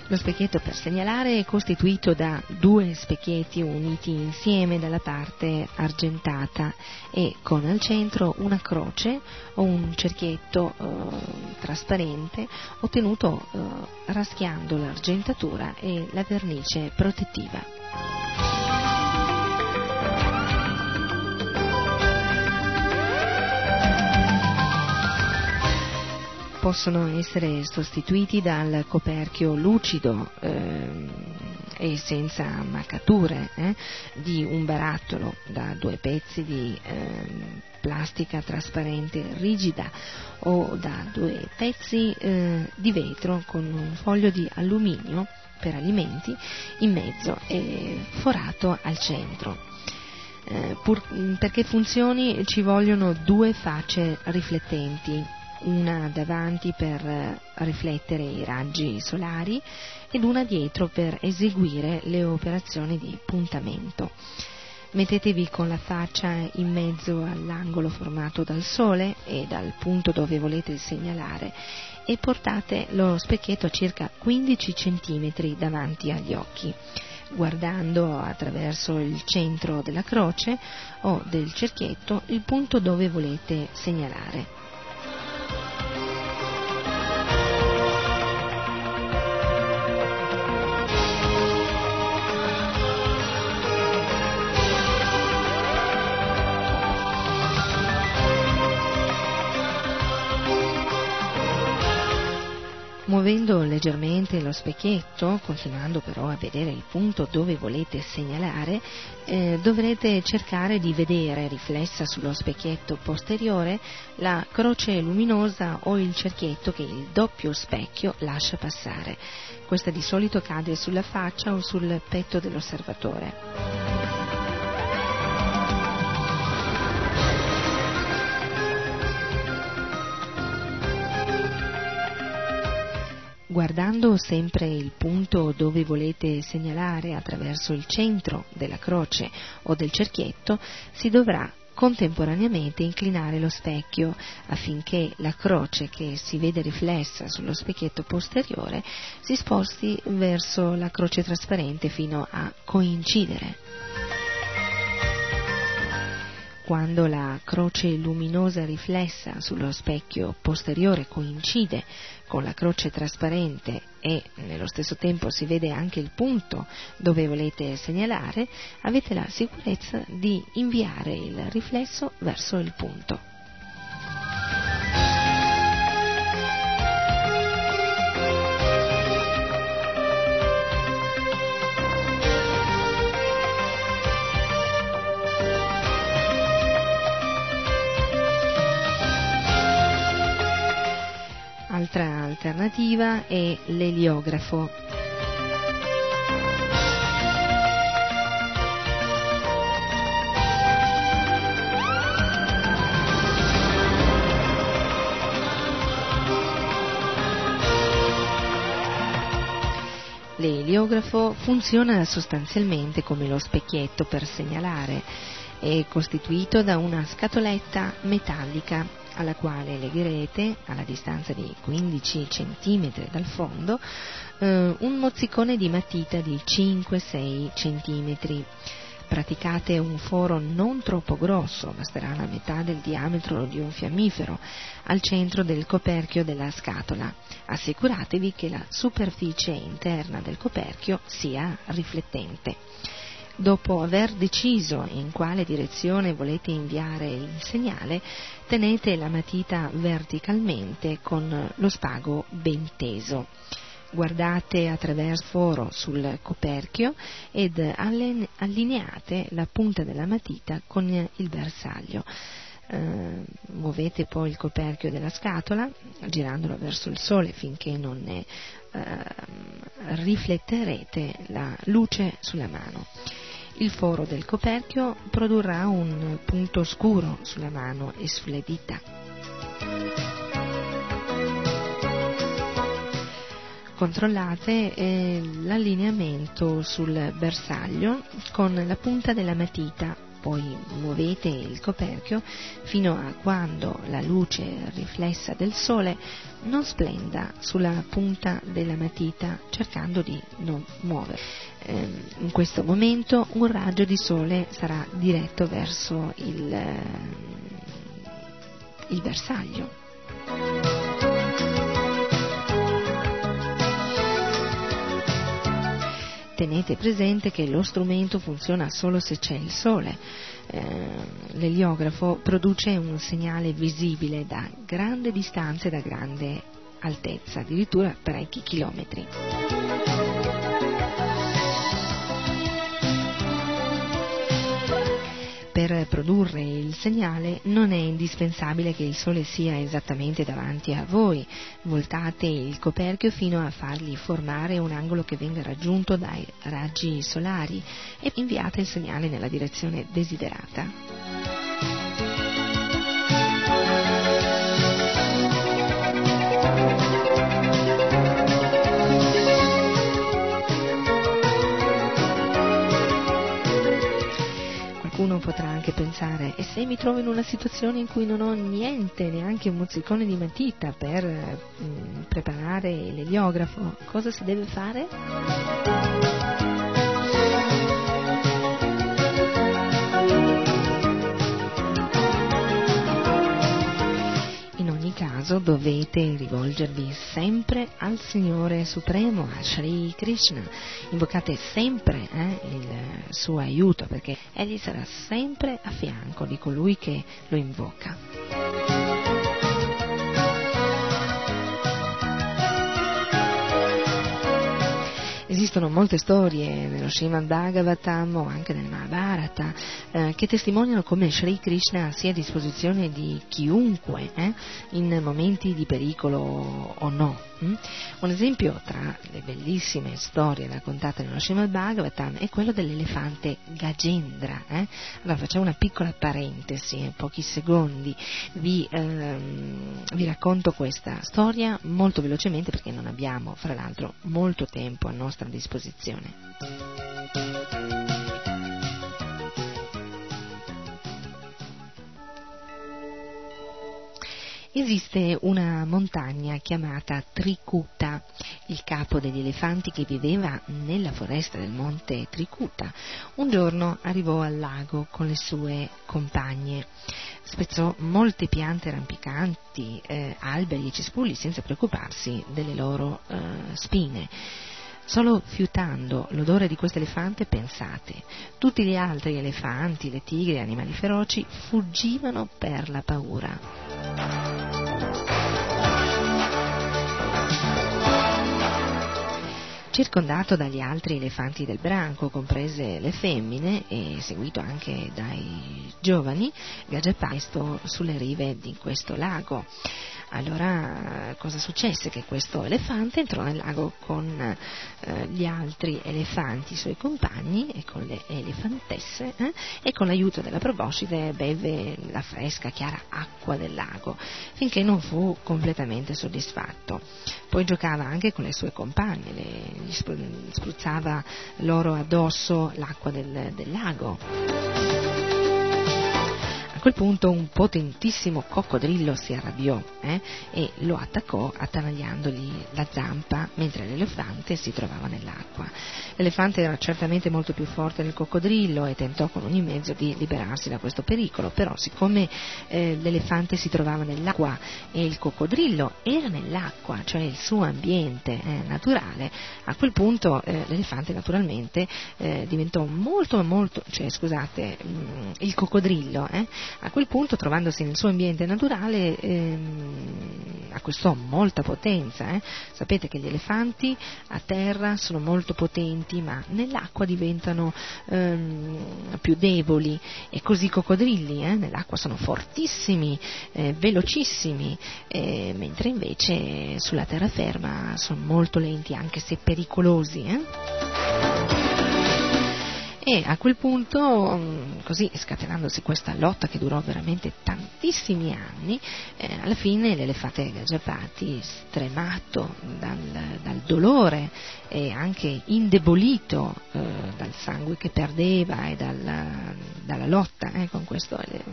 Lo 0.10 0.16
specchietto 0.16 0.60
per 0.60 0.74
segnalare 0.74 1.38
è 1.38 1.44
costituito 1.44 2.14
da 2.14 2.42
due 2.48 2.94
specchietti 2.94 3.62
uniti 3.62 4.12
insieme 4.12 4.80
dalla 4.80 5.00
parte 5.00 5.68
argentata 5.76 6.74
e 7.12 7.36
con 7.42 7.66
al 7.66 7.82
centro 7.82 8.34
una 8.38 8.60
croce 8.62 9.20
o 9.56 9.64
un 9.64 9.94
cerchietto 9.96 10.74
eh, 10.78 11.56
trasparente 11.60 12.48
ottenuto 12.80 13.48
eh, 13.52 13.60
raschiando 14.14 14.78
l'argentatura 14.78 15.76
e 15.78 16.08
la 16.12 16.24
vernice 16.26 16.90
protettiva. 16.96 18.67
Possono 26.68 27.18
essere 27.18 27.64
sostituiti 27.64 28.42
dal 28.42 28.84
coperchio 28.90 29.56
lucido 29.56 30.30
eh, 30.42 31.08
e 31.78 31.96
senza 31.96 32.44
maccature 32.44 33.52
eh, 33.56 33.74
di 34.16 34.44
un 34.44 34.66
barattolo 34.66 35.34
da 35.46 35.74
due 35.80 35.96
pezzi 35.96 36.44
di 36.44 36.78
eh, 36.84 37.62
plastica 37.80 38.42
trasparente 38.42 39.24
rigida 39.38 39.90
o 40.40 40.76
da 40.76 41.06
due 41.14 41.48
pezzi 41.56 42.14
eh, 42.20 42.70
di 42.76 42.92
vetro 42.92 43.44
con 43.46 43.64
un 43.64 43.94
foglio 43.94 44.30
di 44.30 44.46
alluminio 44.56 45.26
per 45.62 45.74
alimenti 45.74 46.36
in 46.80 46.92
mezzo 46.92 47.40
e 47.48 47.98
forato 48.20 48.78
al 48.82 49.00
centro. 49.00 49.58
Eh, 50.50 50.76
pur, 50.84 51.02
perché 51.40 51.64
funzioni 51.64 52.46
ci 52.46 52.62
vogliono 52.62 53.14
due 53.14 53.54
facce 53.54 54.18
riflettenti 54.24 55.36
una 55.62 56.10
davanti 56.14 56.74
per 56.76 57.06
eh, 57.06 57.40
riflettere 57.56 58.24
i 58.24 58.44
raggi 58.44 59.00
solari 59.00 59.62
ed 60.12 60.24
una 60.24 60.44
dietro 60.44 60.88
per 60.88 61.18
eseguire 61.22 62.02
le 62.04 62.24
operazioni 62.24 62.98
di 62.98 63.18
puntamento. 63.26 64.12
Mettetevi 64.92 65.50
con 65.50 65.68
la 65.68 65.78
faccia 65.78 66.50
in 66.54 66.72
mezzo 66.72 67.24
all'angolo 67.24 67.90
formato 67.90 68.44
dal 68.44 68.62
sole 68.62 69.16
e 69.26 69.46
dal 69.48 69.74
punto 69.78 70.12
dove 70.12 70.40
volete 70.40 70.78
segnalare 70.78 71.54
e 72.06 72.18
portate 72.18 72.88
lo 72.92 73.18
specchietto 73.18 73.66
a 73.66 73.70
circa 73.70 74.10
15 74.18 74.74
cm 74.74 75.58
davanti 75.58 76.10
agli 76.10 76.34
occhi, 76.34 76.74
guardando 77.36 78.18
attraverso 78.18 78.98
il 78.98 79.22
centro 79.26 79.82
della 79.82 80.04
croce 80.04 80.58
o 81.02 81.22
del 81.26 81.54
cerchietto 81.54 82.22
il 82.28 82.42
punto 82.42 82.80
dove 82.80 83.10
volete 83.10 83.68
segnalare. 83.74 84.46
Muovendo 103.28 103.62
leggermente 103.64 104.40
lo 104.40 104.54
specchietto, 104.54 105.42
continuando 105.44 106.00
però 106.00 106.30
a 106.30 106.38
vedere 106.40 106.70
il 106.70 106.84
punto 106.90 107.28
dove 107.30 107.58
volete 107.58 108.00
segnalare, 108.00 108.80
eh, 109.26 109.60
dovrete 109.62 110.22
cercare 110.24 110.80
di 110.80 110.94
vedere 110.94 111.50
riflessa 111.50 112.06
sullo 112.06 112.34
specchietto 112.34 112.98
posteriore 113.04 113.82
la 114.16 114.48
croce 114.50 115.02
luminosa 115.02 115.80
o 115.84 115.98
il 115.98 116.16
cerchietto 116.16 116.72
che 116.72 116.84
il 116.84 117.08
doppio 117.12 117.52
specchio 117.52 118.16
lascia 118.20 118.56
passare. 118.56 119.18
Questa 119.66 119.92
di 119.92 120.02
solito 120.02 120.40
cade 120.40 120.78
sulla 120.78 121.02
faccia 121.02 121.52
o 121.52 121.62
sul 121.62 122.02
petto 122.08 122.40
dell'osservatore. 122.40 124.27
Guardando 133.58 134.18
sempre 134.18 134.68
il 134.68 134.92
punto 134.96 135.52
dove 135.52 135.84
volete 135.84 136.44
segnalare 136.44 137.16
attraverso 137.16 137.74
il 137.74 137.88
centro 137.88 138.46
della 138.54 138.78
croce 138.78 139.32
o 139.64 139.74
del 139.74 139.90
cerchietto, 139.90 140.60
si 140.92 141.10
dovrà 141.10 141.52
contemporaneamente 141.74 142.84
inclinare 142.84 143.40
lo 143.40 143.50
specchio 143.50 144.16
affinché 144.50 145.12
la 145.18 145.34
croce 145.34 145.90
che 145.90 146.18
si 146.18 146.38
vede 146.38 146.62
riflessa 146.62 147.28
sullo 147.30 147.56
specchietto 147.56 148.04
posteriore 148.04 148.84
si 149.22 149.36
sposti 149.36 150.00
verso 150.06 150.76
la 150.76 150.92
croce 150.92 151.24
trasparente 151.24 151.90
fino 151.90 152.28
a 152.30 152.54
coincidere. 152.64 153.56
Quando 156.68 157.08
la 157.08 157.40
croce 157.46 157.88
luminosa 157.92 158.66
riflessa 158.66 159.40
sullo 159.40 159.72
specchio 159.72 160.36
posteriore 160.42 161.08
coincide 161.08 161.82
con 162.28 162.44
la 162.44 162.54
croce 162.54 162.92
trasparente 162.92 163.82
e 164.00 164.22
nello 164.36 164.68
stesso 164.68 164.96
tempo 164.96 165.30
si 165.30 165.46
vede 165.46 165.72
anche 165.72 166.00
il 166.00 166.12
punto 166.14 166.68
dove 166.98 167.28
volete 167.28 167.76
segnalare, 167.76 168.48
avete 168.82 169.14
la 169.14 169.28
sicurezza 169.30 170.04
di 170.08 170.44
inviare 170.54 171.14
il 171.14 171.50
riflesso 171.50 172.12
verso 172.20 172.58
il 172.58 172.74
punto. 172.76 173.28
Alternativa 192.38 193.26
è 193.26 193.58
l'eliografo. 193.66 194.70
L'eliografo 210.36 211.34
funziona 211.34 212.06
sostanzialmente 212.06 213.02
come 213.02 213.28
lo 213.28 213.40
specchietto 213.40 214.06
per 214.06 214.24
segnalare. 214.26 215.02
È 215.60 215.86
costituito 215.90 216.62
da 216.62 216.78
una 216.78 217.04
scatoletta 217.04 217.96
metallica 218.02 219.07
alla 219.18 219.36
quale 219.36 219.78
legherete, 219.78 220.58
alla 220.66 220.84
distanza 220.84 221.34
di 221.34 221.54
15 221.62 222.28
cm 222.28 222.92
dal 223.12 223.26
fondo, 223.26 223.80
eh, 224.40 224.76
un 224.80 224.98
mozzicone 224.98 225.58
di 225.58 225.70
matita 225.70 226.22
di 226.22 226.40
5-6 226.44 227.52
cm. 227.54 228.44
Praticate 229.08 229.78
un 229.78 229.98
foro 229.98 230.38
non 230.38 230.82
troppo 230.82 231.18
grosso, 231.18 231.74
basterà 231.76 232.14
la 232.14 232.26
metà 232.26 232.62
del 232.62 232.78
diametro 232.78 233.46
di 233.46 233.58
un 233.58 233.72
fiammifero, 233.72 234.38
al 234.84 235.02
centro 235.02 235.44
del 235.44 235.66
coperchio 235.66 236.26
della 236.26 236.52
scatola. 236.52 237.12
Assicuratevi 237.46 238.34
che 238.36 238.50
la 238.50 238.64
superficie 238.68 239.52
interna 239.52 240.20
del 240.20 240.38
coperchio 240.38 241.00
sia 241.06 241.58
riflettente. 241.68 242.56
Dopo 243.40 243.84
aver 243.84 244.14
deciso 244.14 244.84
in 244.90 245.12
quale 245.12 245.44
direzione 245.46 246.16
volete 246.16 246.50
inviare 246.50 247.08
il 247.08 247.40
segnale, 247.44 248.02
tenete 248.48 248.96
la 248.96 249.10
matita 249.10 249.70
verticalmente 249.74 250.98
con 251.04 251.48
lo 251.54 251.70
spago 251.70 252.26
ben 252.30 252.68
teso. 252.76 253.28
Guardate 253.92 254.70
attraverso 254.70 255.24
foro 255.28 255.70
sul 255.72 256.18
coperchio 256.24 256.96
ed 257.32 257.60
allineate 257.60 259.28
la 259.30 259.48
punta 259.50 259.84
della 259.84 260.08
matita 260.08 260.60
con 260.66 260.90
il 260.90 261.30
bersaglio. 261.30 262.04
Uh, 262.70 263.24
muovete 263.54 264.08
poi 264.08 264.30
il 264.30 264.36
coperchio 264.36 264.92
della 264.92 265.10
scatola 265.10 265.70
girandolo 266.08 266.58
verso 266.58 266.90
il 266.90 266.98
sole 266.98 267.32
finché 267.32 267.78
non 267.78 268.02
ne 268.04 268.26
uh, 268.74 270.02
rifletterete 270.04 271.14
la 271.28 271.56
luce 271.66 272.18
sulla 272.20 272.48
mano. 272.48 272.86
Il 273.60 273.72
foro 273.72 274.06
del 274.06 274.24
coperchio 274.24 274.96
produrrà 275.10 275.68
un 275.68 276.20
punto 276.24 276.64
scuro 276.64 277.18
sulla 277.24 277.50
mano 277.50 277.92
e 277.98 278.08
sulle 278.08 278.44
dita. 278.46 278.80
Controllate 283.76 284.74
eh, 284.76 285.22
l'allineamento 285.42 286.62
sul 286.62 287.14
bersaglio 287.18 288.04
con 288.32 288.54
la 288.66 288.76
punta 288.76 289.14
della 289.14 289.34
matita 289.34 290.07
poi 290.28 290.58
muovete 290.82 291.30
il 291.30 291.62
coperchio 291.62 292.22
fino 292.64 292.92
a 292.96 293.14
quando 293.14 293.80
la 293.88 294.02
luce 294.02 294.44
riflessa 294.74 295.34
del 295.38 295.54
sole 295.54 295.96
non 296.44 296.66
splenda 296.66 297.32
sulla 297.40 297.82
punta 297.88 298.42
della 298.44 298.76
matita 298.76 299.40
cercando 299.50 300.02
di 300.02 300.22
non 300.40 300.66
muovere. 300.82 301.18
Ehm, 301.64 302.04
in 302.18 302.32
questo 302.32 302.62
momento 302.62 303.28
un 303.34 303.50
raggio 303.50 303.86
di 303.86 303.96
sole 303.96 304.48
sarà 304.50 304.86
diretto 304.92 305.48
verso 305.48 306.12
il, 306.18 306.54
ehm, 306.54 307.16
il 308.90 309.02
bersaglio. 309.02 310.77
Tenete 316.38 316.76
presente 316.76 317.32
che 317.32 317.48
lo 317.48 317.64
strumento 317.64 318.20
funziona 318.20 318.70
solo 318.70 319.00
se 319.00 319.18
c'è 319.18 319.34
il 319.34 319.50
sole. 319.50 319.98
Eh, 320.46 320.62
l'eliografo 321.32 322.20
produce 322.22 322.78
un 322.78 323.00
segnale 323.00 323.54
visibile 323.54 324.24
da 324.28 324.48
grande 324.64 325.12
distanza 325.12 325.68
e 325.68 325.72
da 325.72 325.80
grande 325.80 326.44
altezza, 326.82 327.40
addirittura 327.40 327.96
parecchi 328.02 328.44
chilometri. 328.44 329.97
Per 335.58 335.88
produrre 335.90 336.44
il 336.44 336.76
segnale 336.76 337.40
non 337.46 337.72
è 337.72 337.78
indispensabile 337.78 338.76
che 338.76 338.84
il 338.84 338.94
Sole 338.94 339.24
sia 339.24 339.60
esattamente 339.60 340.24
davanti 340.24 340.72
a 340.72 340.86
voi. 340.88 341.26
Voltate 341.64 342.28
il 342.28 342.60
coperchio 342.60 343.10
fino 343.10 343.44
a 343.44 343.50
fargli 343.50 343.96
formare 343.96 344.60
un 344.60 344.72
angolo 344.72 345.02
che 345.02 345.18
venga 345.18 345.42
raggiunto 345.42 345.98
dai 345.98 346.24
raggi 346.44 347.02
solari 347.02 347.60
e 348.00 348.12
inviate 348.18 348.62
il 348.62 348.68
segnale 348.68 349.10
nella 349.10 349.30
direzione 349.30 349.88
desiderata. 349.92 351.37
Potrà 365.28 365.50
anche 365.50 365.74
pensare, 365.74 366.36
e 366.38 366.44
se 366.44 366.66
mi 366.66 366.78
trovo 366.78 367.00
in 367.00 367.08
una 367.08 367.22
situazione 367.22 367.80
in 367.80 367.88
cui 367.88 368.06
non 368.06 368.22
ho 368.22 368.32
niente, 368.32 369.10
neanche 369.10 369.50
un 369.50 369.58
mozzicone 369.58 370.06
di 370.06 370.16
matita 370.16 370.72
per 370.72 371.04
mh, 371.04 371.66
mm, 371.66 372.02
preparare 372.08 372.72
l'eliografo, 372.72 373.76
cosa 373.92 374.10
si 374.10 374.24
deve 374.24 374.46
fare? 374.46 376.47
Caso 385.28 385.40
dovete 385.40 386.16
rivolgervi 386.16 386.90
sempre 387.12 387.68
al 387.80 388.00
Signore 388.00 388.64
Supremo, 388.64 389.28
a 389.38 389.44
Sri 389.44 389.94
Krishna. 389.98 390.42
Invocate 390.92 391.36
sempre 391.52 392.08
eh, 392.10 392.40
il 392.50 392.68
suo 393.10 393.40
aiuto 393.40 393.86
perché 393.88 394.16
Egli 394.32 394.58
sarà 394.58 394.86
sempre 394.86 395.60
a 395.62 395.72
fianco 395.72 396.24
di 396.24 396.38
colui 396.38 396.78
che 396.78 397.04
lo 397.28 397.36
invoca. 397.36 398.77
Esistono 405.30 405.68
molte 405.68 405.98
storie 405.98 406.68
nello 406.68 406.88
Srimad 406.90 407.26
Bhagavatam 407.26 408.16
o 408.16 408.28
anche 408.28 408.54
nel 408.54 408.64
Mahabharata 408.64 409.54
eh, 409.92 410.14
che 410.16 410.26
testimoniano 410.26 410.84
come 410.84 411.12
Sri 411.12 411.38
Krishna 411.38 411.92
sia 411.92 412.12
a 412.12 412.14
disposizione 412.14 412.90
di 412.90 413.22
chiunque 413.28 414.10
eh, 414.16 414.34
in 414.72 415.02
momenti 415.04 415.54
di 415.54 415.66
pericolo 415.66 416.74
o 416.78 416.90
no. 416.90 417.20
Mm? 417.44 417.54
Un 418.00 418.10
esempio 418.10 418.60
tra 418.64 418.98
le 419.12 419.22
bellissime 419.22 419.96
storie 419.96 420.48
raccontate 420.48 421.04
nello 421.04 421.20
Srimad 421.20 421.50
Bhagavatam 421.50 422.18
è 422.18 422.30
quello 422.30 422.52
dell'elefante 422.52 423.38
Gajendra. 423.46 424.44
Eh? 424.48 424.68
Allora 425.04 425.18
facciamo 425.18 425.44
una 425.44 425.54
piccola 425.54 425.94
parentesi, 425.98 426.80
in 426.80 426.94
pochi 426.96 427.22
secondi, 427.22 427.96
vi, 428.34 428.68
ehm, 428.70 429.84
vi 429.94 430.06
racconto 430.06 430.52
questa 430.52 431.00
storia 431.02 431.58
molto 431.64 432.02
velocemente 432.02 432.52
perché 432.52 432.72
non 432.72 432.88
abbiamo, 432.88 433.36
fra 433.36 433.54
l'altro, 433.54 433.94
molto 434.04 434.46
tempo 434.46 434.88
a 434.88 434.92
nostra 434.92 435.28
disposizione. 435.28 436.14
Esiste 444.60 445.16
una 445.22 445.66
montagna 445.66 446.36
chiamata 446.38 447.04
Trikuta, 447.14 448.04
il 448.48 448.64
capo 448.64 449.00
degli 449.00 449.20
elefanti 449.20 449.70
che 449.70 449.86
viveva 449.88 450.42
nella 450.46 450.92
foresta 450.92 451.38
del 451.38 451.52
monte 451.52 452.08
Trikuta. 452.10 452.74
Un 453.16 453.30
giorno 453.30 453.78
arrivò 453.84 454.22
al 454.22 454.40
lago 454.40 454.88
con 454.90 455.06
le 455.06 455.16
sue 455.16 455.70
compagne. 455.86 456.66
Spezzò 457.22 457.76
molte 457.78 458.28
piante 458.28 458.72
rampicanti, 458.72 459.80
eh, 459.86 460.16
alberi 460.18 460.70
e 460.70 460.72
cespugli 460.72 461.14
senza 461.14 461.44
preoccuparsi 461.44 462.26
delle 462.34 462.56
loro 462.56 463.02
eh, 463.10 463.18
spine. 463.54 464.10
Solo 464.86 465.22
fiutando 465.24 466.08
l'odore 466.12 466.48
di 466.48 466.56
questo 466.56 466.80
elefante, 466.80 467.26
pensate, 467.26 468.02
tutti 468.40 468.64
gli 468.64 468.76
altri 468.76 469.18
elefanti, 469.18 469.92
le 469.92 470.02
tigre 470.04 470.38
e 470.38 470.40
animali 470.40 470.72
feroci 470.72 471.24
fuggivano 471.48 472.28
per 472.40 472.70
la 472.70 472.82
paura. 472.82 473.67
Circondato 479.78 480.36
dagli 480.36 480.60
altri 480.60 480.96
elefanti 480.96 481.46
del 481.46 481.60
branco, 481.60 482.10
comprese 482.10 482.80
le 482.80 482.92
femmine, 482.92 483.66
e 483.68 483.98
seguito 484.00 484.40
anche 484.40 484.90
dai 484.96 485.72
giovani, 485.80 486.34
Gajapasto 486.66 487.60
sulle 487.62 487.96
rive 487.96 488.38
di 488.40 488.56
questo 488.56 488.96
lago. 488.96 489.46
Allora 490.10 491.14
cosa 491.18 491.38
successe? 491.38 491.90
Che 491.90 492.06
questo 492.06 492.44
elefante 492.44 493.02
entrò 493.02 493.24
nel 493.24 493.38
lago 493.38 493.74
con 493.86 494.20
eh, 494.80 495.08
gli 495.08 495.26
altri 495.26 495.82
elefanti, 495.84 496.54
i 496.54 496.58
suoi 496.58 496.78
compagni 496.78 497.50
e 497.50 497.64
con 497.66 497.84
le 497.84 498.02
elefantesse 498.08 499.14
eh, 499.18 499.34
e 499.62 499.72
con 499.74 499.88
l'aiuto 499.88 500.22
della 500.22 500.40
proboscide 500.40 501.12
beve 501.12 501.76
la 501.92 502.02
fresca, 502.02 502.50
chiara 502.52 502.80
acqua 502.90 503.36
del 503.36 503.54
lago 503.54 503.98
finché 504.34 504.64
non 504.64 504.80
fu 504.80 505.18
completamente 505.24 505.94
soddisfatto. 505.94 506.80
Poi 507.30 507.44
giocava 507.44 507.84
anche 507.84 508.14
con 508.14 508.24
le 508.24 508.32
sue 508.32 508.54
compagne, 508.54 509.12
le, 509.12 509.24
gli 509.66 509.72
spruzzava 510.32 511.04
loro 511.38 511.74
addosso 511.74 512.52
l'acqua 512.56 512.92
del, 512.92 513.34
del 513.36 513.52
lago 513.52 514.67
quel 516.68 516.86
punto 516.86 517.10
un 517.12 517.30
potentissimo 517.30 518.26
coccodrillo 518.28 518.94
si 518.94 519.14
arrabbiò 519.14 519.58
eh, 519.80 520.02
e 520.32 520.52
lo 520.64 520.76
attaccò 520.76 521.32
attanagliandogli 521.34 522.32
la 522.56 522.68
zampa 522.70 523.30
mentre 523.36 523.66
l'elefante 523.66 524.36
si 524.36 524.52
trovava 524.52 524.88
nell'acqua. 524.88 525.50
L'elefante 525.96 526.42
era 526.42 526.58
certamente 526.58 527.10
molto 527.10 527.32
più 527.32 527.46
forte 527.46 527.84
del 527.84 527.94
coccodrillo 527.94 528.66
e 528.66 528.76
tentò 528.76 529.08
con 529.08 529.24
ogni 529.24 529.42
mezzo 529.42 529.72
di 529.72 529.96
liberarsi 529.98 530.50
da 530.50 530.58
questo 530.58 530.82
pericolo, 530.82 531.30
però 531.30 531.56
siccome 531.56 532.10
eh, 532.50 532.78
l'elefante 532.82 533.38
si 533.38 533.48
trovava 533.48 533.84
nell'acqua 533.84 534.38
e 534.74 534.84
il 534.84 535.00
coccodrillo 535.00 535.76
era 535.84 536.10
nell'acqua, 536.10 536.82
cioè 536.84 537.00
il 537.00 537.16
suo 537.16 537.44
ambiente 537.44 538.12
eh, 538.12 538.42
naturale, 538.46 539.10
a 539.46 539.56
quel 539.56 539.72
punto 539.72 540.22
eh, 540.22 540.44
l'elefante 540.48 540.92
naturalmente 540.92 541.66
eh, 541.96 542.26
diventò 542.28 542.66
molto 542.66 543.24
molto, 543.24 543.64
cioè 543.70 543.90
scusate, 543.90 544.58
mh, 544.62 544.70
mm, 544.70 545.12
il 545.20 545.34
coccodrillo 545.34 546.10
eh, 546.12 546.28
a 546.60 546.72
quel 546.72 546.88
punto, 546.88 547.16
trovandosi 547.16 547.64
nel 547.64 547.76
suo 547.76 547.90
ambiente 547.90 548.26
naturale, 548.26 548.98
ehm, 548.98 550.48
acquistò 550.52 550.94
molta 550.94 551.44
potenza. 551.44 552.10
Eh? 552.14 552.22
Sapete 552.54 552.88
che 552.88 553.00
gli 553.00 553.08
elefanti 553.08 553.76
a 554.08 554.20
terra 554.24 554.76
sono 554.76 555.00
molto 555.00 555.34
potenti, 555.34 556.02
ma 556.02 556.24
nell'acqua 556.30 556.86
diventano 556.86 557.54
ehm, 557.86 558.98
più 559.02 559.16
deboli 559.16 559.80
e 560.10 560.22
così 560.22 560.46
i 560.46 560.50
coccodrilli 560.50 561.24
eh? 561.24 561.36
nell'acqua 561.36 561.78
sono 561.78 561.96
fortissimi, 561.96 563.00
eh, 563.34 563.54
velocissimi, 563.58 564.58
eh, 564.88 565.34
mentre 565.36 565.70
invece 565.70 566.60
sulla 566.60 566.86
terraferma 566.86 567.76
sono 567.78 568.00
molto 568.04 568.40
lenti, 568.40 568.74
anche 568.74 569.00
se 569.00 569.18
pericolosi. 569.24 570.06
Eh? 572.88 573.00
e 573.00 573.04
a 573.06 573.18
quel 573.18 573.36
punto, 573.36 574.16
mm, 574.16 574.60
così 574.64 574.90
scatenandosi 574.94 575.62
questa 575.62 575.94
lotta 575.94 576.28
che 576.28 576.38
durò 576.38 576.62
veramente 576.62 577.12
tantissimi 577.22 578.14
anni, 578.14 578.58
eh, 578.96 579.20
alla 579.22 579.36
fine 579.36 579.76
l'elefante 579.76 580.32
Gaggiapati, 580.32 581.20
stremato 581.22 582.36
dal, 582.60 582.78
dal 583.22 583.42
dolore 583.46 584.10
e 584.48 584.72
anche 584.72 585.22
indebolito 585.26 586.34
eh, 586.54 586.62
dal 586.96 587.14
sangue 587.14 587.58
che 587.58 587.70
perdeva 587.70 588.48
e 588.48 588.56
dalla, 588.56 589.34
dalla 589.66 589.88
lotta 589.88 590.32
eh, 590.32 590.48
con 590.50 590.64
questo 590.64 590.98
eh, 590.98 591.24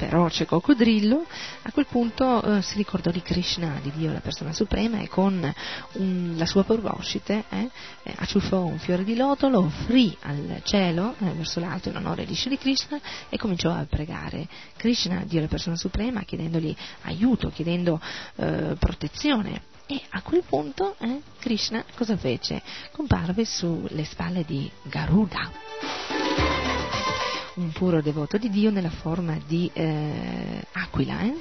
feroce 0.00 0.46
coccodrillo, 0.46 1.26
a 1.62 1.72
quel 1.72 1.84
punto 1.84 2.42
eh, 2.42 2.62
si 2.62 2.78
ricordò 2.78 3.10
di 3.10 3.20
Krishna, 3.20 3.78
di 3.82 3.92
Dio, 3.94 4.10
la 4.10 4.20
persona 4.20 4.50
suprema, 4.54 5.00
e 5.00 5.08
con 5.08 5.54
un, 5.92 6.34
la 6.38 6.46
sua 6.46 6.64
proboscite 6.64 7.44
eh, 7.50 7.70
eh, 8.04 8.14
acciuffò 8.16 8.64
un 8.64 8.78
fiore 8.78 9.04
di 9.04 9.14
loto, 9.14 9.50
lo 9.50 9.58
offrì 9.58 10.16
al 10.22 10.62
cielo, 10.64 11.14
eh, 11.18 11.32
verso 11.32 11.60
l'alto, 11.60 11.90
in 11.90 11.96
onore 11.96 12.24
di 12.24 12.34
Shri 12.34 12.56
Krishna, 12.56 12.98
e 13.28 13.36
cominciò 13.36 13.72
a 13.72 13.84
pregare 13.86 14.48
Krishna, 14.74 15.22
Dio, 15.26 15.42
la 15.42 15.48
persona 15.48 15.76
suprema, 15.76 16.22
chiedendogli 16.22 16.74
aiuto, 17.02 17.50
chiedendo 17.50 18.00
eh, 18.36 18.76
protezione. 18.78 19.68
E 19.86 20.00
a 20.10 20.22
quel 20.22 20.44
punto 20.48 20.94
eh, 21.00 21.20
Krishna 21.40 21.84
cosa 21.94 22.16
fece? 22.16 22.62
Comparve 22.92 23.44
sulle 23.44 24.04
spalle 24.04 24.44
di 24.46 24.70
Garuda 24.84 26.49
un 27.60 27.72
puro 27.72 28.00
devoto 28.00 28.38
di 28.38 28.48
Dio 28.48 28.70
nella 28.70 28.90
forma 28.90 29.38
di 29.46 29.70
eh, 29.72 30.64
aquila. 30.72 31.20
Eh? 31.20 31.34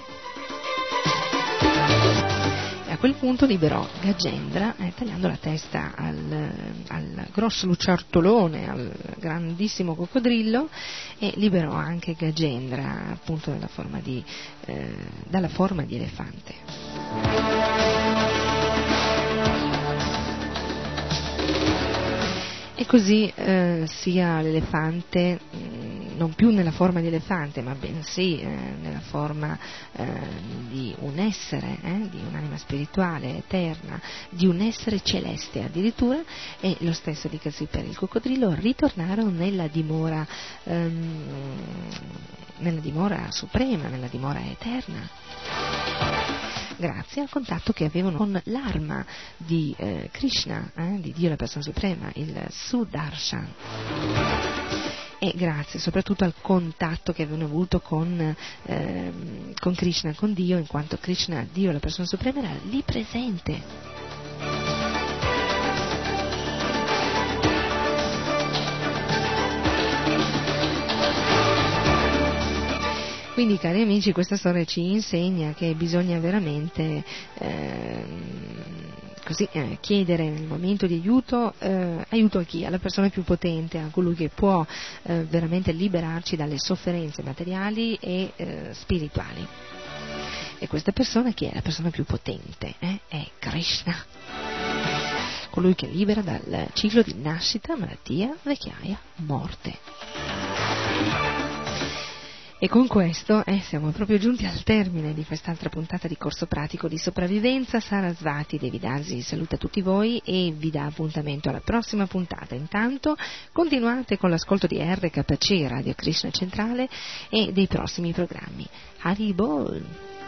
E 2.88 2.92
a 2.92 2.98
quel 2.98 3.14
punto 3.14 3.46
liberò 3.46 3.88
Gagendra 4.02 4.76
eh, 4.78 4.94
tagliando 4.94 5.28
la 5.28 5.38
testa 5.38 5.94
al, 5.96 6.52
al, 6.88 7.28
grosso 7.32 7.68
lucertolone, 7.68 8.70
al 8.70 8.92
grandissimo 9.18 9.96
coccodrillo 9.96 10.70
e 11.20 11.34
liberò 11.36 11.74
anche 11.74 12.16
Gagendra 12.18 13.12
appunto 13.12 13.56
forma 13.68 14.00
di, 14.00 14.24
eh, 14.66 14.96
dalla 15.28 15.50
forma 15.50 15.84
di 15.84 15.96
elefante. 15.96 18.09
E 22.80 22.86
così 22.86 23.30
eh, 23.36 23.84
sia 23.88 24.40
l'elefante, 24.40 25.38
mh, 25.52 25.58
mm, 25.58 26.16
non 26.16 26.34
più 26.34 26.50
nella 26.50 26.72
forma 26.72 27.02
di 27.02 27.08
elefante, 27.08 27.62
ma 27.62 27.76
bensì 27.76 28.40
eh, 28.40 28.48
nella 28.48 29.02
forma 29.02 29.60
eh, 29.92 30.08
di 30.70 30.96
un 31.00 31.20
essere, 31.20 31.78
eh, 31.82 32.08
di 32.10 32.22
un'anima 32.26 32.56
spirituale, 32.56 33.36
eterna, 33.36 34.00
di 34.30 34.48
un 34.48 34.62
essere 34.62 35.02
celeste 35.04 35.62
addirittura, 35.62 36.24
e 36.62 36.78
lo 36.80 36.94
stesso 36.94 37.28
dicasi 37.28 37.68
per 37.70 37.84
il 37.84 37.98
coccodrillo, 37.98 38.54
ritornarono 38.54 39.30
nella 39.30 39.68
dimora, 39.68 40.26
ehm, 40.64 41.24
nella 42.60 42.80
dimora 42.80 43.30
suprema, 43.30 43.90
nella 43.90 44.08
dimora 44.08 44.40
eterna 44.40 46.49
grazie 46.80 47.22
al 47.22 47.30
contatto 47.30 47.74
che 47.74 47.86
avevano 47.86 48.18
con 48.18 48.42
l'arma 48.46 49.06
di 49.36 49.76
eh, 49.78 50.10
Krishna, 50.12 50.72
eh, 50.76 51.00
di 51.02 51.12
Dio 51.12 51.30
la 51.30 51.36
persona 51.36 51.64
suprema, 51.64 52.10
il 52.16 52.48
Sudarshan. 52.50 53.54
E 55.20 55.34
grazie 55.36 55.80
soprattutto 55.80 56.24
al 56.24 56.36
contatto 56.42 57.12
che 57.12 57.24
avevano 57.24 57.44
avuto 57.44 57.82
con, 57.82 58.36
eh, 58.64 59.12
con 59.60 59.76
Krishna, 59.76 60.14
con 60.14 60.34
Dio, 60.34 60.58
in 60.58 60.68
quanto 60.68 60.98
Krishna, 60.98 61.46
Dio 61.52 61.74
la 61.74 61.80
persona 61.80 62.08
suprema, 62.08 62.40
era 62.40 62.54
lì 62.70 62.82
presente. 62.84 63.99
Quindi 73.40 73.58
cari 73.58 73.82
amici 73.82 74.12
questa 74.12 74.36
storia 74.36 74.66
ci 74.66 74.82
insegna 74.82 75.54
che 75.54 75.74
bisogna 75.74 76.20
veramente 76.20 77.06
eh, 77.36 78.04
così, 79.24 79.48
eh, 79.54 79.78
chiedere 79.80 80.30
nel 80.30 80.44
momento 80.44 80.86
di 80.86 80.96
aiuto, 80.96 81.54
eh, 81.58 82.06
aiuto 82.10 82.40
a 82.40 82.44
chi? 82.44 82.66
Alla 82.66 82.80
persona 82.80 83.08
più 83.08 83.24
potente, 83.24 83.78
a 83.78 83.88
colui 83.92 84.14
che 84.14 84.28
può 84.28 84.66
eh, 85.04 85.24
veramente 85.24 85.72
liberarci 85.72 86.36
dalle 86.36 86.60
sofferenze 86.60 87.24
materiali 87.24 87.98
e 88.02 88.34
eh, 88.36 88.70
spirituali. 88.74 89.48
E 90.60 90.68
questa 90.68 90.92
persona 90.92 91.32
chi 91.32 91.46
è? 91.46 91.54
La 91.54 91.62
persona 91.62 91.92
più 91.92 92.04
potente, 92.04 92.76
eh? 92.80 93.00
è 93.08 93.26
Krishna 93.40 93.96
colui 95.50 95.76
che 95.76 95.88
libera 95.88 96.22
dal 96.22 96.68
ciclo 96.74 97.02
di 97.02 97.16
nascita, 97.16 97.78
malattia, 97.78 98.36
vecchiaia, 98.44 99.00
morte. 99.16 100.49
E 102.62 102.68
con 102.68 102.88
questo 102.88 103.46
eh, 103.46 103.62
siamo 103.62 103.92
proprio 103.92 104.18
giunti 104.18 104.46
al 104.46 104.64
termine 104.64 105.14
di 105.14 105.24
quest'altra 105.24 105.70
puntata 105.70 106.10
di 106.10 106.18
corso 106.18 106.46
pratico 106.46 106.90
di 106.90 106.98
sopravvivenza. 106.98 107.80
Sara 107.80 108.14
Svati 108.14 108.58
Devidasi 108.58 109.22
saluta 109.22 109.56
tutti 109.56 109.80
voi 109.80 110.22
e 110.26 110.54
vi 110.54 110.70
dà 110.70 110.84
appuntamento 110.84 111.48
alla 111.48 111.62
prossima 111.62 112.06
puntata. 112.06 112.56
Intanto 112.56 113.16
continuate 113.54 114.18
con 114.18 114.30
l'ascolto 114.30 114.68
di 114.68 114.78
RKC 114.78 115.68
Radio 115.70 115.94
Krishna 115.94 116.32
Centrale 116.32 116.90
e 117.30 117.54
dei 117.54 117.68
prossimi 117.68 118.12
programmi. 118.12 118.68
Haribol! 119.04 120.28